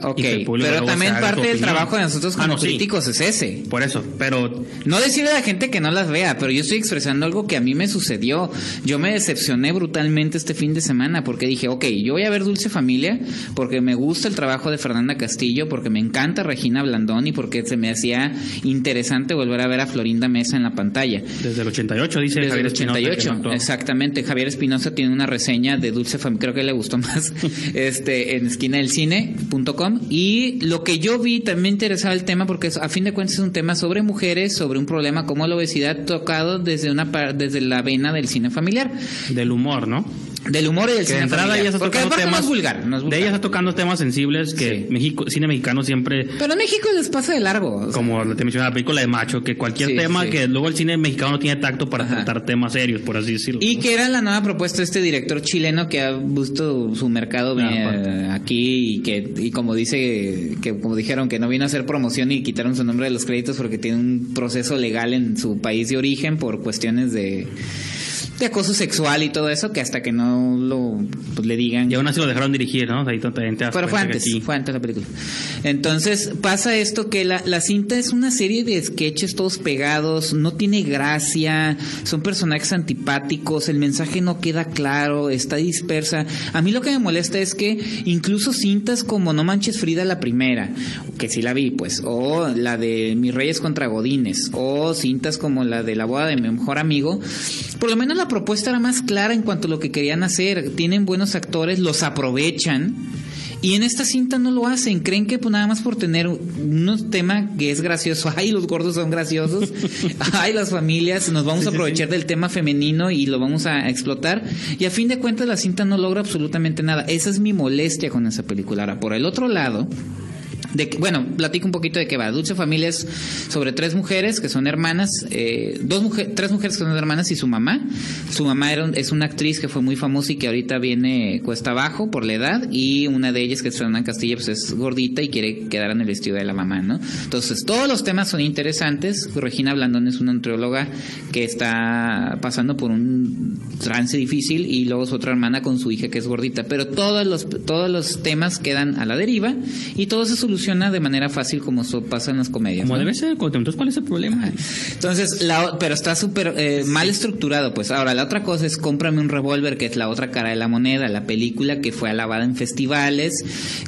Ok, 0.00 0.20
pero 0.60 0.84
también 0.84 1.14
parte 1.20 1.48
del 1.48 1.60
trabajo 1.60 1.96
de 1.96 2.02
nosotros 2.02 2.36
Ah, 2.38 2.42
como 2.42 2.56
sí. 2.58 2.68
críticos 2.68 3.08
es 3.08 3.20
ese. 3.20 3.64
Por 3.68 3.82
eso, 3.82 4.04
pero 4.16 4.64
No 4.84 5.00
decirle 5.00 5.30
a 5.30 5.34
la 5.34 5.42
gente 5.42 5.70
que 5.70 5.80
no 5.80 5.90
las 5.90 6.08
vea, 6.08 6.38
pero 6.38 6.52
yo 6.52 6.60
estoy 6.60 6.78
expresando 6.78 7.26
algo 7.26 7.48
que 7.48 7.56
a 7.56 7.60
mí 7.60 7.74
me 7.74 7.88
sucedió. 7.88 8.50
Yo 8.84 9.00
me 9.00 9.12
decepcioné 9.12 9.72
brutalmente 9.72 10.38
este 10.38 10.54
fin 10.54 10.72
de 10.72 10.80
semana 10.82 11.24
porque 11.24 11.46
dije, 11.48 11.66
ok, 11.66 11.84
yo 11.86 12.12
voy 12.12 12.22
a 12.22 12.30
ver 12.30 12.44
Dulce 12.44 12.68
Familia 12.68 13.18
porque 13.54 13.80
me 13.80 13.96
gusta 13.96 14.28
el 14.28 14.36
trabajo 14.36 14.70
de 14.70 14.78
Fernanda 14.78 15.16
Castillo, 15.16 15.68
porque 15.68 15.90
me 15.90 15.98
encanta 15.98 16.44
Regina 16.44 16.84
Blandón 16.84 17.26
y 17.26 17.32
porque 17.32 17.64
se 17.66 17.76
me 17.76 17.90
hacía 17.90 18.32
interesante 18.62 19.34
volver 19.34 19.60
a 19.62 19.66
ver 19.66 19.80
a 19.80 19.86
Florinda 19.88 20.28
Mesa 20.28 20.56
en 20.56 20.62
la 20.62 20.74
pantalla. 20.74 21.20
desde 21.42 21.62
el 21.62 21.66
88 21.68 22.20
dice 22.20 22.34
Desde 22.40 22.50
Javier 22.50 22.66
el 22.66 22.72
Espinosa 22.72 22.98
que 23.00 23.06
88, 23.06 23.30
no 23.32 23.36
actuó. 23.38 23.52
Exactamente. 23.88 24.22
Javier 24.22 24.48
Espinosa 24.48 24.94
tiene 24.94 25.12
una 25.12 25.24
reseña 25.26 25.78
de 25.78 25.92
Dulce 25.92 26.18
Familia, 26.18 26.40
creo 26.42 26.54
que 26.54 26.62
le 26.62 26.72
gustó 26.72 26.98
más, 26.98 27.32
este, 27.74 28.36
en 28.36 28.46
esquinadelcine.com. 28.46 30.00
Y 30.10 30.60
lo 30.60 30.84
que 30.84 30.98
yo 30.98 31.18
vi 31.18 31.40
también 31.40 31.74
interesaba 31.74 32.14
el 32.14 32.24
tema 32.24 32.46
porque 32.46 32.66
es- 32.66 32.76
a 32.76 32.88
fin 32.90 33.04
de 33.04 33.12
cuentas 33.12 33.34
es 33.34 33.40
un 33.40 33.52
tema 33.52 33.74
sobre 33.74 34.02
mujeres, 34.02 34.54
sobre 34.54 34.78
un 34.78 34.84
problema 34.86 35.24
como 35.24 35.46
la 35.46 35.56
obesidad 35.56 36.04
tocado 36.04 36.58
desde 36.58 36.90
una 36.90 37.06
desde 37.32 37.60
la 37.62 37.80
vena 37.82 38.12
del 38.12 38.28
cine 38.28 38.50
familiar, 38.50 38.90
Del 39.30 39.50
humor, 39.52 39.88
¿no? 39.88 40.04
Del 40.50 40.68
humor 40.68 40.88
y 40.88 40.92
del 40.92 40.98
Que 40.98 41.02
de 41.04 41.06
cine 41.08 41.20
entrada 41.22 41.42
familiar. 41.44 41.60
ella 41.60 41.68
está 41.70 41.78
porque 41.78 41.98
tocando 41.98 42.16
temas. 42.16 42.40
no 42.42 42.46
vulgar, 42.48 42.86
no 42.86 43.00
de 43.02 43.16
ella 43.18 43.26
está 43.26 43.40
tocando 43.40 43.74
temas 43.74 43.98
sensibles 43.98 44.54
que 44.54 44.68
Sí. 44.68 44.86
México, 44.90 45.24
cine 45.28 45.46
mexicano 45.48 45.82
siempre. 45.82 46.26
Pero 46.38 46.52
en 46.52 46.58
México 46.58 46.88
les 46.94 47.08
pasa 47.08 47.32
de 47.34 47.40
largo. 47.40 47.76
o 47.76 47.82
sea, 47.84 47.92
Como 47.92 48.20
te 48.36 48.44
mencionaba 48.44 48.70
la 48.70 48.74
película 48.74 49.00
de 49.00 49.06
Macho, 49.06 49.42
que 49.42 49.56
cualquier 49.56 49.90
Sí, 49.90 49.96
tema 49.96 50.24
sí. 50.24 50.30
que 50.30 50.46
luego 50.48 50.68
el 50.68 50.74
cine 50.74 50.96
mexicano 50.96 51.32
no 51.32 51.38
tiene 51.38 51.60
tacto 51.60 51.88
para 51.90 52.04
Ajá. 52.04 52.16
tratar 52.16 52.44
temas 52.44 52.72
serios, 52.72 53.00
por 53.02 53.16
así 53.16 53.32
decirlo. 53.32 53.60
Y 53.62 53.76
que 53.78 53.94
era 53.94 54.08
la 54.08 54.20
nueva 54.22 54.42
propuesta 54.42 54.78
de 54.78 54.84
este 54.84 55.00
director 55.02 55.42
chileno 55.42 55.88
que 55.88 56.00
ha 56.00 56.12
visto 56.12 56.94
su 56.94 57.08
mercado 57.08 57.56
Ah, 57.58 57.92
eh, 57.94 58.28
aquí 58.32 58.96
y 58.96 59.00
que 59.00 59.32
y 59.38 59.50
como 59.50 59.74
dice 59.74 60.56
que 60.62 60.78
como 60.78 60.94
dijeron 60.96 61.28
que 61.28 61.38
no 61.38 61.48
vino 61.48 61.64
a 61.64 61.66
hacer 61.66 61.86
promoción 61.86 62.30
y 62.32 62.42
quitaron 62.42 62.76
su 62.76 62.84
nombre 62.84 63.06
de 63.06 63.10
los 63.10 63.24
créditos 63.24 63.56
porque 63.56 63.78
tiene 63.78 63.98
un 63.98 64.32
proceso 64.34 64.76
legal 64.76 65.12
en 65.14 65.36
su 65.36 65.60
país 65.60 65.88
de 65.88 65.96
origen 65.96 66.36
por 66.38 66.62
cuestiones 66.62 67.12
de 67.12 67.46
de 68.38 68.46
acoso 68.46 68.74
sexual 68.74 69.22
y 69.22 69.30
todo 69.30 69.48
eso 69.48 69.72
que 69.72 69.80
hasta 69.80 70.02
que 70.02 70.12
no 70.12 70.56
lo 70.58 70.98
pues, 71.34 71.46
le 71.46 71.56
digan 71.56 71.90
Y 71.90 71.94
aún 71.94 72.06
así 72.06 72.20
lo 72.20 72.26
dejaron 72.26 72.52
dirigir, 72.52 72.88
¿no? 72.88 73.06
Ahí 73.08 73.18
también 73.18 73.56
te 73.56 73.64
das 73.64 73.74
pero 73.74 73.88
fue 73.88 74.00
antes, 74.00 74.22
sí. 74.22 74.40
fue 74.40 74.54
antes 74.54 74.74
la 74.74 74.80
película. 74.80 75.06
Entonces 75.64 76.32
pasa 76.40 76.76
esto 76.76 77.10
que 77.10 77.24
la, 77.24 77.42
la 77.44 77.60
cinta 77.60 77.98
es 77.98 78.12
una 78.12 78.30
serie 78.30 78.64
de 78.64 78.82
sketches 78.82 79.34
todos 79.34 79.58
pegados, 79.58 80.34
no 80.34 80.52
tiene 80.52 80.82
gracia, 80.82 81.76
son 82.04 82.22
personajes 82.22 82.72
antipáticos, 82.72 83.68
el 83.68 83.78
mensaje 83.78 84.20
no 84.20 84.40
queda 84.40 84.66
claro, 84.66 85.30
está 85.30 85.56
dispersa. 85.56 86.26
A 86.52 86.62
mí 86.62 86.70
lo 86.70 86.80
que 86.80 86.90
me 86.90 86.98
molesta 86.98 87.38
es 87.38 87.54
que 87.54 87.78
incluso 88.04 88.52
cintas 88.52 89.04
como 89.04 89.32
No 89.32 89.44
Manches 89.44 89.78
Frida 89.78 90.04
la 90.04 90.20
primera, 90.20 90.70
que 91.18 91.28
sí 91.28 91.42
la 91.42 91.52
vi, 91.52 91.70
pues, 91.70 92.02
o 92.04 92.48
la 92.48 92.76
de 92.76 93.14
Mis 93.16 93.34
Reyes 93.34 93.60
contra 93.60 93.86
Godines, 93.86 94.50
o 94.52 94.94
cintas 94.94 95.38
como 95.38 95.64
la 95.64 95.82
de 95.82 95.96
La 95.96 96.04
boda 96.04 96.26
de 96.26 96.36
mi 96.36 96.48
mejor 96.50 96.78
amigo, 96.78 97.20
por 97.78 97.90
lo 97.90 97.96
menos 97.96 98.16
la 98.16 98.27
propuesta 98.28 98.70
era 98.70 98.78
más 98.78 99.02
clara 99.02 99.34
en 99.34 99.42
cuanto 99.42 99.66
a 99.66 99.70
lo 99.70 99.78
que 99.78 99.90
querían 99.90 100.22
hacer. 100.22 100.70
Tienen 100.76 101.06
buenos 101.06 101.34
actores, 101.34 101.78
los 101.78 102.02
aprovechan. 102.02 102.94
Y 103.60 103.74
en 103.74 103.82
esta 103.82 104.04
cinta 104.04 104.38
no 104.38 104.52
lo 104.52 104.68
hacen, 104.68 105.00
creen 105.00 105.26
que 105.26 105.38
pues, 105.38 105.50
nada 105.50 105.66
más 105.66 105.80
por 105.80 105.96
tener 105.96 106.28
un 106.28 107.10
tema 107.10 107.50
que 107.58 107.72
es 107.72 107.80
gracioso, 107.80 108.32
ay, 108.36 108.52
los 108.52 108.68
gordos 108.68 108.94
son 108.94 109.10
graciosos, 109.10 109.72
ay, 110.32 110.52
las 110.52 110.70
familias, 110.70 111.28
nos 111.30 111.44
vamos 111.44 111.66
a 111.66 111.70
aprovechar 111.70 112.08
del 112.08 112.24
tema 112.24 112.48
femenino 112.48 113.10
y 113.10 113.26
lo 113.26 113.40
vamos 113.40 113.66
a 113.66 113.88
explotar. 113.88 114.44
Y 114.78 114.84
a 114.84 114.90
fin 114.90 115.08
de 115.08 115.18
cuentas 115.18 115.48
la 115.48 115.56
cinta 115.56 115.84
no 115.84 115.98
logra 115.98 116.20
absolutamente 116.20 116.84
nada. 116.84 117.02
Esa 117.02 117.30
es 117.30 117.40
mi 117.40 117.52
molestia 117.52 118.10
con 118.10 118.26
esa 118.26 118.44
película. 118.44 118.84
Ahora, 118.84 119.00
por 119.00 119.12
el 119.12 119.24
otro 119.24 119.48
lado, 119.48 119.88
de 120.74 120.90
bueno, 120.98 121.24
platico 121.36 121.66
un 121.66 121.72
poquito 121.72 121.98
de 121.98 122.06
qué 122.06 122.16
va. 122.16 122.30
Dulce 122.30 122.54
Familia 122.54 122.88
es 122.88 123.06
sobre 123.48 123.72
tres 123.72 123.94
mujeres 123.94 124.40
que 124.40 124.48
son 124.48 124.66
hermanas, 124.66 125.10
eh, 125.30 125.78
dos 125.82 126.02
mujeres, 126.02 126.34
tres 126.34 126.52
mujeres 126.52 126.76
que 126.76 126.84
son 126.84 126.96
hermanas 126.96 127.30
y 127.30 127.36
su 127.36 127.46
mamá. 127.46 127.80
Su 128.30 128.44
mamá 128.44 128.72
era 128.72 128.90
es 128.94 129.10
una 129.12 129.26
actriz 129.26 129.60
que 129.60 129.68
fue 129.68 129.80
muy 129.80 129.96
famosa 129.96 130.32
y 130.32 130.36
que 130.36 130.46
ahorita 130.46 130.78
viene 130.78 131.40
cuesta 131.42 131.70
abajo 131.70 132.10
por 132.10 132.24
la 132.24 132.34
edad 132.34 132.68
y 132.70 133.06
una 133.06 133.32
de 133.32 133.40
ellas 133.40 133.62
que 133.62 133.68
es 133.68 133.78
Fernanda 133.78 134.04
Castilla 134.04 134.36
pues 134.36 134.48
es 134.48 134.74
gordita 134.74 135.22
y 135.22 135.30
quiere 135.30 135.68
quedar 135.68 135.90
en 135.90 136.02
el 136.02 136.06
vestido 136.06 136.36
de 136.36 136.44
la 136.44 136.52
mamá, 136.52 136.82
¿no? 136.82 137.00
Entonces 137.24 137.64
todos 137.64 137.88
los 137.88 138.04
temas 138.04 138.28
son 138.28 138.40
interesantes. 138.40 139.30
Regina 139.34 139.72
Blandón 139.72 140.06
es 140.06 140.20
una 140.20 140.34
nutrióloga 140.34 140.88
que 141.32 141.44
está 141.44 142.38
pasando 142.42 142.76
por 142.76 142.90
un 142.90 143.58
trance 143.82 144.16
difícil 144.18 144.66
y 144.66 144.84
luego 144.84 145.06
su 145.06 145.14
otra 145.14 145.32
hermana 145.32 145.62
con 145.62 145.78
su 145.78 145.90
hija 145.90 146.08
que 146.08 146.18
es 146.18 146.26
gordita, 146.26 146.64
pero 146.64 146.88
todos 146.88 147.26
los 147.26 147.48
todos 147.64 147.90
los 147.90 148.22
temas 148.22 148.58
quedan 148.58 148.98
a 148.98 149.06
la 149.06 149.16
deriva 149.16 149.54
y 149.96 150.06
todo 150.06 150.26
se 150.26 150.36
soluciona 150.36 150.57
de 150.58 151.00
manera 151.00 151.28
fácil 151.28 151.60
como 151.60 151.84
so- 151.84 152.02
pasa 152.02 152.30
en 152.30 152.38
las 152.38 152.48
comedias. 152.48 152.82
Como 152.82 152.94
¿no? 152.94 152.98
debe 153.00 153.14
ser, 153.14 153.30
entonces 153.40 153.74
¿cuál 153.76 153.88
es 153.88 153.96
el 153.96 154.04
problema? 154.04 154.50
Entonces, 154.92 155.42
la, 155.42 155.78
pero 155.78 155.94
está 155.94 156.14
súper 156.14 156.54
eh, 156.56 156.84
mal 156.86 157.08
estructurado. 157.08 157.72
Pues 157.74 157.90
ahora, 157.90 158.14
la 158.14 158.24
otra 158.24 158.42
cosa 158.42 158.66
es 158.66 158.76
Cómprame 158.76 159.20
un 159.20 159.28
revólver, 159.28 159.76
que 159.78 159.86
es 159.86 159.96
la 159.96 160.08
otra 160.08 160.30
cara 160.30 160.50
de 160.50 160.56
la 160.56 160.68
moneda, 160.68 161.08
la 161.08 161.24
película 161.24 161.80
que 161.80 161.92
fue 161.92 162.10
alabada 162.10 162.44
en 162.44 162.56
festivales, 162.56 163.32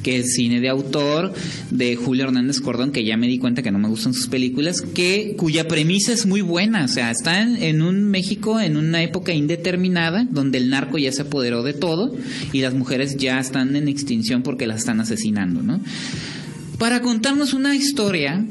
que 0.02 0.18
es 0.18 0.34
cine 0.34 0.60
de 0.60 0.68
autor 0.68 1.32
de 1.70 1.96
Julio 1.96 2.24
Hernández 2.24 2.60
Cordón, 2.60 2.92
que 2.92 3.04
ya 3.04 3.16
me 3.16 3.26
di 3.26 3.38
cuenta 3.38 3.62
que 3.62 3.70
no 3.70 3.78
me 3.78 3.88
gustan 3.88 4.14
sus 4.14 4.28
películas, 4.28 4.82
que 4.82 5.34
cuya 5.36 5.66
premisa 5.68 6.12
es 6.12 6.26
muy 6.26 6.40
buena. 6.40 6.84
O 6.84 6.88
sea, 6.88 7.10
está 7.10 7.42
en, 7.42 7.56
en 7.62 7.82
un 7.82 8.04
México 8.04 8.60
en 8.60 8.76
una 8.76 9.02
época 9.02 9.32
indeterminada, 9.32 10.26
donde 10.30 10.58
el 10.58 10.70
narco 10.70 10.98
ya 10.98 11.12
se 11.12 11.22
apoderó 11.22 11.62
de 11.62 11.72
todo 11.72 12.14
y 12.52 12.60
las 12.60 12.74
mujeres 12.74 13.16
ya 13.16 13.38
están 13.38 13.76
en 13.76 13.88
extinción 13.88 14.42
porque 14.42 14.66
las 14.66 14.78
están 14.78 15.00
asesinando, 15.00 15.62
¿no? 15.62 15.80
Para 16.80 17.02
contarnos 17.02 17.52
una 17.52 17.76
historia 17.76 18.42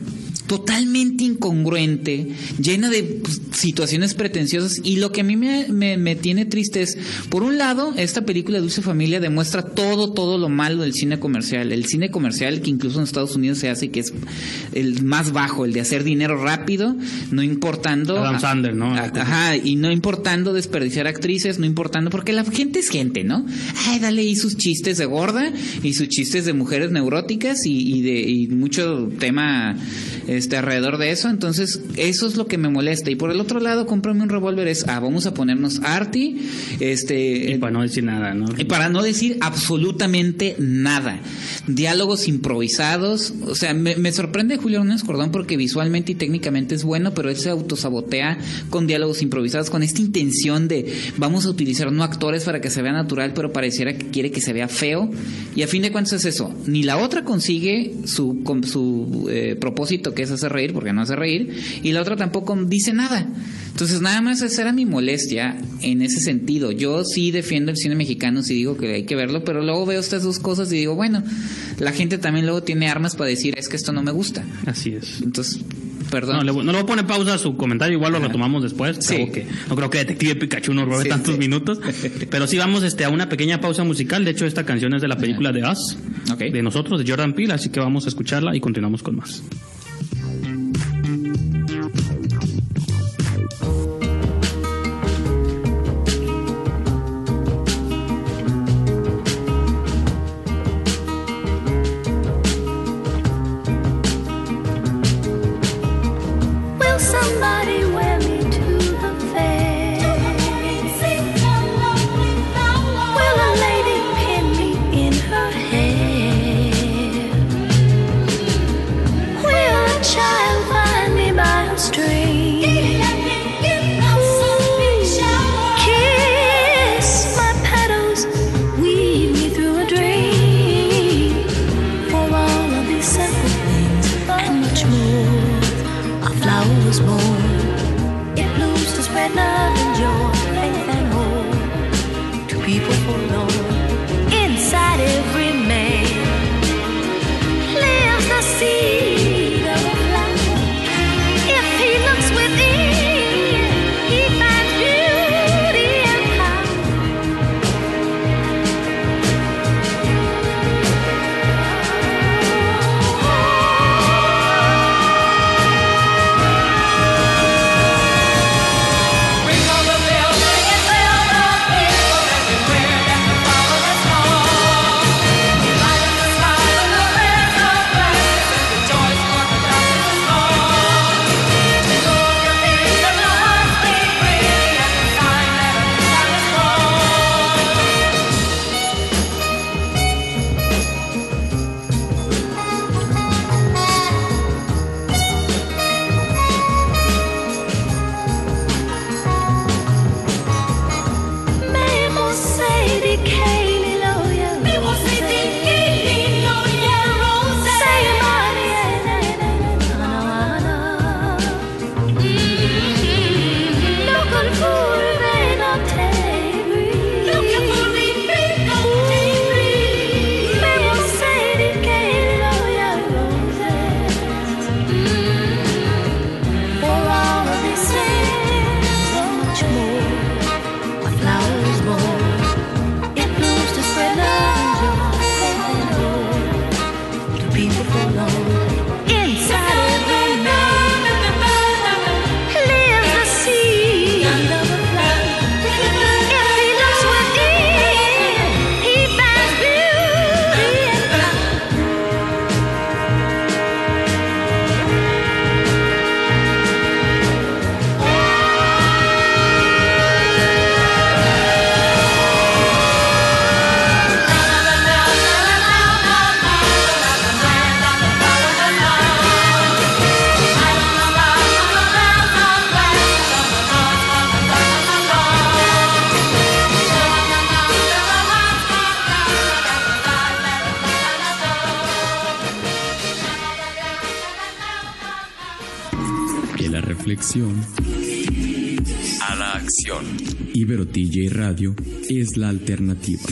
totalmente 0.49 1.23
incongruente, 1.23 2.27
llena 2.59 2.89
de 2.89 3.03
pues, 3.03 3.39
situaciones 3.51 4.15
pretenciosas 4.15 4.81
y 4.83 4.95
lo 4.97 5.11
que 5.11 5.21
a 5.21 5.23
mí 5.23 5.37
me, 5.37 5.67
me- 5.69 5.95
me 5.97 6.15
tiene 6.15 6.45
triste 6.45 6.81
es, 6.81 6.97
por 7.29 7.43
un 7.43 7.59
lado, 7.59 7.93
esta 7.97 8.25
película 8.25 8.59
Dulce 8.59 8.81
Familia 8.81 9.19
demuestra 9.19 9.61
todo, 9.61 10.11
todo 10.11 10.39
lo 10.39 10.49
malo 10.49 10.81
del 10.81 10.93
cine 10.93 11.19
comercial, 11.19 11.71
el 11.71 11.85
cine 11.85 12.09
comercial 12.09 12.61
que 12.61 12.71
incluso 12.71 12.97
en 12.97 13.03
Estados 13.03 13.35
Unidos 13.35 13.59
se 13.59 13.69
hace 13.69 13.91
que 13.91 13.99
es 13.99 14.11
el 14.73 15.03
más 15.03 15.31
bajo, 15.33 15.65
el 15.65 15.73
de 15.73 15.81
hacer 15.81 16.03
dinero 16.03 16.43
rápido, 16.43 16.95
no 17.29 17.43
importando... 17.43 18.17
Adam 18.17 18.39
Sandler, 18.41 18.75
¿no? 18.75 18.95
a- 18.95 19.11
Ajá, 19.21 19.55
y 19.55 19.75
no 19.75 19.91
importando 19.91 20.53
desperdiciar 20.53 21.05
actrices, 21.05 21.59
no 21.59 21.67
importando, 21.67 22.09
porque 22.09 22.33
la 22.33 22.43
gente 22.43 22.79
es 22.79 22.89
gente, 22.89 23.23
¿no? 23.23 23.45
Ay, 23.87 23.99
dale 23.99 24.23
ahí 24.23 24.35
sus 24.35 24.57
chistes 24.57 24.97
de 24.97 25.05
gorda 25.05 25.53
y 25.83 25.93
sus 25.93 26.07
chistes 26.09 26.45
de 26.45 26.53
mujeres 26.53 26.89
neuróticas 26.91 27.65
y, 27.67 27.97
y 27.97 28.01
de 28.01 28.21
y 28.21 28.47
mucho 28.47 29.09
tema 29.19 29.77
este 30.39 30.57
alrededor 30.57 30.97
de 30.97 31.11
eso. 31.11 31.29
Entonces, 31.29 31.81
eso 31.95 32.27
es 32.27 32.35
lo 32.35 32.47
que 32.47 32.57
me 32.57 32.69
molesta. 32.69 33.11
Y 33.11 33.15
por 33.15 33.31
el 33.31 33.39
otro 33.39 33.59
lado, 33.59 33.85
cómprame 33.85 34.23
un 34.23 34.29
revólver 34.29 34.67
es, 34.67 34.85
ah, 34.87 34.99
vamos 34.99 35.25
a 35.25 35.33
ponernos 35.33 35.81
arty, 35.83 36.41
este, 36.79 37.51
Y 37.51 37.57
para 37.57 37.71
no 37.71 37.81
decir 37.81 38.03
nada, 38.03 38.33
¿no? 38.33 38.47
y 38.57 38.65
para 38.65 38.89
no 38.89 39.01
decir 39.03 39.37
absolutamente 39.41 40.55
nada. 40.57 41.19
Diálogos 41.67 42.27
improvisados. 42.27 43.33
O 43.45 43.55
sea, 43.55 43.73
me, 43.73 43.95
me 43.95 44.11
sorprende 44.11 44.57
Julio 44.57 44.79
Hernández 44.79 45.03
Cordón 45.03 45.31
porque 45.31 45.57
visualmente 45.57 46.13
y 46.13 46.15
técnicamente 46.15 46.75
es 46.75 46.83
bueno, 46.83 47.13
pero 47.13 47.29
él 47.29 47.37
se 47.37 47.49
autosabotea 47.49 48.37
con 48.69 48.87
diálogos 48.87 49.21
improvisados, 49.21 49.69
con 49.69 49.83
esta 49.83 50.01
intención 50.01 50.67
de 50.67 50.93
vamos 51.17 51.45
a 51.45 51.49
utilizar 51.49 51.91
no 51.91 52.03
actores 52.03 52.43
para 52.43 52.61
que 52.61 52.69
se 52.69 52.81
vea 52.81 52.91
natural, 52.91 53.33
pero 53.33 53.51
pareciera 53.51 53.97
que 53.97 54.07
quiere 54.07 54.31
que 54.31 54.41
se 54.41 54.53
vea 54.53 54.67
feo. 54.67 55.09
Y 55.55 55.63
a 55.63 55.67
fin 55.67 55.81
de 55.81 55.91
cuentas 55.91 56.13
es 56.13 56.25
eso. 56.25 56.53
Ni 56.65 56.83
la 56.83 56.97
otra 56.97 57.23
consigue 57.23 57.93
su, 58.05 58.43
con 58.43 58.63
su 58.63 59.27
eh, 59.29 59.55
propósito, 59.59 60.13
que 60.13 60.23
es 60.23 60.28
hacer 60.35 60.51
reír, 60.51 60.73
porque 60.73 60.93
no 60.93 61.01
hace 61.01 61.15
reír, 61.15 61.53
y 61.83 61.91
la 61.91 62.01
otra 62.01 62.15
tampoco 62.15 62.55
dice 62.65 62.93
nada. 62.93 63.27
Entonces, 63.71 64.01
nada 64.01 64.19
más 64.21 64.41
esa 64.41 64.61
era 64.63 64.73
mi 64.73 64.85
molestia 64.85 65.55
en 65.81 66.01
ese 66.01 66.19
sentido. 66.19 66.71
Yo 66.71 67.05
sí 67.05 67.31
defiendo 67.31 67.71
el 67.71 67.77
cine 67.77 67.95
mexicano, 67.95 68.43
sí 68.43 68.53
digo 68.53 68.75
que 68.77 68.93
hay 68.93 69.03
que 69.03 69.15
verlo, 69.15 69.43
pero 69.45 69.61
luego 69.63 69.85
veo 69.85 69.99
estas 70.01 70.23
dos 70.23 70.39
cosas 70.39 70.71
y 70.73 70.75
digo, 70.77 70.95
bueno, 70.95 71.23
la 71.77 71.91
gente 71.93 72.17
también 72.17 72.45
luego 72.45 72.61
tiene 72.63 72.89
armas 72.89 73.15
para 73.15 73.29
decir, 73.29 73.53
es 73.57 73.69
que 73.69 73.77
esto 73.77 73.93
no 73.93 74.03
me 74.03 74.11
gusta. 74.11 74.43
Así 74.65 74.91
es. 74.93 75.21
Entonces, 75.21 75.61
Perdón. 76.09 76.37
No 76.37 76.43
le, 76.43 76.51
voy- 76.51 76.65
no 76.65 76.71
le 76.71 76.77
voy 76.79 76.83
a 76.83 76.87
poner 76.87 77.05
pausa 77.05 77.35
a 77.35 77.37
su 77.37 77.55
comentario, 77.55 77.95
igual 77.95 78.13
lo 78.13 78.17
retomamos 78.19 78.63
después. 78.63 78.97
Sí. 78.99 79.27
Que 79.31 79.45
no 79.69 79.75
creo 79.75 79.91
que 79.91 79.99
Detective 79.99 80.37
Pikachu 80.37 80.73
nos 80.73 80.87
robe 80.87 81.03
Sí, 81.03 81.09
tantos 81.09 81.35
sí. 81.35 81.39
minutos. 81.39 81.79
Pero 82.31 82.47
sí 82.47 82.57
vamos 82.57 82.81
este, 82.81 83.05
a 83.05 83.09
una 83.09 83.29
pequeña 83.29 83.61
pausa 83.61 83.83
musical. 83.83 84.25
De 84.25 84.31
hecho, 84.31 84.47
esta 84.47 84.65
canción 84.65 84.91
es 84.95 85.03
de 85.03 85.07
la 85.07 85.17
película 85.17 85.51
de 85.51 85.61
Us, 85.69 85.97
de 86.39 86.63
nosotros, 86.63 87.03
de 87.03 87.07
Jordan 87.09 87.33
Peele, 87.33 87.53
así 87.53 87.69
que 87.69 87.79
vamos 87.79 88.05
a 88.05 88.09
escucharla 88.09 88.55
y 88.55 88.59
continuamos 88.59 89.03
con 89.03 89.17
más. 89.17 89.43
Reflexión 287.09 287.55
A 289.27 289.35
la 289.35 289.53
acción. 289.53 290.05
Ibero 290.53 290.85
TJ 290.85 291.29
Radio 291.31 291.75
es 292.07 292.37
la 292.37 292.49
alternativa. 292.49 293.23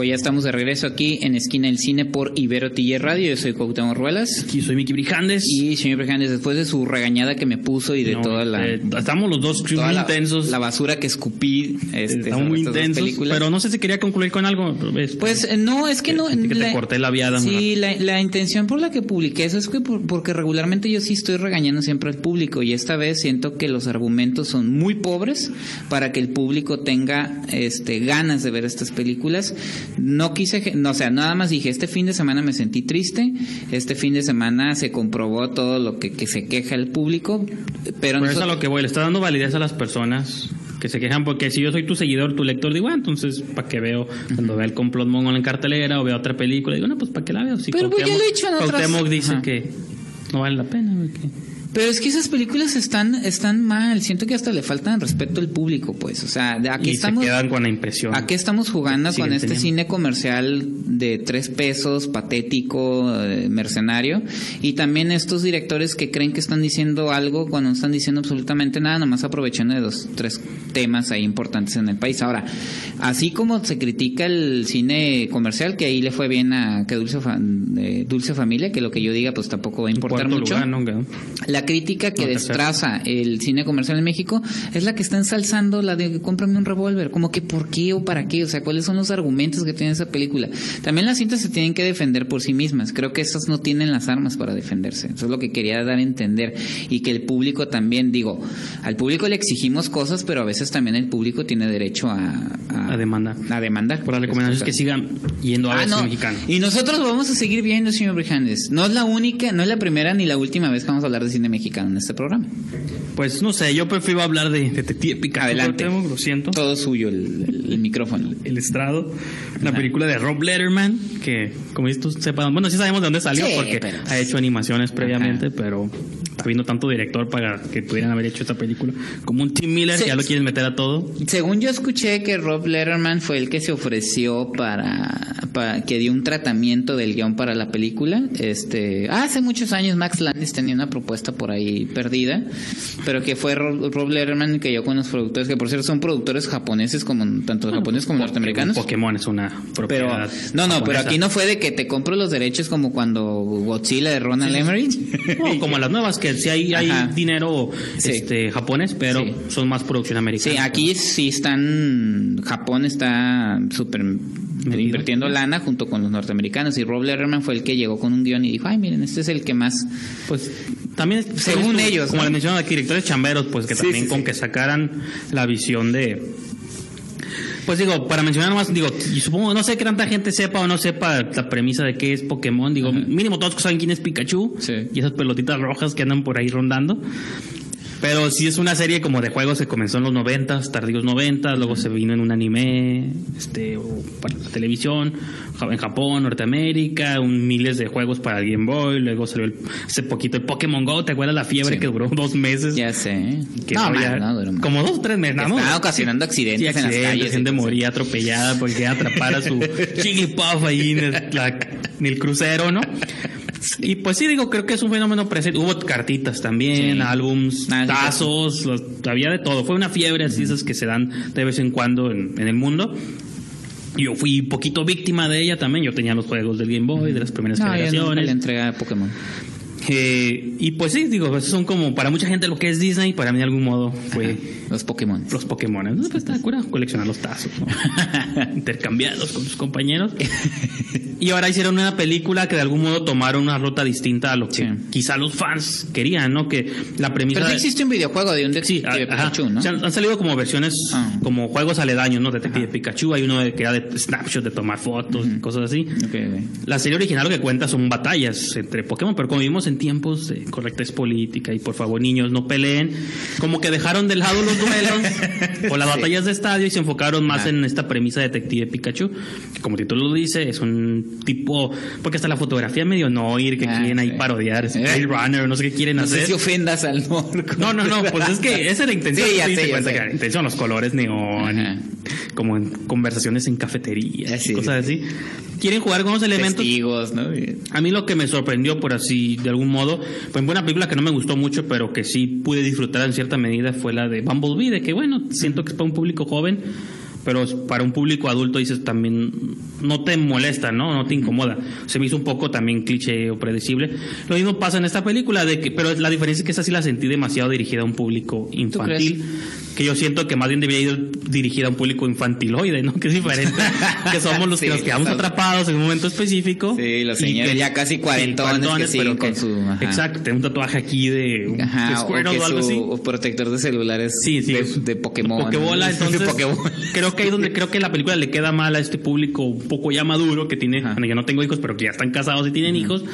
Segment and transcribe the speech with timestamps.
[0.00, 3.28] Pues ya estamos de regreso aquí en Esquina del Cine por Ibero TJ Radio.
[3.28, 4.44] Yo soy Cuauhtémoc Ruelas.
[4.44, 5.44] Aquí soy Miki Brijandes.
[5.46, 8.66] Y señor Brijandes, después de su regañada que me puso y de No, toda la...
[8.66, 10.48] eh, estamos los dos muy la, intensos.
[10.48, 13.10] la basura que escupí este, Estamos muy intensos.
[13.28, 14.74] Pero no sé si quería concluir con algo.
[14.96, 16.28] Este, Pues eh, no, es que no.
[16.28, 19.68] Que te corté la viada, Sí, la, la intención por la que publiqué eso es
[19.68, 23.58] que por- porque regularmente yo sí estoy regañando siempre al público y esta vez siento
[23.58, 25.50] que los argumentos son muy pobres
[25.90, 29.54] para que el público tenga este ganas de ver estas películas.
[29.98, 33.32] No quise, no, o sea, nada más dije, este fin de semana me sentí triste,
[33.70, 37.44] este fin de semana se comprobó todo lo que, que se queja el público,
[38.00, 40.50] pero eso es nosotros- a lo que voy, le está dando validez a las personas
[40.80, 43.68] que se quejan porque si yo soy tu seguidor, tu lector, digo, ah, entonces, ¿para
[43.68, 44.08] qué veo?
[44.34, 47.24] Cuando vea el complot mongol en cartelera o veo otra película, digo, no, pues ¿para
[47.24, 47.58] qué la veo?
[47.58, 49.42] Si Pero, pues, ya Cuauhtémoc- lo he dicho en otras- Cuauhtémoc dice Ajá.
[49.42, 49.70] que
[50.32, 51.20] no vale la pena, güey, que
[51.72, 54.02] Pero es que esas películas están, están mal.
[54.02, 56.24] Siento que hasta le faltan respeto al público, pues.
[56.24, 57.22] O sea, aquí y estamos.
[57.22, 58.14] se quedan con la impresión.
[58.14, 59.60] Aquí estamos jugando con este teniendo.
[59.62, 60.64] cine comercial
[60.98, 64.22] de tres pesos, patético, eh, mercenario,
[64.62, 68.80] y también estos directores que creen que están diciendo algo cuando no están diciendo absolutamente
[68.80, 70.40] nada, nomás aprovechando de dos, tres
[70.72, 72.20] temas ahí importantes en el país.
[72.22, 72.44] Ahora,
[72.98, 77.18] así como se critica el cine comercial, que ahí le fue bien a que Dulce,
[77.38, 80.54] de Dulce Familia, que lo que yo diga pues tampoco va a importar mucho.
[80.54, 80.84] lugar, ¿no?
[80.84, 84.42] Que- La crítica que No, destraza el cine comercial en México
[84.72, 87.10] es la que está ensalzando la de cómprame un revólver.
[87.10, 89.92] Como que por qué o para qué, o sea, cuáles son los argumentos que tiene
[89.92, 90.48] esa película.
[90.82, 92.92] También las cintas se tienen que defender por sí mismas.
[92.92, 95.08] Creo que estas no tienen las armas para defenderse.
[95.14, 96.54] Eso es lo que quería dar a entender.
[96.88, 98.40] Y que el público también, digo,
[98.82, 102.48] al público le exigimos cosas, pero a veces también el público tiene derecho a,
[102.90, 103.36] A demandar.
[103.50, 104.02] A demandar.
[104.02, 105.08] Por las recomendaciones que sigan
[105.42, 106.02] yendo a Ah, ver no.
[106.04, 106.38] mexicano.
[106.48, 108.70] Y nosotros lo vamos a seguir viendo, señor Brijandes.
[108.70, 111.06] No es la única, no es la primera ni la última vez que vamos a
[111.06, 112.46] hablar de cine mexicano en este programa.
[113.16, 115.46] Pues no sé, yo prefiero hablar de Detective Pikachu.
[115.46, 115.84] Adelante.
[115.84, 116.50] Lo siento.
[116.52, 118.32] Todo suyo el, el- el micrófono.
[118.44, 119.12] El estrado.
[119.60, 119.76] Una Ajá.
[119.78, 123.52] película de Rob Letterman, que como estos sepan, bueno, sí sabemos de dónde salió Sí,
[123.56, 125.90] porque pero- ha hecho animaciones previamente, pero
[126.38, 128.92] habiendo tanto director para que pudieran haber hecho esta película,
[129.26, 130.04] como un Tim Miller, Sí.
[130.04, 131.12] que ya lo quieren meter a todo.
[131.26, 136.12] Según yo escuché que Rob Letterman fue el que se ofreció para, para que dio
[136.12, 138.22] un tratamiento del guion para la película.
[138.38, 142.44] Este, hace muchos años Max Landis tenía una propuesta por ahí perdida,
[143.06, 145.98] pero que fue Rob, Rob Letterman que yo con los productores, que por cierto son
[145.98, 148.76] productores japoneses como tanto japoneses como norteamericanos.
[148.76, 150.30] Pokémon es una Pero propiedad.
[150.52, 154.10] no, no, pero aquí no fue de que te compro los derechos como cuando Godzilla
[154.10, 154.98] de Ronald Emmerich.
[155.38, 156.74] No, como las nuevas, que sí hay,
[157.14, 158.10] dinero Sí.
[158.10, 159.32] este, japonés, pero Sí.
[159.48, 160.52] son más producción americana.
[160.56, 162.38] Sí, aquí sí están.
[162.44, 166.76] Japón está súper invirtiendo lana junto con los norteamericanos.
[166.76, 169.22] Y Rob Letterman fue el que llegó con un guion y dijo: Ay, miren, este
[169.22, 169.86] es el que más.
[170.28, 170.50] Pues
[171.00, 172.26] también, Según ellos, como ¿no?
[172.26, 174.24] le mencionaba aquí, directores chamberos, pues que Sí, también sí, con sí.
[174.24, 176.22] que sacaran la visión de.
[177.64, 180.66] Pues digo, para mencionar más, digo, y supongo, no sé que tanta gente sepa o
[180.66, 184.56] no sepa la premisa de qué es Pokémon, digo, mínimo todos saben quién es Pikachu
[184.92, 187.00] y esas pelotitas rojas que andan por ahí rondando.
[188.00, 191.58] Pero sí es una serie como de juegos que comenzó en los noventas, tardíos noventas,
[191.58, 195.12] luego se vino en un anime, este, o para la televisión,
[195.60, 200.02] en Japón, Norteamérica, un miles de juegos para el Game Boy, luego salió el- hace
[200.02, 201.80] poquito el Pokémon Go, ¿te acuerdas la fiebre Sí.
[201.80, 202.74] que duró dos meses?
[202.74, 203.40] Ya sé.
[203.66, 204.62] Que no, más, no, duró más.
[204.62, 205.58] como dos o tres meses, ¿no?
[205.58, 209.60] Estaba ocasionando accidentes Sí, en las accidentes, calles gente moría atropellada porque atrapara su
[210.02, 211.48] Jigglypuff ahí en el, la-
[211.98, 212.80] en el crucero, ¿no?
[213.78, 215.58] Y pues sí, digo, creo que es un fenómeno presente.
[215.58, 217.00] Hubo cartitas también, Sí.
[217.02, 219.64] álbums, Ah, sí, tazos, los- había de todo.
[219.64, 222.54] Fue una fiebre así, esas que se dan de vez en cuando en, en el
[222.54, 222.94] mundo.
[223.96, 225.84] Yo fui poquito víctima de ella también.
[225.84, 228.24] Yo tenía los juegos del Game Boy, de las primeras No, yo generaciones.
[228.26, 229.10] le entrega a Pokémon.
[229.88, 233.12] Eh, y pues sí, digo, esos son como para mucha gente lo que es Disney,
[233.12, 234.36] para mí de algún modo fue
[234.70, 235.24] Los Pokémon.
[235.32, 235.84] los Pokémon.
[235.84, 236.02] ¿no?
[236.08, 237.66] Pues está cura coleccionar los tazos, ¿no?
[238.54, 240.12] intercambiarlos con sus compañeros.
[241.22, 244.48] Y ahora hicieron una película que de algún modo tomaron una ruta distinta a lo
[244.48, 244.64] que Sí.
[244.88, 246.48] quizá los fans querían, ¿no?
[246.48, 249.30] Que la premisa Pero sí existe un videojuego de un Sí, detective ajá.
[249.30, 249.58] Pikachu, ¿no?
[249.58, 251.12] O sea, han salido como versiones, Ah.
[251.22, 252.30] como juegos aledaños, ¿no?
[252.30, 255.86] Detective Pikachu, hay uno que era de snapshot, de tomar fotos, cosas así.
[256.06, 256.66] Ok, ok.
[256.66, 260.28] La serie original lo que cuenta son batallas entre Pokémon, pero como vivimos en tiempos
[260.28, 262.90] de correctez política y por favor niños no peleen,
[263.38, 265.96] como que dejaron de lado los duelos o las Sí.
[265.96, 267.48] batallas de estadio y se enfocaron más Ah.
[267.48, 269.10] en esta premisa de Detective Pikachu,
[269.54, 271.70] que como título lo dice, es un tipo,
[272.02, 274.80] porque hasta la fotografía medio noir que Ah, quieren ahí parodiar, es Eh.
[274.80, 276.20] Blade Runner, no sé qué quieren No hacer.
[276.20, 277.54] sé si ofendas al norco.
[277.58, 279.28] No, no, no, pues es que esa es la intención.
[279.28, 279.96] Sí, ya sé, ya cuenta sé.
[279.98, 281.99] la intención, los colores neón.
[282.34, 285.02] Como en conversaciones en cafeterías, Sí, y cosas así.
[285.60, 286.64] Quieren jugar con los elementos.
[286.64, 287.28] Testigos, ¿no?
[287.70, 290.00] A mí lo que me sorprendió, por así, de algún modo,
[290.32, 293.36] pues una película que no me gustó mucho, pero que sí pude disfrutar en cierta
[293.36, 296.60] medida, fue la de Bumblebee, de que bueno, siento que es para un público joven,
[297.24, 299.32] pero para un público adulto dices también,
[299.82, 300.94] no te molesta, ¿no?
[300.94, 301.58] No te incomoda.
[301.86, 303.90] Se me hizo un poco también cliché o predecible.
[304.28, 306.70] Lo mismo pasa en esta película, de que, pero la diferencia es que esa sí
[306.70, 309.22] la sentí demasiado dirigida a un público infantil,
[309.76, 312.94] que yo siento que más bien debería ir dirigida a un público infantiloide, ¿no?
[312.94, 313.52] Que es diferente,
[314.10, 315.24] que somos los Sí, que nos quedamos exacto.
[315.26, 316.74] atrapados en un momento específico.
[316.76, 319.78] Sí, los señores que- ya casi cuarentones que siguen con su- ajá.
[319.84, 322.68] Exacto, tengo un tatuaje aquí de, un- de Ajá, o, Squirtle que o algo su
[322.70, 322.78] así.
[322.82, 324.52] o protector de celulares Sí, sí.
[324.52, 325.44] de, de Pokémon.
[325.44, 325.92] Pokébola, ¿no?
[326.06, 326.70] entonces Pokébola.
[326.92, 329.68] creo que ahí donde creo que la película le queda mal a este público un
[329.68, 330.96] poco ya maduro que tiene, Ajá.
[331.06, 333.04] yo no tengo hijos, pero que ya están casados y tienen hijos.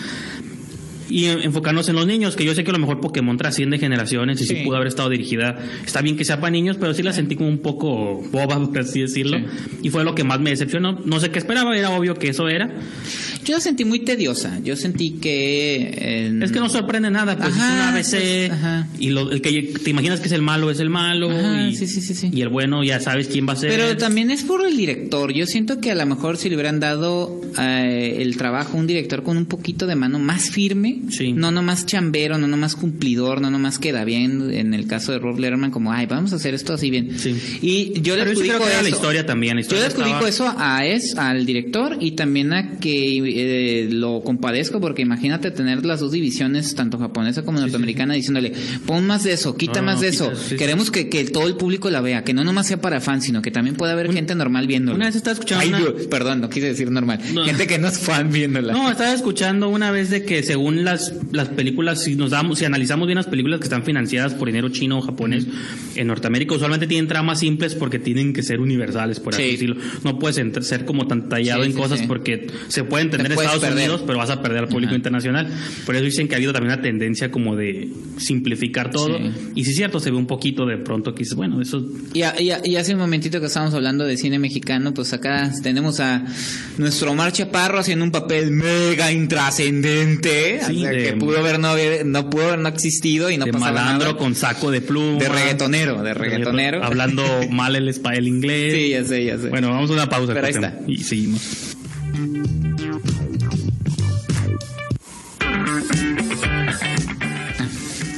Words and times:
Y 1.08 1.26
en- 1.26 1.42
enfocarnos 1.42 1.88
en 1.88 1.96
los 1.96 2.06
niños, 2.06 2.36
que 2.36 2.44
yo 2.44 2.54
sé 2.54 2.64
que 2.64 2.70
a 2.70 2.72
lo 2.72 2.78
mejor 2.78 3.00
Pokémon 3.00 3.36
trasciende 3.36 3.78
generaciones 3.78 4.40
y 4.40 4.46
sí, 4.46 4.56
Sí. 4.56 4.62
pudo 4.64 4.76
haber 4.76 4.88
estado 4.88 5.08
dirigida. 5.10 5.58
Está 5.84 6.00
bien 6.02 6.16
que 6.16 6.24
sea 6.24 6.40
para 6.40 6.50
niños, 6.50 6.76
pero 6.80 6.94
sí 6.94 7.02
la 7.02 7.12
sentí 7.12 7.36
como 7.36 7.48
un 7.48 7.58
poco 7.58 8.22
boba, 8.32 8.56
por 8.68 8.78
así 8.78 9.00
decirlo. 9.00 9.38
Y 9.82 9.90
fue 9.90 10.04
lo 10.04 10.14
que 10.14 10.24
más 10.24 10.40
me 10.40 10.50
decepcionó. 10.50 11.00
No 11.04 11.20
sé 11.20 11.30
qué 11.30 11.38
esperaba, 11.38 11.76
era 11.76 11.90
obvio 11.90 12.14
que 12.14 12.28
eso 12.28 12.48
era. 12.48 12.70
Yo 13.44 13.54
la 13.54 13.60
sentí 13.60 13.84
muy 13.84 14.00
tediosa. 14.00 14.58
Yo 14.64 14.74
sentí 14.76 15.12
que. 15.20 15.94
eh, 15.96 16.40
Es 16.42 16.50
que 16.52 16.58
no 16.60 16.68
sorprende 16.68 17.10
nada, 17.10 17.36
pues 17.36 17.54
Ajá, 17.54 17.98
es 18.00 18.12
un 18.12 18.16
ABC 18.18 18.48
pues, 18.48 19.00
y 19.00 19.10
lo, 19.10 19.30
el 19.30 19.40
que 19.40 19.62
te 19.84 19.90
imaginas 19.90 20.20
que 20.20 20.26
es 20.26 20.32
el 20.32 20.42
malo 20.42 20.70
es 20.70 20.80
el 20.80 20.90
malo 20.90 21.30
Ajá, 21.30 21.68
y, 21.68 21.76
sí, 21.76 21.86
sí, 21.86 22.00
sí, 22.00 22.14
sí. 22.14 22.30
y 22.32 22.40
el 22.40 22.48
bueno 22.48 22.82
ya 22.82 22.98
sabes 23.00 23.28
quién 23.28 23.46
va 23.48 23.52
a 23.52 23.56
ser. 23.56 23.70
Pero 23.70 23.96
también 23.96 24.30
es 24.30 24.42
por 24.42 24.66
el 24.66 24.76
director. 24.76 25.32
Yo 25.32 25.46
siento 25.46 25.80
que 25.80 25.92
a 25.92 25.94
lo 25.94 26.04
mejor 26.06 26.36
si 26.38 26.48
le 26.48 26.56
hubieran 26.56 26.80
dado 26.80 27.40
eh, 27.60 28.16
el 28.20 28.36
trabajo 28.36 28.76
a 28.76 28.80
un 28.80 28.86
director 28.88 29.22
con 29.22 29.36
un 29.36 29.46
poquito 29.46 29.86
de 29.86 29.94
mano 29.94 30.18
más 30.18 30.50
firme, 30.50 30.95
Sí. 31.10 31.32
no 31.32 31.50
nomás 31.50 31.86
chambero, 31.86 32.38
no 32.38 32.46
nomás 32.46 32.76
cumplidor, 32.76 33.40
no 33.40 33.50
nomás 33.50 33.78
queda 33.78 34.04
bien. 34.04 34.50
En 34.52 34.74
el 34.74 34.86
caso 34.86 35.12
de 35.12 35.18
Rob 35.18 35.38
Letterman, 35.38 35.70
como, 35.70 35.92
ay, 35.92 36.06
vamos 36.06 36.32
a 36.32 36.36
hacer 36.36 36.54
esto 36.54 36.74
así 36.74 36.90
bien. 36.90 37.18
Sí. 37.18 37.36
Y 37.62 38.00
yo 38.00 38.16
le 38.16 38.24
yo 38.24 38.30
adjudico 38.30 38.56
era 38.66 38.82
la 38.82 38.88
eso. 38.88 38.96
historia 38.96 39.26
también. 39.26 39.56
La 39.56 39.62
Yo 39.62 39.66
historia 39.66 39.82
le 39.88 39.94
adjudico 39.94 40.26
estaba- 40.26 40.52
eso 40.52 40.54
a 40.58 40.86
es, 40.86 41.16
al 41.16 41.46
director 41.46 41.96
y 42.00 42.12
también 42.12 42.52
a 42.52 42.78
que 42.78 43.18
eh, 43.18 43.88
lo 43.90 44.22
compadezco 44.22 44.80
porque 44.80 45.02
imagínate 45.02 45.50
tener 45.50 45.84
las 45.86 46.00
dos 46.00 46.12
divisiones, 46.12 46.74
tanto 46.74 46.98
japonesa 46.98 47.42
como 47.44 47.60
norteamericana, 47.60 48.14
diciéndole, 48.14 48.52
pon 48.86 49.06
más 49.06 49.24
de 49.24 49.32
eso, 49.32 49.56
quita 49.56 49.80
No, 49.80 49.86
más 49.86 49.96
no, 49.96 50.00
de 50.02 50.10
quita, 50.10 50.32
eso. 50.32 50.56
Queremos 50.56 50.90
que, 50.90 51.08
que 51.08 51.24
todo 51.24 51.46
el 51.46 51.56
público 51.56 51.90
la 51.90 52.00
vea, 52.00 52.24
que 52.24 52.34
no 52.34 52.44
nomás 52.44 52.66
sea 52.66 52.80
para 52.80 53.00
fans, 53.00 53.24
sino 53.24 53.42
que 53.42 53.50
también 53.50 53.76
pueda 53.76 53.92
haber 53.92 54.12
gente 54.12 54.34
normal 54.34 54.66
viéndola. 54.66 54.96
Una 54.96 55.06
vez 55.06 55.16
estaba 55.16 55.34
escuchando 55.34 55.62
Ay, 55.62 55.68
una- 55.68 55.78
Dios, 55.78 55.92
perdón, 56.10 56.40
no 56.40 56.48
quise 56.50 56.66
decir 56.66 56.90
normal. 56.90 57.20
No. 57.34 57.44
Gente 57.44 57.66
que 57.66 57.78
no 57.78 57.88
es 57.88 57.98
fan 57.98 58.30
viéndola. 58.30 58.72
No, 58.72 58.90
estaba 58.90 59.12
escuchando 59.12 59.68
una 59.68 59.90
vez 59.90 60.10
de 60.10 60.24
que 60.24 60.42
según 60.42 60.84
las, 60.86 61.12
las 61.32 61.48
películas, 61.48 62.02
si 62.02 62.14
nos 62.14 62.30
damos, 62.30 62.58
si 62.58 62.64
analizamos 62.64 63.06
bien 63.06 63.16
las 63.16 63.26
películas 63.26 63.60
que 63.60 63.64
están 63.64 63.82
financiadas 63.84 64.32
por 64.32 64.48
dinero 64.48 64.70
chino 64.70 64.96
o 64.98 65.02
japonés, 65.02 65.46
en 65.94 66.06
Norteamérica 66.06 66.54
usualmente 66.54 66.86
tienen 66.86 67.06
tramas 67.08 67.40
simples 67.40 67.74
porque 67.74 67.98
tienen 67.98 68.32
que 68.32 68.42
ser 68.42 68.60
universales, 68.60 69.20
por 69.20 69.34
así 69.34 69.42
Sí. 69.42 69.50
decirlo. 69.50 69.76
No 70.04 70.18
puedes 70.18 70.36
ser 70.66 70.84
como 70.86 71.06
tan 71.06 71.28
tallado 71.28 71.62
Sí, 71.62 71.66
en 71.66 71.72
sí, 71.74 71.78
cosas 71.78 72.02
porque 72.06 72.46
se 72.68 72.84
puede 72.84 73.04
entender 73.04 73.32
Estados 73.32 73.58
perder. 73.60 73.76
Unidos, 73.90 74.02
pero 74.06 74.16
vas 74.18 74.30
a 74.30 74.40
perder 74.40 74.60
al 74.60 74.68
público 74.68 74.90
Ajá. 74.90 74.96
internacional. 74.96 75.48
Por 75.84 75.94
eso 75.94 76.04
dicen 76.04 76.28
que 76.28 76.34
ha 76.34 76.38
habido 76.38 76.52
también 76.54 76.72
una 76.72 76.82
tendencia 76.82 77.30
como 77.30 77.54
de 77.56 77.88
simplificar 78.16 78.90
todo. 78.90 79.18
Y 79.54 79.64
sí 79.64 79.70
es 79.70 79.76
cierto, 79.76 80.00
se 80.00 80.10
ve 80.10 80.16
un 80.16 80.26
poquito 80.26 80.64
de 80.64 80.78
pronto 80.78 81.14
que 81.14 81.24
bueno, 81.34 81.60
eso 81.60 81.84
Y, 82.14 82.22
a- 82.22 82.40
y 82.40 82.50
a- 82.50 82.60
y 82.64 82.76
hace 82.76 82.94
un 82.94 83.00
momentito 83.00 83.40
que 83.40 83.46
estábamos 83.46 83.74
hablando 83.74 84.04
de 84.04 84.16
cine 84.16 84.38
mexicano, 84.38 84.94
pues 84.94 85.12
acá 85.12 85.52
tenemos 85.62 85.98
a 86.00 86.24
nuestro 86.78 87.10
Omar 87.10 87.32
Chaparro 87.32 87.78
haciendo 87.80 88.04
un 88.04 88.10
papel 88.12 88.52
mega 88.52 89.10
intrascendente, 89.12 90.60
Sí, 90.66 90.75
o 90.76 90.80
sea, 90.82 90.90
de- 90.90 91.02
que 91.04 91.12
pudo 91.14 91.38
haber 91.38 91.58
no, 91.58 91.74
no 92.04 92.30
pudo 92.30 92.46
haber 92.48 92.58
no 92.58 92.68
existido 92.68 93.30
y 93.30 93.36
no 93.38 93.44
de 93.46 93.52
pasaba 93.52 93.72
malandro 93.72 94.08
nada. 94.08 94.18
con 94.18 94.34
saco 94.34 94.70
de 94.70 94.80
pluma. 94.80 95.18
De 95.18 95.28
reggaetonero, 95.28 96.02
de 96.02 96.14
reggaetonero. 96.14 96.82
Hablando 96.84 97.24
mal 97.50 97.76
el, 97.76 97.88
el 97.88 98.28
inglés. 98.28 98.74
Sí, 98.74 98.88
ya 98.90 99.04
sé, 99.04 99.24
ya 99.24 99.38
sé. 99.38 99.48
Bueno, 99.48 99.70
vamos 99.70 99.90
a 99.90 99.92
una 99.94 100.08
pausa. 100.08 100.34
Pero 100.34 100.46
ahí 100.46 100.52
está. 100.52 100.78
Y 100.86 100.98
seguimos. 100.98 101.75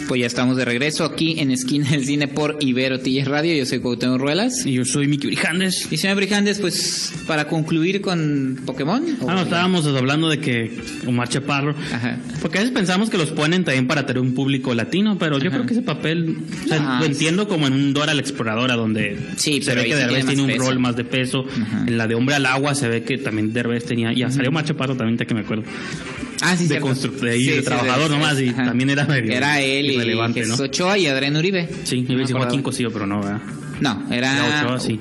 Pues 0.08 0.22
ya 0.22 0.26
estamos 0.26 0.56
de 0.56 0.64
regreso 0.64 1.04
aquí 1.04 1.38
en 1.38 1.50
Esquina 1.50 1.90
del 1.90 2.02
Cine 2.06 2.28
por 2.28 2.56
Ibero 2.60 2.98
TJ 2.98 3.24
Radio. 3.26 3.54
Yo 3.54 3.66
soy 3.66 3.80
Cuauhtémoc 3.80 4.18
Ruelas. 4.18 4.64
Y 4.64 4.72
yo 4.72 4.86
soy 4.86 5.06
Miki 5.06 5.26
Brijandes. 5.26 5.86
Y 5.92 5.98
señor 5.98 6.16
Brijandes, 6.16 6.60
pues 6.60 7.12
para 7.26 7.46
concluir 7.46 8.00
con 8.00 8.58
Pokémon. 8.64 9.02
¿o- 9.20 9.28
Ah, 9.28 9.34
no, 9.34 9.42
estábamos 9.42 9.84
hablando 9.86 10.30
de 10.30 10.38
que 10.40 10.70
Omar 11.06 11.28
Chaparro. 11.28 11.74
Ajá. 11.92 12.18
Porque 12.40 12.56
a 12.56 12.60
veces 12.62 12.74
pensamos 12.74 13.10
que 13.10 13.18
los 13.18 13.30
ponen 13.32 13.64
también 13.64 13.86
para 13.86 14.06
tener 14.06 14.22
un 14.22 14.32
público 14.32 14.74
latino, 14.74 15.18
pero 15.18 15.38
yo 15.38 15.48
Ajá. 15.48 15.58
creo 15.58 15.66
que 15.66 15.74
ese 15.74 15.82
papel, 15.82 16.38
o 16.64 16.68
sea, 16.68 16.96
lo 17.00 17.04
sí. 17.04 17.10
entiendo 17.12 17.46
como 17.46 17.66
en 17.66 17.74
un 17.74 17.92
Dora 17.92 18.14
la 18.14 18.22
Exploradora, 18.22 18.76
donde 18.76 19.18
Sí, 19.36 19.60
se 19.60 19.74
ve 19.74 19.84
que 19.84 19.94
Derbez 19.94 20.24
tiene 20.24 20.40
un 20.40 20.48
peso. 20.48 20.64
rol 20.64 20.78
más 20.78 20.96
de 20.96 21.04
peso. 21.04 21.44
En 21.86 21.98
la 21.98 22.06
de 22.06 22.14
Hombre 22.14 22.34
al 22.36 22.46
Agua 22.46 22.74
se 22.74 22.88
ve 22.88 23.02
que 23.02 23.18
también 23.18 23.52
Derbez 23.52 23.84
tenía, 23.84 24.14
ya 24.14 24.30
salió 24.30 24.48
Omar 24.48 24.64
Chaparro 24.64 24.96
también, 24.96 25.18
ya 25.18 25.26
que 25.26 25.34
me 25.34 25.40
acuerdo. 25.40 25.64
Ah, 26.40 26.56
sí, 26.56 26.64
de 26.64 26.68
cierto. 26.68 26.86
constru- 26.88 27.10
de 27.20 27.30
ahí, 27.30 27.44
de 27.46 27.52
Sí, 27.52 27.58
sí, 27.58 27.64
trabajador 27.64 28.10
nomás, 28.10 28.40
y 28.40 28.48
ajá. 28.48 28.64
también 28.66 28.90
era 28.90 29.04
medio 29.06 29.32
Era 29.32 29.60
él 29.60 29.90
y 29.90 30.32
Jesús 30.34 30.58
¿no? 30.58 30.64
Ochoa 30.64 30.96
y 30.98 31.06
Adrián 31.06 31.36
Uribe. 31.36 31.68
Sí, 31.84 32.02
No 32.02 32.10
a 32.10 32.14
me 32.14 32.20
decir. 32.20 32.36
Joaquín 32.36 32.62
Cosío, 32.62 32.92
pero 32.92 33.06
no, 33.06 33.20
¿verdad? 33.20 33.40
No, 33.80 34.06
era 34.10 34.62
Ochoa, 34.64 34.80
sí. 34.80 34.98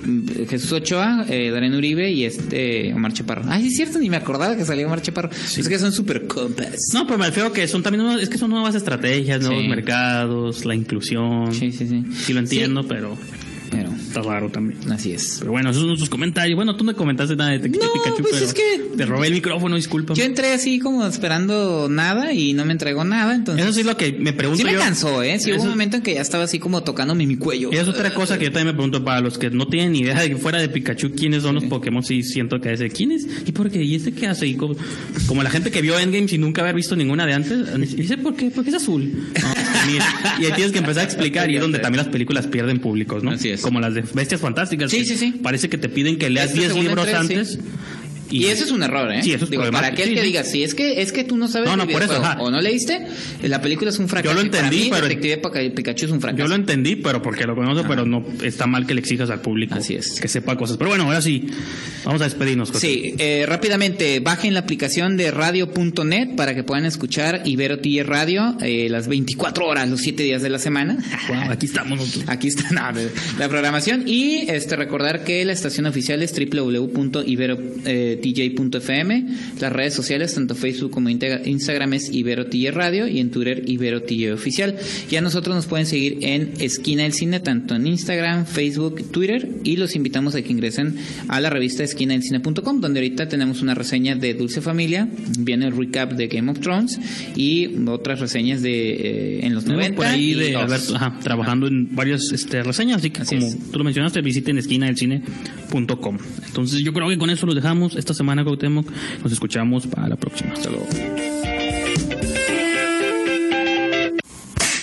Jesús 0.50 0.72
Ochoa, 0.72 1.26
eh, 1.30 1.50
Adrián 1.50 1.74
Uribe 1.74 2.12
y 2.12 2.26
este 2.26 2.94
Omar 2.94 3.12
Chaparro. 3.14 3.44
Ay, 3.48 3.64
sí 3.64 3.68
es 3.70 3.76
cierto, 3.76 3.98
ni 4.00 4.10
me 4.10 4.18
acordaba 4.18 4.56
que 4.56 4.66
salía 4.66 4.86
Omar 4.86 5.02
Chaparro. 5.02 5.30
Es 5.32 5.68
que 5.68 5.80
son 5.80 5.92
super 5.92 6.28
compas. 6.28 6.76
No, 6.94 7.06
pero 7.08 7.18
me 7.18 7.26
refiero 7.26 7.52
que 7.52 7.68
son 7.68 7.82
también 7.82 8.04
nuevas- 8.04 8.22
es 8.22 8.30
que 8.30 8.38
son 8.38 8.52
nuevas 8.52 8.76
estrategias, 8.76 9.42
nuevos 9.42 9.64
Sí. 9.64 9.68
mercados, 9.68 10.66
la 10.66 10.76
inclusión. 10.76 11.54
Sí, 11.54 11.72
sí, 11.72 11.88
sí. 11.88 12.04
Sí 12.16 12.34
lo 12.34 12.40
entiendo, 12.40 12.88
pero 12.88 13.18
pero 13.70 13.89
está 13.91 14.22
raro 14.22 14.49
también. 14.49 14.80
así 14.91 15.11
es. 15.11 15.38
Pero 15.39 15.51
bueno, 15.51 15.70
esos 15.72 15.84
son 15.84 15.97
sus 15.97 16.09
comentarios. 16.09 16.55
Bueno, 16.55 16.76
tú 16.76 16.84
no 16.84 16.95
comentaste 16.95 17.36
nada 17.36 17.51
de 17.51 17.57
Detective 17.59 17.86
No, 17.86 17.93
Pikachu, 17.93 18.22
pues 18.24 18.34
pero 18.34 18.45
es 18.45 18.53
que- 18.53 18.97
te 18.97 19.05
robé 19.05 19.28
el 19.28 19.34
micrófono, 19.34 19.76
disculpa. 19.76 20.13
Yo 20.15 20.24
entré 20.24 20.53
así 20.53 20.80
como 20.80 21.05
esperando 21.05 21.88
nada 21.89 22.34
y 22.34 22.53
no 22.53 22.65
me 22.65 22.72
entregó 22.72 23.03
nada, 23.03 23.36
entonces... 23.36 23.63
Eso 23.63 23.74
sí 23.74 23.82
es 23.82 23.86
lo 23.86 23.95
que 23.97 24.11
me 24.13 24.34
pregunto 24.34 24.59
Sí 24.59 24.63
me 24.65 24.74
yo. 24.74 24.80
cansó, 24.80 25.22
¿eh? 25.24 25.39
Sí 25.39 25.51
hubo 25.53 25.63
un 25.63 25.70
momento 25.70 25.97
en 25.97 26.03
que 26.03 26.15
ya 26.15 26.22
estaba 26.22 26.45
así 26.45 26.59
como 26.59 26.84
tocándome 26.84 27.26
mi 27.28 27.38
cuello. 27.38 27.70
Y 27.72 27.76
es 27.78 27.88
otra 27.88 28.13
cosa 28.13 28.38
que 28.39 28.45
yo 28.45 28.51
también 28.51 28.68
me 28.68 28.74
pregunto 28.74 29.03
para 29.03 29.22
los 29.22 29.38
que 29.38 29.49
no 29.49 29.68
tienen 29.68 29.91
ni 29.91 29.99
idea 29.99 30.20
de 30.20 30.30
que 30.30 30.38
fuera 30.38 30.59
de 30.59 30.70
Pikachu 30.70 31.11
quiénes 31.11 31.43
son 31.43 31.55
los 31.55 31.65
Pokémon, 31.65 32.03
sí 32.03 32.24
siento 32.24 32.59
que 32.59 32.74
es 32.74 32.80
de 32.80 32.89
quién 32.89 33.11
es 33.11 33.28
y 33.45 33.51
por 33.51 33.70
qué 33.70 33.84
y 33.84 33.95
este 33.95 34.11
qué 34.13 34.28
hace 34.28 34.47
y 34.47 34.55
como, 34.55 34.76
como 35.28 35.43
la 35.43 35.49
gente 35.49 35.70
que 35.72 35.82
vio 35.82 35.97
Endgame 35.99 36.28
sin 36.28 36.41
nunca 36.41 36.61
haber 36.61 36.76
visto 36.76 36.95
ninguna 36.95 37.26
de 37.26 37.34
antes, 37.34 37.95
dice 37.95 38.18
por 38.18 38.36
qué, 38.36 38.49
porque 38.49 38.70
es 38.72 38.76
azul. 38.78 39.11
No, 39.41 39.47
y 40.40 40.46
ahí 40.46 40.52
tienes 40.54 40.72
que 40.72 40.80
empezar 40.80 41.02
a 41.02 41.06
explicar 41.06 41.50
y 41.50 41.56
es 41.56 41.62
donde 41.62 41.80
también 41.80 42.04
las 42.04 42.12
películas 42.12 42.48
pierden 42.48 42.80
públicos, 42.80 43.24
¿no? 43.24 43.32
Así 43.32 43.50
es. 43.50 43.62
Como 43.62 43.80
las 43.80 43.94
de 43.94 44.02
Bestias 44.02 44.42
Fantásticas. 44.42 44.92
Sí, 44.92 45.00
que 45.00 45.06
sí, 45.06 45.18
sí. 45.18 45.32
Parece 45.44 45.70
que 45.70 45.78
te 45.78 45.90
piden 45.90 46.18
que 46.18 46.30
leas 46.30 46.48
Esta 46.48 46.60
10 46.60 46.74
segunda 46.74 46.90
libros 46.90 47.14
antes. 47.14 47.60
Y, 48.30 48.46
eso 48.46 48.64
es 48.66 48.72
un 48.72 48.84
error, 48.84 49.12
¿eh? 49.12 49.24
Sí, 49.24 49.34
eso 49.34 49.46
es 49.46 49.50
Digo, 49.52 49.64
para 49.72 49.88
aquel 49.88 50.10
Sí, 50.10 50.14
que 50.16 50.22
sí. 50.22 50.26
diga, 50.28 50.44
si 50.44 50.64
es 50.64 50.74
que 50.76 51.02
es 51.02 51.12
que 51.12 51.24
tú 51.24 51.38
no 51.38 51.48
sabes 51.48 51.70
No, 51.70 51.78
no, 51.78 51.88
por 51.88 52.04
eso, 52.04 52.22
o 52.40 52.52
no 52.52 52.62
leíste, 52.62 53.06
la 53.44 53.62
película 53.62 53.90
es 53.90 54.00
un 54.00 54.08
fracaso. 54.10 54.34
Yo 54.36 54.40
lo 54.42 54.46
Y 54.46 54.50
para 54.50 54.66
entendí, 54.66 54.86
mí, 54.86 54.90
pero- 54.92 55.08
Detective 55.08 55.70
Pikachu 55.72 56.06
es 56.06 56.12
un 56.12 56.22
fracaso. 56.22 56.44
Yo 56.44 56.48
lo 56.48 56.56
entendí, 56.56 56.96
pero 56.98 57.22
porque 57.22 57.46
lo 57.46 57.56
conozco, 57.56 57.86
pero 57.88 58.06
no 58.06 58.26
está 58.44 58.68
mal 58.68 58.86
que 58.86 58.94
le 58.94 59.00
exijas 59.02 59.30
al 59.30 59.42
público 59.42 59.76
Así 59.76 59.96
es. 59.96 60.20
que 60.20 60.28
sepa 60.28 60.56
cosas. 60.58 60.78
Pero 60.78 60.90
bueno, 60.90 61.06
ahora 61.06 61.22
sí, 61.22 61.48
vamos 62.04 62.22
a 62.22 62.26
despedirnos. 62.26 62.72
José. 62.72 62.88
Sí, 62.88 63.14
eh, 63.18 63.46
rápidamente, 63.48 64.20
bajen 64.20 64.54
la 64.54 64.60
aplicación 64.62 65.18
de 65.18 65.32
radio.net 65.32 66.36
para 66.36 66.56
que 66.56 66.64
puedan 66.64 66.86
escuchar 66.86 67.42
Ibero 67.46 67.80
TJ 67.80 68.04
Radio 68.04 68.58
eh, 68.62 68.88
las 68.90 69.08
24 69.08 69.66
horas, 69.66 69.90
los 69.90 70.02
7 70.02 70.24
días 70.24 70.42
de 70.42 70.50
la 70.50 70.60
semana. 70.60 70.98
Wow, 71.30 71.52
aquí 71.52 71.66
estamos 71.66 71.98
nosotros. 72.00 72.26
Aquí 72.28 72.48
está 72.48 72.70
no, 72.72 73.00
la 73.40 73.50
programación 73.50 74.04
y 74.08 74.46
este 74.50 74.76
recordar 74.76 75.24
que 75.24 75.44
la 75.46 75.54
estación 75.54 75.86
oficial 75.86 76.22
es 76.22 76.34
www.iberotj.fm, 78.18 79.26
las 79.59 79.72
redes 79.72 79.93
sociales 79.93 80.34
tanto 80.34 80.55
Facebook 80.55 80.91
como 80.91 81.09
Instagram 81.09 81.93
es 81.93 82.11
Ibero 82.11 82.47
TJ 82.47 82.72
Radio 82.72 83.07
y 83.07 83.20
en 83.20 83.32
Twitter 83.32 83.63
Ibero 83.65 84.03
TJ 84.03 84.34
Oficial. 84.34 84.76
Ya 85.09 85.22
nosotros 85.22 85.55
nos 85.55 85.65
pueden 85.65 85.86
seguir 85.86 86.20
en 86.22 86.53
Esquina 86.59 87.03
del 87.03 87.13
Cine 87.13 87.39
tanto 87.39 87.76
en 87.76 87.88
Instagram, 87.88 88.45
Facebook, 88.45 89.11
Twitter 89.11 89.49
y 89.63 89.78
los 89.78 89.95
invitamos 89.95 90.36
a 90.36 90.41
que 90.41 90.51
ingresen 90.51 90.95
a 91.28 91.39
la 91.39 91.49
revista 91.49 91.84
esquinadelcine.com 91.84 92.82
donde 92.82 92.99
ahorita 92.99 93.28
tenemos 93.28 93.61
una 93.61 93.74
reseña 93.74 94.15
de 94.15 94.34
Dulce 94.34 94.61
Familia, 94.61 95.07
viene 95.39 95.68
el 95.68 95.76
recap 95.76 96.13
de 96.13 96.28
Game 96.28 96.51
of 96.51 96.59
Thrones 96.59 96.99
y 97.36 97.70
otras 97.88 98.20
reseñas 98.20 98.61
de 98.61 98.89
eh, 98.91 99.45
en 99.45 99.53
los 99.53 99.63
Tenemos 99.63 99.84
90 99.84 99.95
por 99.95 100.05
ahí 100.05 100.32
y 100.32 100.34
de. 100.34 100.55
Alberto, 100.55 100.95
ajá, 100.95 101.20
trabajando 101.22 101.68
en 101.68 101.95
varias 101.95 102.32
este, 102.32 102.63
reseñas, 102.63 102.97
así 102.97 103.09
que 103.09 103.22
Así 103.22 103.36
como 103.36 103.47
es. 103.47 103.72
tú 103.72 103.78
lo 103.78 103.84
mencionaste, 103.84 104.22
visiten 104.22 104.57
esquinadelcine.com. 104.57 106.18
Entonces 106.47 106.82
yo 106.82 106.93
creo 106.93 107.09
que 107.09 107.18
con 107.18 107.30
eso 107.30 107.45
lo 107.45 107.53
dejamos 107.53 107.95
esta 108.08 108.14
semana, 108.14 108.45
Cuauhtémoc. 108.45 108.88
Nos 109.22 109.34
escuchamos 109.34 109.86
para 109.86 110.08
la 110.08 110.16
próxima. 110.16 110.53
Hasta 110.53 110.70
luego. 110.70 110.88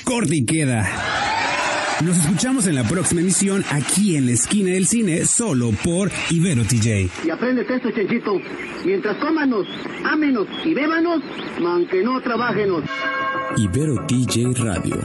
Corte 0.05 0.37
y 0.37 0.45
queda. 0.45 0.87
Nos 2.05 2.18
escuchamos 2.18 2.66
en 2.66 2.75
la 2.75 2.85
próxima 2.85 3.22
emisión 3.22 3.64
aquí 3.70 4.16
en 4.16 4.27
la 4.27 4.33
esquina 4.33 4.72
del 4.72 4.87
cine, 4.87 5.25
solo 5.25 5.70
por 5.83 6.11
Ibero 6.29 6.64
TJ. 6.64 7.09
Y 7.25 7.31
aprendes 7.31 7.70
esto, 7.70 7.91
Chenchito. 7.93 8.39
Mientras 8.85 9.16
cómanos, 9.16 9.66
ámenos 10.05 10.47
y 10.62 10.75
bébanos, 10.75 11.22
aunque 11.66 12.03
no 12.03 12.20
trabajenos. 12.20 12.83
Ibero 13.57 14.05
TJ 14.07 14.53
Radio. 14.62 15.01